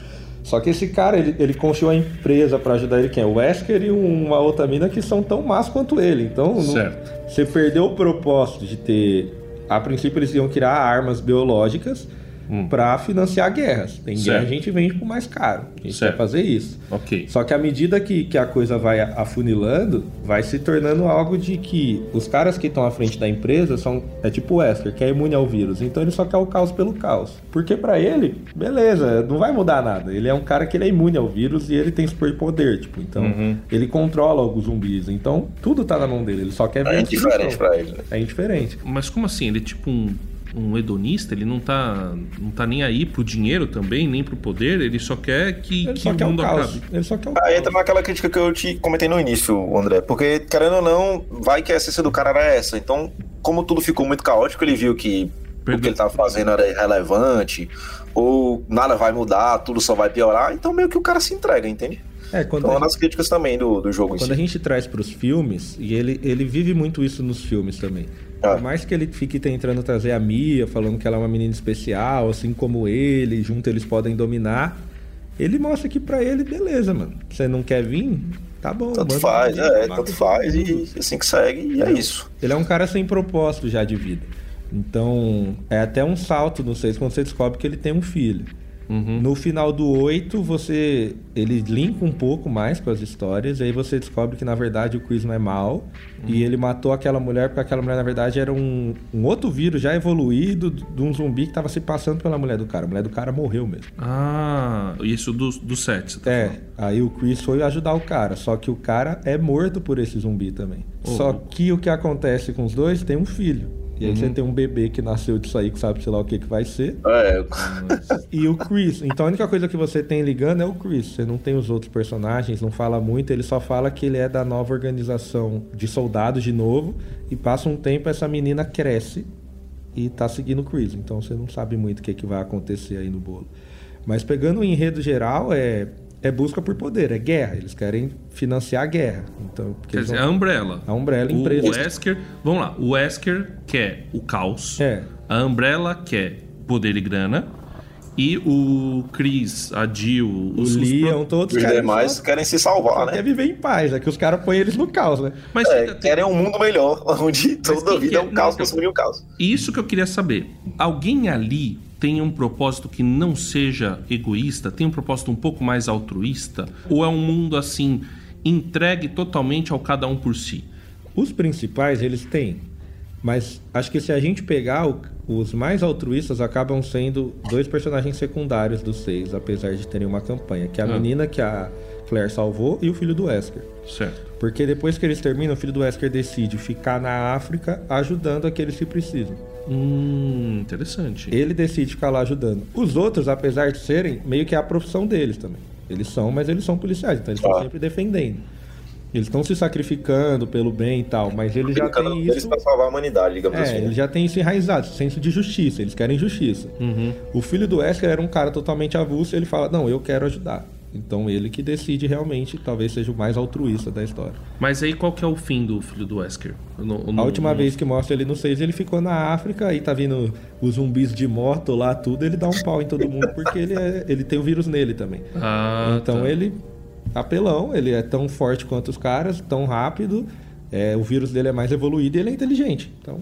Só 0.45 0.61
que 0.61 0.71
esse 0.71 0.89
cara, 0.89 1.19
ele, 1.19 1.35
ele 1.39 1.55
construiu 1.55 1.91
a 1.91 1.97
empresa 1.97 2.59
pra 2.59 2.75
ajudar 2.75 3.01
ele, 3.01 3.09
quem 3.09 3.23
é? 3.25 3.27
O 3.27 3.35
Wesker 3.35 3.83
e 3.83 3.91
uma 3.91 4.39
outra 4.39 4.67
mina 4.69 4.89
que 4.89 5.03
são 5.03 5.21
tão 5.23 5.43
más 5.43 5.69
quanto 5.69 6.01
ele. 6.01 6.23
Então, 6.25 6.55
não- 6.55 6.61
Certo. 6.63 7.13
você 7.29 7.45
perdeu 7.45 7.87
o 7.87 7.95
propósito 7.97 8.65
de 8.65 8.77
ter. 8.77 9.35
A 9.69 9.81
princípio, 9.81 10.19
eles 10.19 10.33
iam 10.35 10.47
criar 10.49 10.75
armas 10.75 11.21
biológicas 11.21 12.07
Hum. 12.51 12.69
pra 12.69 12.99
financiar 12.99 13.53
guerras. 13.53 13.99
Tem 13.99 14.15
guerra, 14.15 14.39
Certo. 14.39 14.47
a 14.47 14.49
gente 14.49 14.71
vende 14.71 14.95
por 14.95 15.07
mais 15.07 15.27
caro. 15.27 15.63
A 15.79 15.83
gente 15.83 15.95
Certo. 15.97 16.17
vai 16.17 16.27
fazer 16.27 16.43
isso. 16.43 16.79
Ok. 16.91 17.27
Só 17.29 17.43
que 17.45 17.55
à 17.55 17.59
medida 17.59 17.99
que, 18.01 18.25
que 18.25 18.37
a 18.39 18.47
coisa 18.47 18.77
vai 18.79 19.01
afunilando, 19.01 20.05
vai 20.25 20.43
se 20.43 20.59
tornando 20.59 21.05
algo 21.05 21.37
de 21.37 21.57
que 21.57 22.03
os 22.13 22.29
caras 22.29 22.57
que 22.59 22.67
estão 22.67 22.85
à 22.85 22.91
frente 22.91 23.19
da 23.19 23.29
empresa 23.29 23.77
são. 23.77 24.03
É 24.23 24.31
tipo 24.31 24.55
o 24.55 24.57
Wesker, 24.59 24.95
que 24.95 25.03
é 25.05 25.09
imune 25.09 25.35
ao 25.35 25.47
vírus. 25.47 25.81
Então 25.83 26.03
ele 26.03 26.11
só 26.11 26.25
quer 26.25 26.37
o 26.37 26.47
caos 26.47 26.71
pelo 26.73 26.93
caos. 26.95 27.33
Porque 27.51 27.77
pra 27.77 27.99
ele, 27.99 28.37
beleza, 28.55 29.23
não 29.23 29.39
vai 29.39 29.53
mudar 29.53 29.83
nada. 29.83 30.13
Ele 30.13 30.29
é 30.29 30.35
um 30.35 30.43
cara 30.43 30.67
que 30.67 30.77
ele 30.77 30.85
é 30.85 30.89
imune 30.89 31.17
ao 31.17 31.29
vírus 31.29 31.69
e 31.71 31.75
ele 31.75 31.91
tem 31.91 32.07
superpoder, 32.07 32.81
tipo. 32.81 33.01
Então 33.01 33.25
Uhum. 33.25 33.57
ele 33.71 33.87
controla 33.87 34.43
os 34.43 34.65
zumbis. 34.65 35.09
Então 35.09 35.49
tudo 35.63 35.85
tá 35.85 35.99
na 35.99 36.07
mão 36.07 36.25
dele. 36.25 36.43
Ele 36.43 36.53
só 36.53 36.67
quer 36.69 36.85
ver 36.85 36.95
É 36.97 37.01
indiferente 37.01 37.57
pra 37.57 37.77
ele, 37.79 37.93
né? 37.93 37.99
É 38.11 38.19
indiferente. 38.19 38.79
Mas 38.85 39.09
como 39.09 39.27
assim? 39.27 39.49
Ele 39.49 39.59
é 39.59 39.63
tipo 39.63 39.91
um, 39.91 40.15
um 40.57 40.77
hedonista? 40.79 41.35
Ele 41.35 41.45
não 41.45 41.59
tá, 41.61 42.15
não 42.41 42.51
tá 42.51 42.67
nem 42.67 42.83
aí 42.83 43.05
pro 43.05 43.25
dinheiro 43.25 43.67
também, 43.67 44.07
nem 44.09 44.23
pro 44.25 44.37
poder? 44.37 44.81
Ele 44.81 44.99
só 44.99 45.17
quer 45.17 45.61
que, 45.63 45.85
Ele 45.85 45.93
que 45.95 46.01
só 46.01 46.11
o 46.11 46.15
quer 46.15 46.25
o 46.27 46.29
mundo 46.31 46.43
caos. 46.43 46.61
acabe. 46.77 46.83
Ele 46.93 47.03
só 47.03 47.17
quer 47.17 47.29
o 47.31 47.33
Aí 47.33 47.43
caos. 47.43 47.59
entra 47.59 47.73
naquela 47.73 48.03
crítica 48.03 48.29
que 48.31 48.39
eu 48.39 48.53
te 48.53 48.75
comentei 48.77 49.09
no 49.09 49.19
início, 49.21 49.77
André. 49.77 50.01
Porque, 50.01 50.41
querendo 50.41 50.77
ou 50.77 50.83
não, 50.83 51.25
vai 51.43 51.63
que 51.63 51.73
a 51.73 51.77
essência 51.77 52.03
do 52.03 52.11
cara 52.11 52.31
era 52.31 52.45
essa. 52.45 52.77
Então, 52.79 53.13
como 53.43 53.63
tudo 53.65 53.81
ficou 53.81 54.07
muito 54.07 54.23
caótico, 54.23 54.63
ele 54.65 54.75
viu 54.77 54.95
que 54.95 55.31
o 55.63 55.79
que 55.81 55.89
ele 55.89 55.95
tava 55.97 56.11
fazendo 56.11 56.51
era 56.51 56.69
irrelevante, 56.69 57.69
ou 58.15 58.65
nada 58.69 58.97
vai 58.97 59.13
mudar, 59.13 59.59
tudo 59.61 59.81
só 59.81 59.95
vai 59.95 60.11
piorar. 60.11 60.53
Então, 60.53 60.73
meio 60.73 60.89
que 60.89 60.99
o 60.99 61.01
cara 61.01 61.21
se 61.21 61.35
entrega, 61.35 61.67
entende? 61.69 62.01
É, 62.33 62.45
quando 62.45 62.65
Então, 62.65 62.75
a 62.75 62.79
é 62.79 62.81
das 62.81 62.97
críticas 62.97 63.29
também 63.29 63.57
do, 63.57 63.81
do 63.81 63.93
jogo 63.93 64.15
em 64.15 64.19
Quando 64.19 64.33
a 64.33 64.35
si. 64.35 64.41
gente 64.41 64.59
traz 64.59 64.87
pros 64.87 65.11
filmes, 65.11 65.77
e 65.79 65.95
ele, 65.95 66.21
ele 66.23 66.45
vive 66.45 66.75
muito 66.75 67.03
isso 67.05 67.23
nos 67.23 67.45
filmes 67.45 67.79
também. 67.79 68.07
Ah. 68.45 68.55
Por 68.55 68.63
mais 68.63 68.85
que 68.85 68.95
ele 68.95 69.07
fique 69.07 69.39
tentando 69.41 69.83
trazer 69.83 70.13
a 70.13 70.21
Mia, 70.21 70.67
falando 70.67 70.99
que 70.99 71.07
ela 71.07 71.17
é 71.17 71.21
uma 71.21 71.29
menina 71.29 71.53
especial, 71.53 72.29
assim 72.31 72.53
como 72.53 72.87
ele, 72.87 73.43
junto 73.43 73.69
eles 73.69 73.85
podem 73.85 74.15
dominar, 74.15 74.77
Ele 75.39 75.59
mostra 75.59 75.89
que 75.89 75.99
pra 75.99 76.23
ele, 76.23 76.45
beleza, 76.45 76.95
mano. 76.95 77.15
Você 77.29 77.49
não 77.49 77.63
quer 77.63 77.83
vir? 77.83 78.21
Tá 78.61 78.73
bom. 78.73 78.93
Tanto 78.93 79.19
faz, 79.19 79.57
vir, 79.57 79.65
é, 79.65 79.89
tanto 79.89 80.13
faz 80.13 80.55
e 80.55 80.89
assim 80.99 81.19
que 81.19 81.27
segue, 81.27 81.75
e 81.75 81.83
é 81.83 81.91
isso. 81.93 82.31
Ele 82.43 82.53
é 82.53 82.57
um 82.57 82.65
cara 82.65 82.87
sem 82.87 83.05
propósito 83.05 83.69
já 83.69 83.83
de 83.85 83.97
vida. 83.97 84.23
Então, 84.73 85.57
é 85.69 85.81
até 85.81 86.05
um 86.05 86.17
salto 86.17 86.63
no 86.63 86.75
6 86.75 86.99
quando 86.99 87.13
você 87.13 87.23
descobre 87.23 87.59
que 87.59 87.67
ele 87.67 87.77
tem 87.77 87.93
um 87.93 88.03
filho. 88.03 88.47
Uhum. 88.89 89.21
No 89.21 89.35
final 89.35 89.73
do 89.73 89.89
8, 89.91 90.43
você. 90.43 91.15
Ele 91.35 91.61
linka 91.63 92.05
um 92.05 92.13
pouco 92.13 92.49
mais 92.49 92.79
com 92.81 92.91
as 92.91 93.01
histórias, 93.01 93.59
e 93.61 93.65
aí 93.65 93.73
você 93.73 93.99
descobre 93.99 94.37
que 94.37 94.45
na 94.45 94.55
verdade 94.55 94.97
o 94.97 95.01
Chris 95.01 95.25
não 95.25 95.33
é 95.35 95.39
mal. 95.39 95.89
E 96.27 96.43
ele 96.43 96.57
matou 96.57 96.93
aquela 96.93 97.21
mulher 97.21 97.49
porque 97.49 97.61
aquela 97.61 97.83
mulher, 97.83 97.97
na 97.97 98.03
verdade, 98.03 98.41
era 98.41 98.51
um, 98.53 98.95
um 99.13 99.25
outro 99.25 99.51
vírus 99.51 99.83
já 99.83 99.95
evoluído 99.95 100.71
de 100.71 101.03
um 101.03 101.13
zumbi 101.13 101.47
que 101.47 101.53
tava 101.53 101.69
se 101.69 101.81
passando 101.81 102.23
pela 102.23 102.39
mulher 102.39 102.57
do 102.57 102.65
cara. 102.67 102.87
A 102.87 102.89
mulher 102.89 103.03
do 103.03 103.11
cara 103.11 103.31
morreu 103.31 103.67
mesmo. 103.67 103.93
Ah, 103.99 104.95
isso 105.03 105.33
do, 105.33 105.51
do 105.51 105.77
7. 105.77 106.13
você 106.13 106.21
tá 106.21 106.31
É, 106.31 106.47
falando. 106.47 106.61
aí 106.79 107.03
o 107.03 107.11
Chris 107.11 107.41
foi 107.43 107.63
ajudar 107.63 107.93
o 107.95 108.01
cara, 108.01 108.37
só 108.37 108.57
que 108.57 108.71
o 108.71 108.77
cara 108.77 109.21
é 109.25 109.37
morto 109.37 109.81
por 109.83 109.99
esse 109.99 110.19
zumbi 110.19 110.51
também. 110.51 110.85
Oh. 111.07 111.11
Só 111.11 111.33
que 111.33 111.71
o 111.73 111.77
que 111.79 111.91
acontece 111.91 112.53
com 112.55 112.65
os 112.65 112.75
dois 112.75 113.03
tem 113.03 113.17
um 113.17 113.27
filho. 113.27 113.69
E 114.01 114.05
aí 114.05 114.11
Uhum. 114.11 114.17
você 114.17 114.29
tem 114.31 114.43
um 114.43 114.53
bebê 114.53 114.89
que 114.89 115.01
nasceu 115.01 115.39
disso 115.39 115.57
aí, 115.57 115.71
que 115.71 115.79
sabe 115.79 116.03
sei 116.03 116.11
lá 116.13 116.19
o 116.19 116.25
que, 116.25 116.39
que 116.39 116.47
vai 116.47 116.65
ser. 116.65 116.97
É, 117.07 117.45
E 118.33 118.49
o 118.49 118.57
Chris. 118.57 119.03
Então 119.03 119.27
a 119.27 119.29
única 119.29 119.47
coisa 119.47 119.69
que 119.69 119.77
você 119.77 120.03
tem 120.03 120.23
ligando 120.23 120.63
é 120.63 120.67
o 120.67 120.75
Chris. 120.75 121.07
Você 121.15 121.25
não 121.25 121.39
tem 121.39 121.57
os 121.57 121.71
outros 121.71 121.91
personagens, 121.93 122.61
não 122.61 122.71
fala 122.71 123.01
muito. 123.01 123.33
Ele 123.33 123.43
só 123.43 123.61
fala 123.61 123.91
que 123.91 124.07
ele 124.07 124.19
é 124.19 124.29
da 124.29 124.45
nova 124.45 124.73
organização 124.73 125.65
de 125.75 125.87
soldados 125.87 126.43
de 126.43 126.53
novo. 126.53 126.95
E 127.31 127.37
passa 127.37 127.69
um 127.69 127.77
tempo, 127.77 128.09
essa 128.09 128.27
menina 128.27 128.65
cresce 128.65 129.25
e 129.95 130.09
tá 130.09 130.29
seguindo 130.29 130.61
o 130.61 130.65
Chris. 130.65 130.95
Então 130.95 131.23
você 131.23 131.35
não 131.35 131.49
sabe 131.49 131.77
muito 131.77 132.01
o 132.01 132.03
que, 132.03 132.15
que 132.15 132.27
vai 132.27 132.41
acontecer 132.43 132.97
aí 132.97 133.09
no 133.09 133.21
bolo. 133.21 133.47
Mas 134.07 134.23
pegando 134.23 134.61
o 134.61 134.65
enredo 134.65 135.01
geral, 135.01 135.53
é, 135.53 135.89
é 136.25 136.33
busca 136.33 136.61
por 136.63 136.75
poder, 136.75 137.13
é 137.13 137.19
guerra. 137.19 137.55
Eles 137.57 137.75
querem 137.75 138.11
financiar 138.31 138.83
a 138.83 138.87
guerra. 138.87 139.25
Então, 139.45 139.77
Quer 139.87 140.01
dizer, 140.01 140.17
vão- 140.17 140.27
a 140.27 140.31
Umbrella. 140.31 140.83
A 140.87 140.93
Umbrella, 140.93 141.31
o, 141.31 141.41
empresa. 141.41 141.67
o 141.67 141.71
Wesker. 141.71 142.19
Vamos 142.43 142.61
lá. 142.61 142.75
O 142.79 142.91
Wesker 142.91 143.53
quer 143.67 144.07
o 144.13 144.21
caos. 144.21 144.81
É. 144.81 145.03
A 145.29 145.45
Umbrella 145.45 145.95
quer 145.95 146.39
poder 146.67 146.97
e 146.97 147.01
grana. 147.01 147.47
E 148.17 148.39
o 148.39 149.05
Chris, 149.13 149.73
a 149.73 149.93
Jill, 149.93 150.29
o 150.29 150.61
os, 150.61 150.77
os 150.77 150.77
Leon, 150.77 151.17
pro- 151.19 151.25
todos 151.27 151.57
os 151.57 151.61
caras 151.63 151.79
demais 151.79 152.13
só- 152.13 152.23
querem 152.23 152.45
se 152.45 152.61
salvar, 152.61 153.07
né? 153.07 153.13
quer 153.15 153.25
viver 153.25 153.45
em 153.47 153.57
paz. 153.57 153.93
É 153.93 153.99
que 153.99 154.09
os 154.09 154.17
caras 154.17 154.45
põem 154.45 154.59
eles 154.61 154.77
no 154.77 154.87
caos, 154.87 155.19
né? 155.19 155.33
Mas 155.53 155.69
É, 155.69 155.93
querem 155.95 156.23
um 156.25 156.33
mundo 156.33 156.57
melhor, 156.61 157.03
onde 157.21 157.57
toda 157.57 157.99
vida 157.99 158.11
que 158.11 158.17
é 158.17 158.19
é? 158.21 158.23
um 158.23 158.33
caos 158.33 158.55
Não, 158.55 158.59
consumindo 158.65 158.89
um 158.91 158.93
caos. 158.93 159.25
Isso 159.37 159.73
que 159.73 159.81
eu 159.81 159.85
queria 159.85 160.07
saber. 160.07 160.47
Alguém 160.79 161.29
ali 161.29 161.77
tem 162.05 162.21
um 162.21 162.31
propósito 162.31 162.87
que 162.87 163.03
não 163.03 163.35
seja 163.35 163.99
egoísta? 164.11 164.71
Tem 164.71 164.87
um 164.87 164.91
propósito 164.91 165.31
um 165.31 165.35
pouco 165.35 165.65
mais 165.65 165.89
altruísta? 165.89 166.69
Ou 166.91 167.03
é 167.03 167.09
um 167.09 167.17
mundo 167.17 167.57
assim, 167.57 168.03
entregue 168.45 169.09
totalmente 169.09 169.73
ao 169.73 169.79
cada 169.79 170.07
um 170.07 170.15
por 170.15 170.37
si? 170.37 170.65
Os 171.17 171.33
principais, 171.33 172.03
eles 172.03 172.23
têm. 172.27 172.57
Mas 173.23 173.59
acho 173.73 173.91
que 173.91 174.03
se 174.03 174.13
a 174.13 174.21
gente 174.21 174.43
pegar 174.43 174.87
o- 174.87 175.01
os 175.27 175.55
mais 175.55 175.83
altruístas, 175.83 176.43
acabam 176.43 176.83
sendo 176.83 177.33
dois 177.49 177.67
personagens 177.67 178.19
secundários 178.19 178.83
dos 178.83 178.99
seis, 178.99 179.33
apesar 179.33 179.75
de 179.75 179.89
terem 179.89 180.07
uma 180.07 180.21
campanha. 180.21 180.69
Que 180.69 180.83
é 180.83 180.85
a 180.85 180.87
Ah. 180.87 180.93
menina 180.93 181.27
que 181.27 181.41
a 181.41 181.71
Claire 182.07 182.29
salvou 182.31 182.79
e 182.83 182.91
o 182.91 182.93
filho 182.95 183.15
do 183.15 183.25
Wesker. 183.25 183.63
Certo. 183.89 184.21
Porque 184.39 184.67
depois 184.67 184.99
que 184.99 185.07
eles 185.07 185.23
terminam, 185.23 185.55
o 185.55 185.57
filho 185.57 185.73
do 185.73 185.81
Wesker 185.81 186.11
decide 186.11 186.59
ficar 186.59 187.01
na 187.01 187.33
África 187.33 187.83
ajudando 187.89 188.47
aqueles 188.47 188.77
que 188.77 188.85
precisam. 188.85 189.35
Hum, 189.69 190.59
interessante. 190.61 191.29
Ele 191.35 191.55
decide 191.55 191.93
ficar 191.95 192.11
lá 192.11 192.21
ajudando. 192.21 192.63
Os 192.75 192.97
outros, 192.97 193.29
apesar 193.29 193.73
de 193.73 193.79
serem, 193.79 194.21
meio 194.25 194.45
que 194.47 194.55
é 194.55 194.59
a 194.59 194.63
profissão 194.63 195.07
deles 195.07 195.37
também. 195.37 195.59
Eles 195.89 196.09
são, 196.09 196.31
mas 196.31 196.49
eles 196.49 196.65
são 196.65 196.77
policiais, 196.79 197.19
então 197.21 197.33
eles 197.33 197.41
estão 197.41 197.57
Ah. 197.59 197.63
sempre 197.63 197.79
defendendo. 197.79 198.37
Eles 199.13 199.29
estão 199.29 199.45
se 199.45 199.55
sacrificando 199.55 200.45
pelo 200.45 200.73
bem 200.73 201.01
e 201.01 201.05
tal, 201.05 201.31
mas 201.31 201.55
eles 201.55 201.77
já 201.77 201.89
têm 201.89 202.23
isso. 202.27 202.49
pra 202.49 202.59
salvar 202.59 202.87
a 202.87 202.89
humanidade, 202.89 203.35
digamos 203.37 203.57
É, 203.59 203.63
assim. 203.63 203.77
eles 203.77 203.95
já 203.95 204.09
têm 204.09 204.25
isso 204.25 204.41
enraizado, 204.41 204.89
senso 204.89 205.21
de 205.21 205.31
justiça, 205.31 205.83
eles 205.83 205.95
querem 205.95 206.19
justiça. 206.19 206.67
Uhum. 206.81 207.13
O 207.33 207.41
filho 207.41 207.69
do 207.69 207.77
Wesker 207.77 208.11
era 208.11 208.21
um 208.21 208.27
cara 208.27 208.51
totalmente 208.51 208.97
avulso, 208.97 209.37
ele 209.37 209.47
fala: 209.47 209.69
Não, 209.69 209.89
eu 209.89 210.01
quero 210.01 210.27
ajudar. 210.27 210.67
Então 210.95 211.29
ele 211.29 211.51
que 211.51 211.61
decide 211.61 212.07
realmente, 212.07 212.57
talvez 212.57 212.93
seja 212.93 213.11
o 213.11 213.15
mais 213.17 213.37
altruísta 213.37 213.91
da 213.91 214.05
história. 214.05 214.35
Mas 214.61 214.81
aí 214.83 214.93
qual 214.95 215.11
que 215.13 215.25
é 215.25 215.27
o 215.27 215.35
fim 215.35 215.67
do 215.67 215.81
filho 215.81 216.07
do 216.07 216.19
Wesker? 216.19 216.55
Não- 216.79 217.03
A 217.19 217.23
última 217.25 217.51
não- 217.51 217.57
vez 217.57 217.75
que 217.75 217.85
mostra 217.85 218.15
ele 218.15 218.25
no 218.25 218.37
6, 218.37 218.61
ele 218.61 218.73
ficou 218.73 219.01
na 219.01 219.13
África, 219.33 219.67
aí 219.67 219.81
tá 219.81 219.93
vindo 219.93 220.33
os 220.61 220.77
zumbis 220.77 221.13
de 221.13 221.27
moto 221.27 221.75
lá, 221.75 221.95
tudo, 221.97 222.25
ele 222.25 222.37
dá 222.37 222.49
um 222.49 222.63
pau 222.63 222.81
em 222.81 222.87
todo 222.87 223.09
mundo, 223.09 223.29
porque 223.35 223.59
ele, 223.59 223.75
é- 223.75 224.05
ele 224.09 224.23
tem 224.23 224.39
o 224.39 224.43
vírus 224.43 224.69
nele 224.69 224.95
também. 224.95 225.21
Ah, 225.35 225.99
então 226.01 226.21
tá. 226.21 226.29
ele, 226.31 226.53
apelão, 227.15 227.75
ele 227.75 227.91
é 227.91 228.03
tão 228.03 228.29
forte 228.29 228.65
quanto 228.65 228.89
os 228.89 228.97
caras, 228.97 229.41
tão 229.41 229.65
rápido, 229.67 230.27
é, 230.71 230.97
o 230.97 231.03
vírus 231.03 231.33
dele 231.33 231.49
é 231.49 231.53
mais 231.53 231.71
evoluído 231.73 232.17
e 232.17 232.21
ele 232.21 232.31
é 232.31 232.33
inteligente. 232.33 232.93
Então 233.01 233.21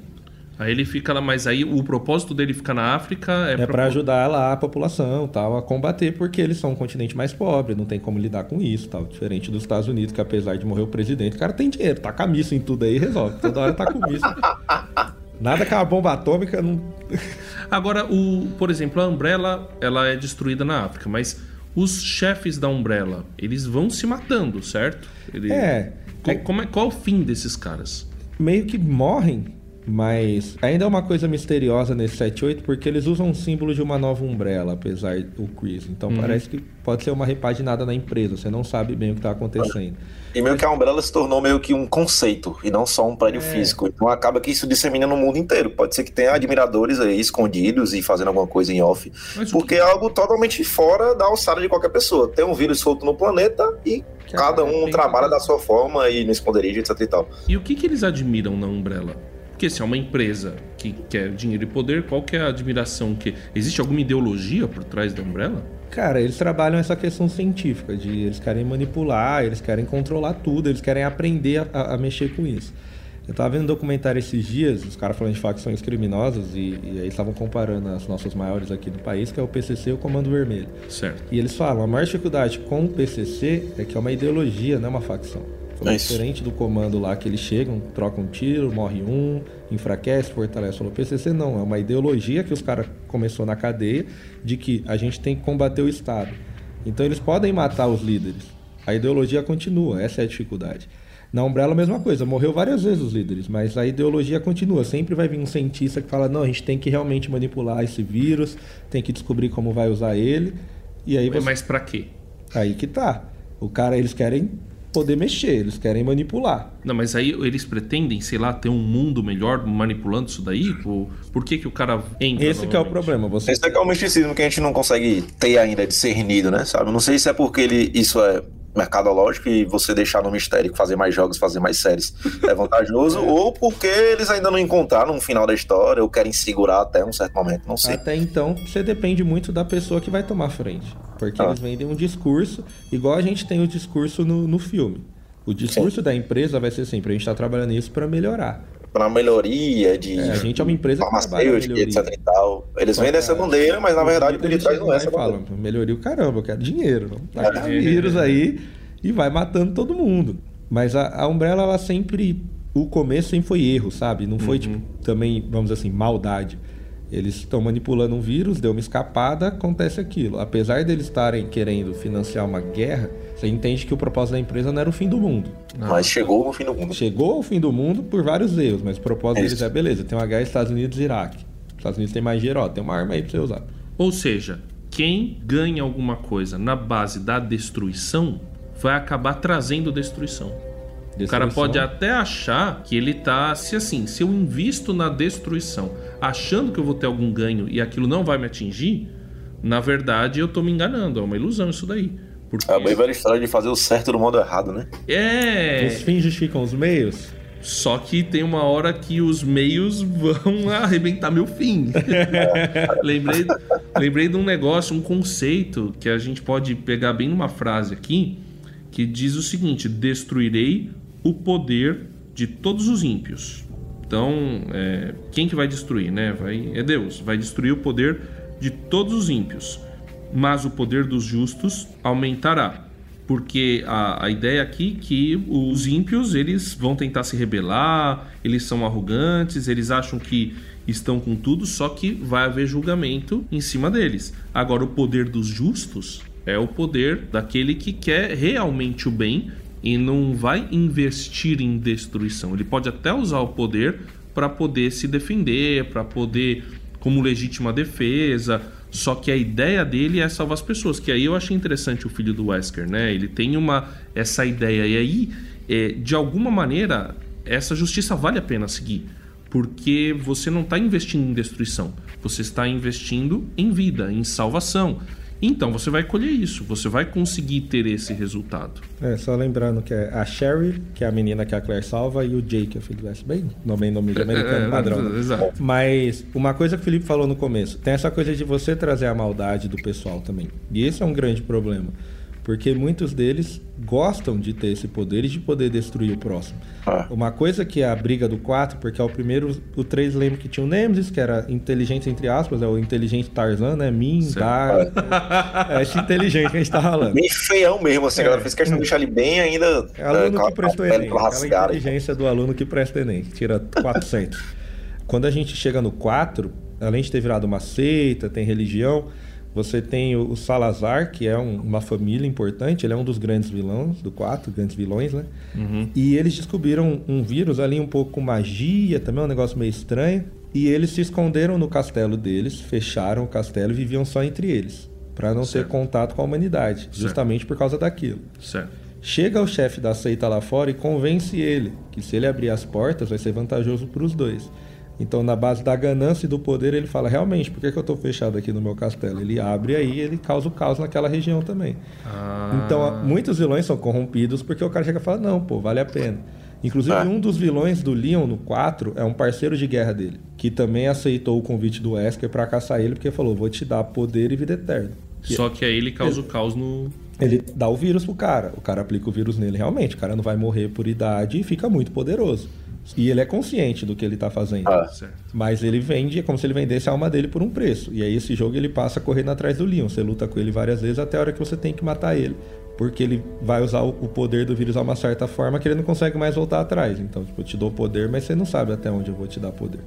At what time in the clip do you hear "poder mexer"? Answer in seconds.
114.92-115.56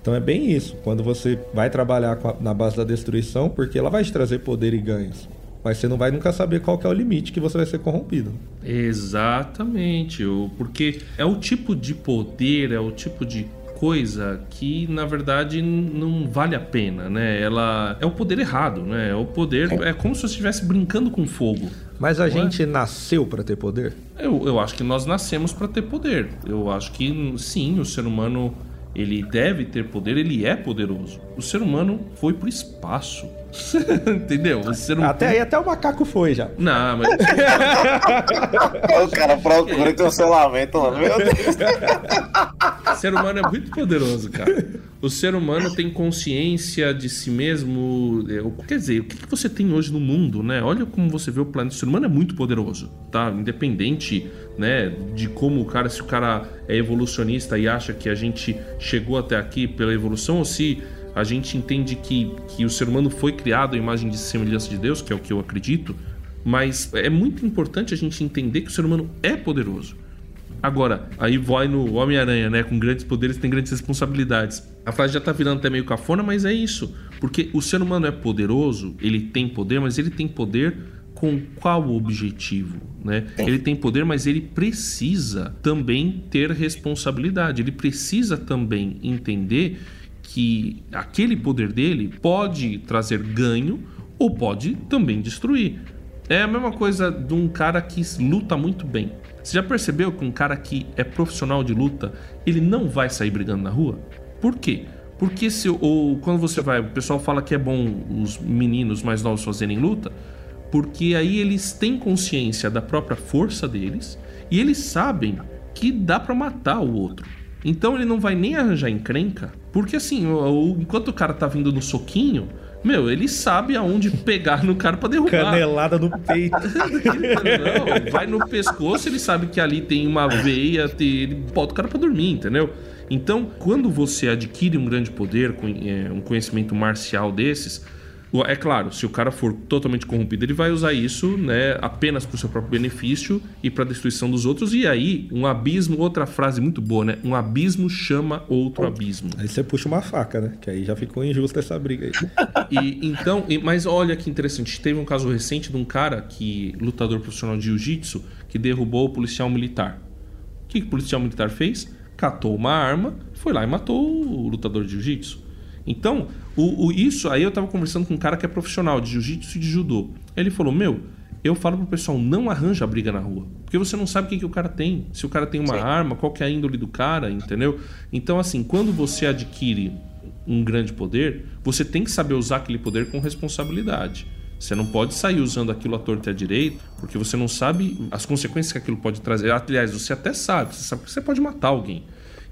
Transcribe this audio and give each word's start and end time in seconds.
Então 0.00 0.14
é 0.14 0.20
bem 0.20 0.50
isso. 0.50 0.76
Quando 0.82 1.02
você 1.02 1.38
vai 1.54 1.70
trabalhar 1.70 2.16
com 2.16 2.28
a- 2.28 2.36
na 2.40 2.52
base 2.52 2.76
da 2.76 2.84
destruição, 2.84 3.48
porque 3.48 3.78
ela 3.78 3.88
vai 3.88 4.02
te 4.02 4.12
trazer 4.12 4.40
poder 4.40 4.74
e 4.74 4.78
ganhos. 4.78 5.28
Mas 5.64 5.78
você 5.78 5.86
não 5.88 5.96
vai 5.96 6.10
nunca 6.10 6.32
saber 6.32 6.60
qual 6.60 6.76
que 6.78 6.86
é 6.86 6.90
o 6.90 6.92
limite 6.92 7.30
que 7.32 7.38
você 7.40 7.56
vai 7.56 7.66
ser 7.66 7.78
corrompido. 7.78 8.32
Exatamente, 8.64 10.24
o- 10.24 10.50
porque 10.56 11.00
é 11.16 11.24
o 11.24 11.36
tipo 11.36 11.74
de 11.76 11.94
poder, 11.94 12.72
é 12.72 12.80
o 12.80 12.90
tipo 12.90 13.24
de 13.24 13.46
coisa 13.78 14.40
que 14.48 14.86
na 14.86 15.04
verdade 15.04 15.60
não 15.60 16.28
vale 16.28 16.54
a 16.54 16.60
pena, 16.60 17.10
né? 17.10 17.40
Ela 17.42 17.96
é 18.00 18.06
o 18.06 18.12
poder 18.12 18.38
errado, 18.38 18.82
né? 18.82 19.10
É 19.10 19.14
o 19.14 19.24
poder, 19.24 19.72
é 19.82 19.92
como 19.92 20.14
se 20.14 20.20
você 20.20 20.26
estivesse 20.28 20.64
brincando 20.64 21.10
com 21.10 21.26
fogo. 21.26 21.68
Mas 21.98 22.20
a 22.20 22.28
é? 22.28 22.30
gente 22.30 22.64
nasceu 22.64 23.26
para 23.26 23.42
ter 23.42 23.56
poder? 23.56 23.92
Eu, 24.18 24.46
eu 24.46 24.60
acho 24.60 24.74
que 24.76 24.84
nós 24.84 25.04
nascemos 25.04 25.52
para 25.52 25.66
ter 25.66 25.82
poder. 25.82 26.28
Eu 26.46 26.70
acho 26.70 26.92
que 26.92 27.34
sim, 27.38 27.80
o 27.80 27.84
ser 27.84 28.06
humano 28.06 28.54
ele 28.94 29.22
deve 29.22 29.64
ter 29.64 29.88
poder, 29.88 30.16
ele 30.16 30.44
é 30.44 30.54
poderoso. 30.54 31.20
O 31.36 31.42
ser 31.42 31.60
humano 31.60 32.00
foi 32.16 32.32
pro 32.34 32.48
espaço. 32.48 33.26
Entendeu? 34.06 34.60
O 34.60 34.74
ser 34.74 34.94
humano... 34.94 35.10
Até 35.10 35.28
aí, 35.28 35.40
até 35.40 35.58
o 35.58 35.66
macaco 35.66 36.04
foi 36.04 36.34
já. 36.34 36.48
Não, 36.58 36.98
mas. 36.98 37.08
o 39.04 39.08
cara 39.10 39.36
procura 39.36 39.92
cancelamento, 39.92 40.80
mano. 40.80 40.98
Meu 40.98 41.18
Deus. 41.18 41.56
O 42.90 42.96
ser 42.96 43.14
humano 43.14 43.38
é 43.40 43.42
muito 43.42 43.70
poderoso, 43.70 44.30
cara. 44.30 44.82
O 45.02 45.10
ser 45.10 45.34
humano 45.34 45.74
tem 45.74 45.90
consciência 45.90 46.94
de 46.94 47.08
si 47.08 47.28
mesmo. 47.28 48.24
é, 48.30 48.66
Quer 48.66 48.78
dizer, 48.78 49.00
o 49.00 49.04
que 49.04 49.16
que 49.16 49.28
você 49.28 49.48
tem 49.48 49.72
hoje 49.72 49.92
no 49.92 50.00
mundo, 50.00 50.42
né? 50.42 50.62
Olha 50.62 50.86
como 50.86 51.10
você 51.10 51.30
vê 51.30 51.40
o 51.40 51.46
planeta. 51.46 51.74
O 51.74 51.78
ser 51.78 51.86
humano 51.86 52.06
é 52.06 52.08
muito 52.08 52.34
poderoso, 52.34 52.88
tá? 53.10 53.30
Independente, 53.30 54.30
né, 54.56 54.92
de 55.14 55.28
como 55.28 55.60
o 55.60 55.64
cara, 55.64 55.88
se 55.88 56.00
o 56.00 56.04
cara 56.04 56.44
é 56.68 56.76
evolucionista 56.76 57.58
e 57.58 57.66
acha 57.68 57.92
que 57.92 58.08
a 58.08 58.14
gente 58.14 58.56
chegou 58.78 59.18
até 59.18 59.36
aqui 59.36 59.66
pela 59.66 59.92
evolução, 59.92 60.38
ou 60.38 60.44
se 60.44 60.80
a 61.14 61.24
gente 61.24 61.56
entende 61.56 61.96
que, 61.96 62.32
que 62.48 62.64
o 62.64 62.70
ser 62.70 62.88
humano 62.88 63.10
foi 63.10 63.32
criado 63.32 63.74
à 63.74 63.78
imagem 63.78 64.08
de 64.08 64.16
semelhança 64.16 64.68
de 64.68 64.78
Deus, 64.78 65.02
que 65.02 65.12
é 65.12 65.16
o 65.16 65.18
que 65.18 65.32
eu 65.32 65.40
acredito. 65.40 65.94
Mas 66.44 66.92
é 66.94 67.10
muito 67.10 67.44
importante 67.46 67.94
a 67.94 67.96
gente 67.96 68.24
entender 68.24 68.62
que 68.62 68.68
o 68.68 68.70
ser 68.70 68.84
humano 68.84 69.10
é 69.22 69.36
poderoso. 69.36 69.96
Agora, 70.62 71.08
aí 71.18 71.36
vai 71.36 71.66
no 71.66 71.94
Homem-Aranha, 71.94 72.48
né? 72.48 72.62
Com 72.62 72.78
grandes 72.78 73.04
poderes 73.04 73.36
tem 73.36 73.50
grandes 73.50 73.72
responsabilidades. 73.72 74.62
A 74.86 74.92
frase 74.92 75.12
já 75.12 75.20
tá 75.20 75.32
virando 75.32 75.58
até 75.58 75.68
meio 75.68 75.84
cafona, 75.84 76.22
mas 76.22 76.44
é 76.44 76.52
isso. 76.52 76.94
Porque 77.20 77.50
o 77.52 77.60
ser 77.60 77.82
humano 77.82 78.06
é 78.06 78.12
poderoso, 78.12 78.94
ele 79.00 79.20
tem 79.20 79.48
poder, 79.48 79.80
mas 79.80 79.98
ele 79.98 80.10
tem 80.10 80.28
poder 80.28 80.76
com 81.14 81.40
qual 81.56 81.88
objetivo, 81.90 82.80
né? 83.04 83.26
Ele 83.38 83.58
tem 83.58 83.76
poder, 83.76 84.04
mas 84.04 84.26
ele 84.26 84.40
precisa 84.40 85.54
também 85.62 86.24
ter 86.30 86.50
responsabilidade. 86.50 87.62
Ele 87.62 87.72
precisa 87.72 88.36
também 88.36 88.98
entender 89.02 89.80
que 90.32 90.82
aquele 90.90 91.36
poder 91.36 91.70
dele 91.70 92.08
pode 92.08 92.78
trazer 92.78 93.22
ganho 93.22 93.80
ou 94.18 94.30
pode 94.30 94.76
também 94.88 95.20
destruir. 95.20 95.78
É 96.26 96.40
a 96.40 96.46
mesma 96.46 96.72
coisa 96.72 97.10
de 97.10 97.34
um 97.34 97.48
cara 97.48 97.82
que 97.82 98.00
luta 98.18 98.56
muito 98.56 98.86
bem. 98.86 99.12
Você 99.42 99.54
já 99.54 99.62
percebeu 99.62 100.10
que 100.10 100.24
um 100.24 100.30
cara 100.30 100.56
que 100.56 100.86
é 100.96 101.04
profissional 101.04 101.62
de 101.62 101.74
luta, 101.74 102.14
ele 102.46 102.62
não 102.62 102.88
vai 102.88 103.10
sair 103.10 103.30
brigando 103.30 103.62
na 103.62 103.68
rua? 103.68 103.98
Por 104.40 104.56
quê? 104.56 104.86
Porque 105.18 105.50
se 105.50 105.68
ou 105.68 106.16
quando 106.16 106.38
você 106.38 106.62
vai, 106.62 106.80
o 106.80 106.88
pessoal 106.88 107.20
fala 107.20 107.42
que 107.42 107.54
é 107.54 107.58
bom 107.58 108.02
os 108.22 108.38
meninos 108.38 109.02
mais 109.02 109.22
novos 109.22 109.44
fazerem 109.44 109.78
luta, 109.78 110.10
porque 110.70 111.14
aí 111.14 111.40
eles 111.40 111.72
têm 111.72 111.98
consciência 111.98 112.70
da 112.70 112.80
própria 112.80 113.16
força 113.16 113.68
deles 113.68 114.18
e 114.50 114.58
eles 114.58 114.78
sabem 114.78 115.38
que 115.74 115.92
dá 115.92 116.18
pra 116.18 116.34
matar 116.34 116.80
o 116.80 116.94
outro. 116.94 117.28
Então 117.62 117.96
ele 117.96 118.06
não 118.06 118.18
vai 118.18 118.34
nem 118.34 118.56
arranjar 118.56 118.88
encrenca, 118.88 119.52
porque 119.72 119.96
assim, 119.96 120.26
o- 120.26 120.38
o- 120.74 120.76
enquanto 120.80 121.08
o 121.08 121.12
cara 121.12 121.32
tá 121.32 121.46
vindo 121.46 121.72
no 121.72 121.80
soquinho, 121.82 122.48
meu, 122.84 123.08
ele 123.10 123.28
sabe 123.28 123.76
aonde 123.76 124.10
pegar 124.10 124.64
no 124.64 124.74
cara 124.76 124.96
pra 124.96 125.08
derrubar. 125.08 125.30
Canelada 125.30 125.98
no 125.98 126.10
peito. 126.18 126.56
Não, 128.04 128.10
vai 128.12 128.26
no 128.26 128.46
pescoço, 128.48 129.08
ele 129.08 129.18
sabe 129.18 129.46
que 129.46 129.60
ali 129.60 129.80
tem 129.80 130.06
uma 130.06 130.26
veia, 130.28 130.88
tem- 130.88 131.08
ele 131.08 131.34
bota 131.54 131.72
o 131.72 131.76
cara 131.76 131.88
pra 131.88 131.98
dormir, 131.98 132.32
entendeu? 132.32 132.70
Então, 133.10 133.46
quando 133.58 133.90
você 133.90 134.28
adquire 134.28 134.76
um 134.78 134.84
grande 134.84 135.10
poder, 135.10 135.54
é, 135.86 136.10
um 136.12 136.20
conhecimento 136.20 136.74
marcial 136.74 137.30
desses, 137.30 137.84
é 138.46 138.56
claro, 138.56 138.90
se 138.90 139.04
o 139.04 139.10
cara 139.10 139.30
for 139.30 139.52
totalmente 139.52 140.06
corrompido, 140.06 140.44
ele 140.44 140.54
vai 140.54 140.70
usar 140.70 140.94
isso, 140.94 141.36
né, 141.36 141.76
apenas 141.82 142.24
pro 142.24 142.38
seu 142.38 142.48
próprio 142.48 142.70
benefício 142.70 143.42
e 143.62 143.70
pra 143.70 143.84
destruição 143.84 144.30
dos 144.30 144.46
outros. 144.46 144.72
E 144.72 144.86
aí, 144.86 145.28
um 145.30 145.46
abismo, 145.46 145.98
outra 145.98 146.24
frase 146.24 146.58
muito 146.58 146.80
boa, 146.80 147.04
né? 147.04 147.18
Um 147.22 147.34
abismo 147.34 147.90
chama 147.90 148.44
outro 148.48 148.86
abismo. 148.86 149.28
Aí 149.36 149.46
você 149.46 149.62
puxa 149.62 149.86
uma 149.86 150.00
faca, 150.00 150.40
né? 150.40 150.54
Que 150.60 150.70
aí 150.70 150.82
já 150.82 150.96
ficou 150.96 151.22
injusta 151.22 151.60
essa 151.60 151.78
briga 151.78 152.06
aí. 152.06 152.12
E, 152.70 153.06
então, 153.06 153.44
mas 153.62 153.84
olha 153.84 154.16
que 154.16 154.30
interessante, 154.30 154.80
teve 154.80 154.98
um 154.98 155.04
caso 155.04 155.30
recente 155.30 155.70
de 155.70 155.76
um 155.76 155.84
cara 155.84 156.22
que 156.22 156.74
lutador 156.80 157.20
profissional 157.20 157.58
de 157.58 157.64
jiu-jitsu 157.64 158.24
que 158.48 158.58
derrubou 158.58 159.06
o 159.06 159.10
policial 159.10 159.50
militar. 159.50 160.00
O 160.64 160.68
que, 160.68 160.80
que 160.80 160.86
o 160.86 160.90
policial 160.90 161.20
militar 161.20 161.50
fez? 161.50 161.94
Catou 162.16 162.54
uma 162.56 162.72
arma, 162.72 163.14
foi 163.34 163.52
lá 163.52 163.62
e 163.62 163.66
matou 163.66 164.24
o 164.24 164.48
lutador 164.48 164.84
de 164.84 164.92
jiu-jitsu. 164.92 165.42
Então, 165.86 166.28
o, 166.56 166.86
o- 166.86 166.92
isso 166.92 167.28
aí 167.28 167.42
eu 167.42 167.50
tava 167.50 167.66
conversando 167.66 168.06
com 168.06 168.14
um 168.14 168.18
cara 168.18 168.36
que 168.36 168.44
é 168.46 168.48
profissional 168.48 169.00
de 169.00 169.10
jiu-jitsu 169.10 169.56
e 169.56 169.60
de 169.60 169.68
judô. 169.68 170.10
Ele 170.36 170.50
falou: 170.50 170.72
Meu, 170.72 171.00
eu 171.42 171.54
falo 171.54 171.76
pro 171.76 171.86
pessoal, 171.86 172.18
não 172.18 172.48
arranja 172.50 172.86
briga 172.86 173.10
na 173.10 173.18
rua. 173.18 173.46
Porque 173.64 173.76
você 173.78 173.96
não 173.96 174.06
sabe 174.06 174.26
o 174.26 174.30
que, 174.30 174.38
que 174.38 174.44
o 174.44 174.48
cara 174.50 174.68
tem. 174.68 175.06
Se 175.12 175.26
o 175.26 175.28
cara 175.28 175.46
tem 175.46 175.60
uma 175.60 175.74
Sim. 175.74 175.80
arma, 175.80 176.14
qual 176.14 176.30
que 176.32 176.42
é 176.42 176.46
a 176.46 176.50
índole 176.50 176.76
do 176.78 176.86
cara, 176.86 177.30
entendeu? 177.30 177.80
Então, 178.12 178.38
assim, 178.38 178.62
quando 178.62 178.92
você 178.92 179.26
adquire 179.26 179.92
um 180.46 180.62
grande 180.62 180.92
poder, 180.92 181.46
você 181.64 181.84
tem 181.84 182.04
que 182.04 182.10
saber 182.10 182.34
usar 182.34 182.56
aquele 182.56 182.78
poder 182.78 183.10
com 183.10 183.18
responsabilidade. 183.18 184.26
Você 184.58 184.76
não 184.76 184.86
pode 184.86 185.14
sair 185.14 185.40
usando 185.40 185.72
aquilo 185.72 185.96
à 185.96 185.98
torta 185.98 186.30
e 186.30 186.32
à 186.32 186.34
direita, 186.34 186.78
porque 186.98 187.18
você 187.18 187.36
não 187.36 187.48
sabe 187.48 187.98
as 188.12 188.24
consequências 188.24 188.70
que 188.72 188.78
aquilo 188.78 188.96
pode 188.96 189.20
trazer. 189.20 189.50
Aliás, 189.50 189.90
você 189.92 190.12
até 190.12 190.32
sabe, 190.32 190.74
você 190.76 190.84
sabe 190.84 191.02
que 191.02 191.10
você 191.10 191.20
pode 191.20 191.40
matar 191.40 191.68
alguém. 191.68 192.04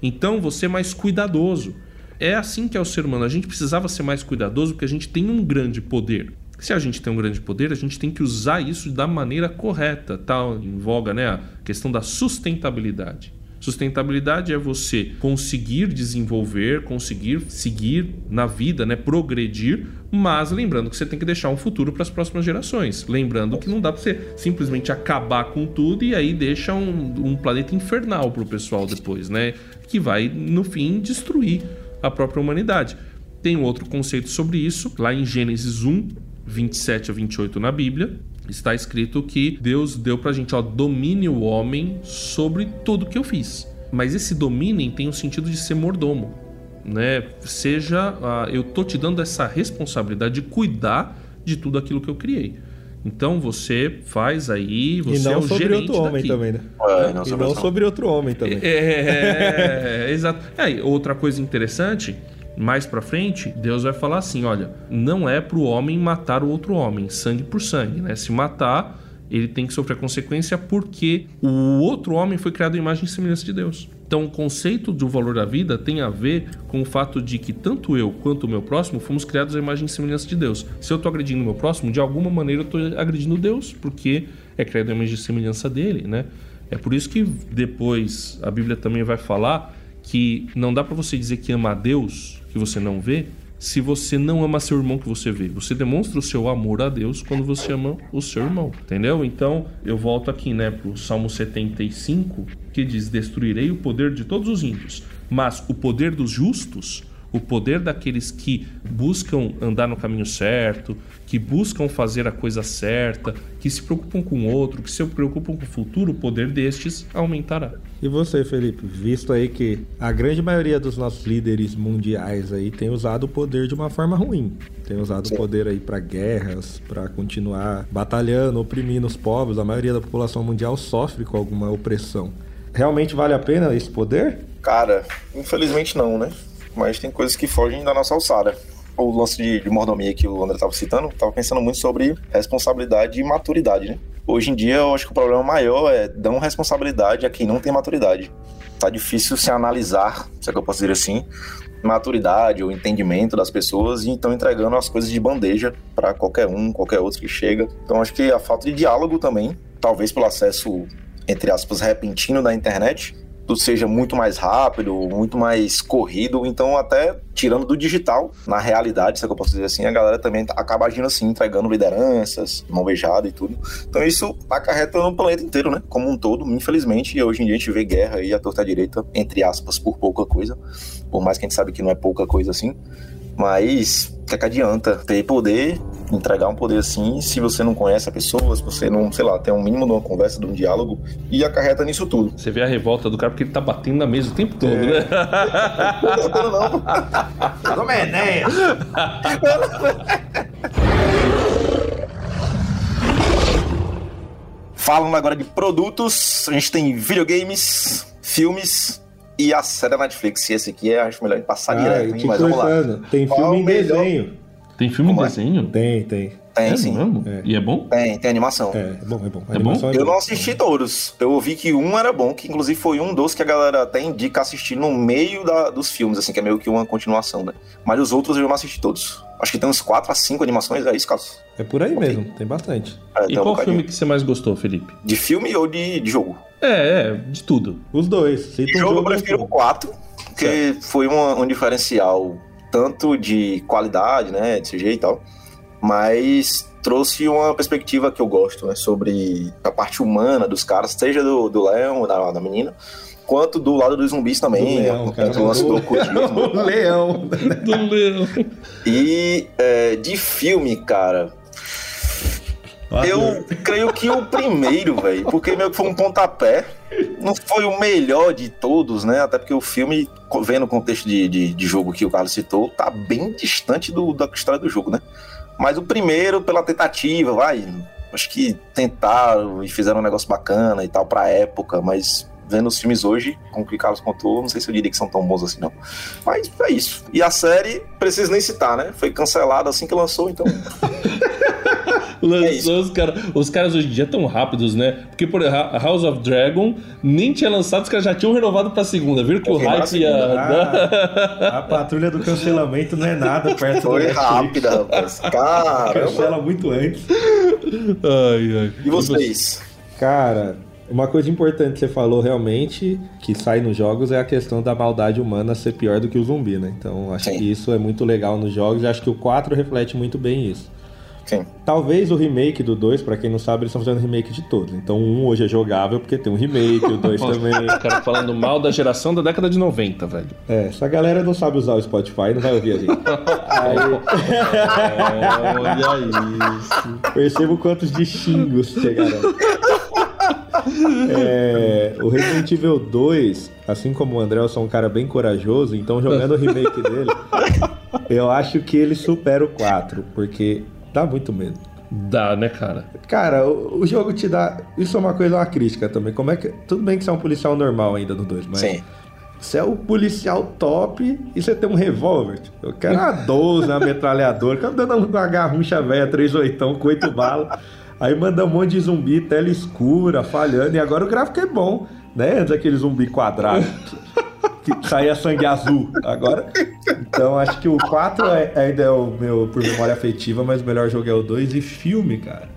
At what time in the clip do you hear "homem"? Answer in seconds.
41.41-41.99, 56.03-56.13, 58.07-58.35, 65.61-65.97, 66.73-67.09, 72.13-72.37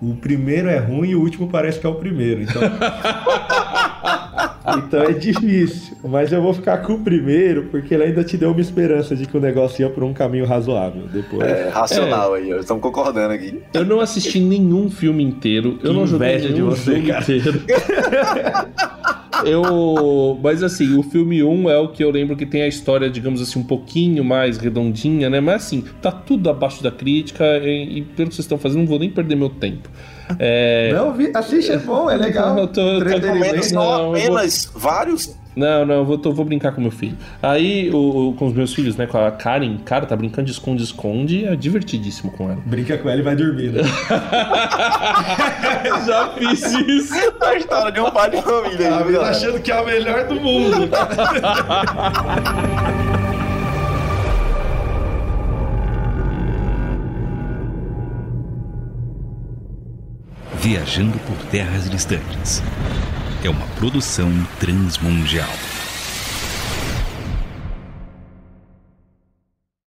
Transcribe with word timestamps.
O 0.00 0.14
primeiro 0.14 0.68
é 0.68 0.78
ruim 0.78 1.10
e 1.10 1.16
o 1.16 1.20
último 1.20 1.48
parece 1.48 1.80
que 1.80 1.86
é 1.86 1.88
o 1.88 1.96
primeiro. 1.96 2.42
Então. 2.42 2.62
então 4.78 5.02
é 5.02 5.12
difícil. 5.12 5.96
Mas 6.04 6.32
eu 6.32 6.40
vou 6.40 6.54
ficar 6.54 6.78
com 6.78 6.94
o 6.94 7.00
primeiro, 7.00 7.64
porque 7.64 7.94
ele 7.94 8.04
ainda 8.04 8.22
te 8.22 8.36
deu 8.36 8.52
uma 8.52 8.60
esperança 8.60 9.16
de 9.16 9.26
que 9.26 9.36
o 9.36 9.40
negócio 9.40 9.82
ia 9.82 9.90
por 9.90 10.04
um 10.04 10.12
caminho 10.12 10.46
razoável. 10.46 11.08
Depois. 11.08 11.42
É, 11.42 11.68
racional 11.68 12.36
é. 12.36 12.40
aí, 12.40 12.50
estamos 12.50 12.80
concordando 12.80 13.34
aqui. 13.34 13.60
Eu 13.74 13.84
não 13.84 13.98
assisti 13.98 14.38
nenhum 14.38 14.88
filme 14.88 15.24
inteiro. 15.24 15.80
Eu 15.82 15.90
que 15.90 15.98
não 15.98 16.06
joguei 16.06 16.38
nenhum 16.38 16.54
de 16.54 16.62
você, 16.62 16.94
jogo 16.94 17.08
cara. 17.08 17.22
inteiro. 17.22 17.62
eu. 19.44 20.38
Mas 20.42 20.62
assim, 20.62 20.96
o 20.96 21.02
filme 21.02 21.42
1 21.42 21.70
é 21.70 21.78
o 21.78 21.88
que 21.88 22.02
eu 22.02 22.10
lembro 22.10 22.36
que 22.36 22.46
tem 22.46 22.62
a 22.62 22.68
história, 22.68 23.08
digamos 23.10 23.40
assim, 23.40 23.58
um 23.58 23.64
pouquinho 23.64 24.24
mais 24.24 24.58
redondinha, 24.58 25.28
né? 25.28 25.40
Mas 25.40 25.66
assim, 25.66 25.84
tá 26.02 26.10
tudo 26.10 26.48
abaixo 26.50 26.82
da 26.82 26.90
crítica 26.90 27.44
e, 27.58 27.98
e 27.98 28.02
pelo 28.02 28.28
que 28.28 28.34
vocês 28.34 28.44
estão 28.44 28.58
fazendo, 28.58 28.80
não 28.80 28.86
vou 28.86 28.98
nem 28.98 29.10
perder 29.10 29.36
meu 29.36 29.50
tempo. 29.50 29.88
É... 30.38 30.92
Não, 30.92 31.14
assiste, 31.34 31.72
é 31.72 31.78
bom, 31.78 32.10
é 32.10 32.16
legal. 32.16 32.58
Eu 32.58 32.66
tô, 32.68 32.82
tô... 33.00 33.62
São 33.62 34.14
apenas 34.14 34.70
vários 34.74 35.34
Não, 35.58 35.84
não, 35.84 35.94
eu 35.96 36.04
vou, 36.04 36.16
tô- 36.16 36.32
vou 36.32 36.44
brincar 36.44 36.70
com 36.72 36.80
meu 36.80 36.90
filho. 36.92 37.16
Aí, 37.42 37.90
o, 37.90 38.28
o- 38.28 38.34
com 38.34 38.46
os 38.46 38.54
meus 38.54 38.72
filhos, 38.72 38.96
né, 38.96 39.06
com 39.08 39.18
a 39.18 39.30
Karen, 39.32 39.76
cara, 39.84 40.06
tá 40.06 40.14
brincando 40.14 40.46
de 40.46 40.52
esconde-esconde, 40.52 41.44
é 41.46 41.56
divertidíssimo 41.56 42.30
com 42.30 42.44
ela. 42.50 42.60
Brinca 42.64 42.96
com 42.96 43.08
ela 43.08 43.18
e 43.20 43.24
vai 43.24 43.34
dormir, 43.34 43.72
né? 43.72 43.82
Já 46.06 46.28
fiz 46.28 46.62
isso. 46.72 47.14
A 47.40 47.54
história 47.56 47.90
de 47.90 48.00
um 48.00 48.10
pai 48.10 48.30
de 48.30 48.40
família 48.40 48.96
aí, 48.98 49.02
viu, 49.04 49.12
galera? 49.14 49.30
achando 49.30 49.58
que 49.60 49.72
é 49.72 49.78
a 49.78 49.84
melhor 49.84 50.28
do 50.28 50.36
mundo. 50.36 50.88
Viajando 60.60 61.18
por 61.20 61.36
terras 61.50 61.88
distantes. 61.88 62.62
É 63.44 63.48
uma 63.48 63.66
produção 63.76 64.32
transmundial. 64.58 65.48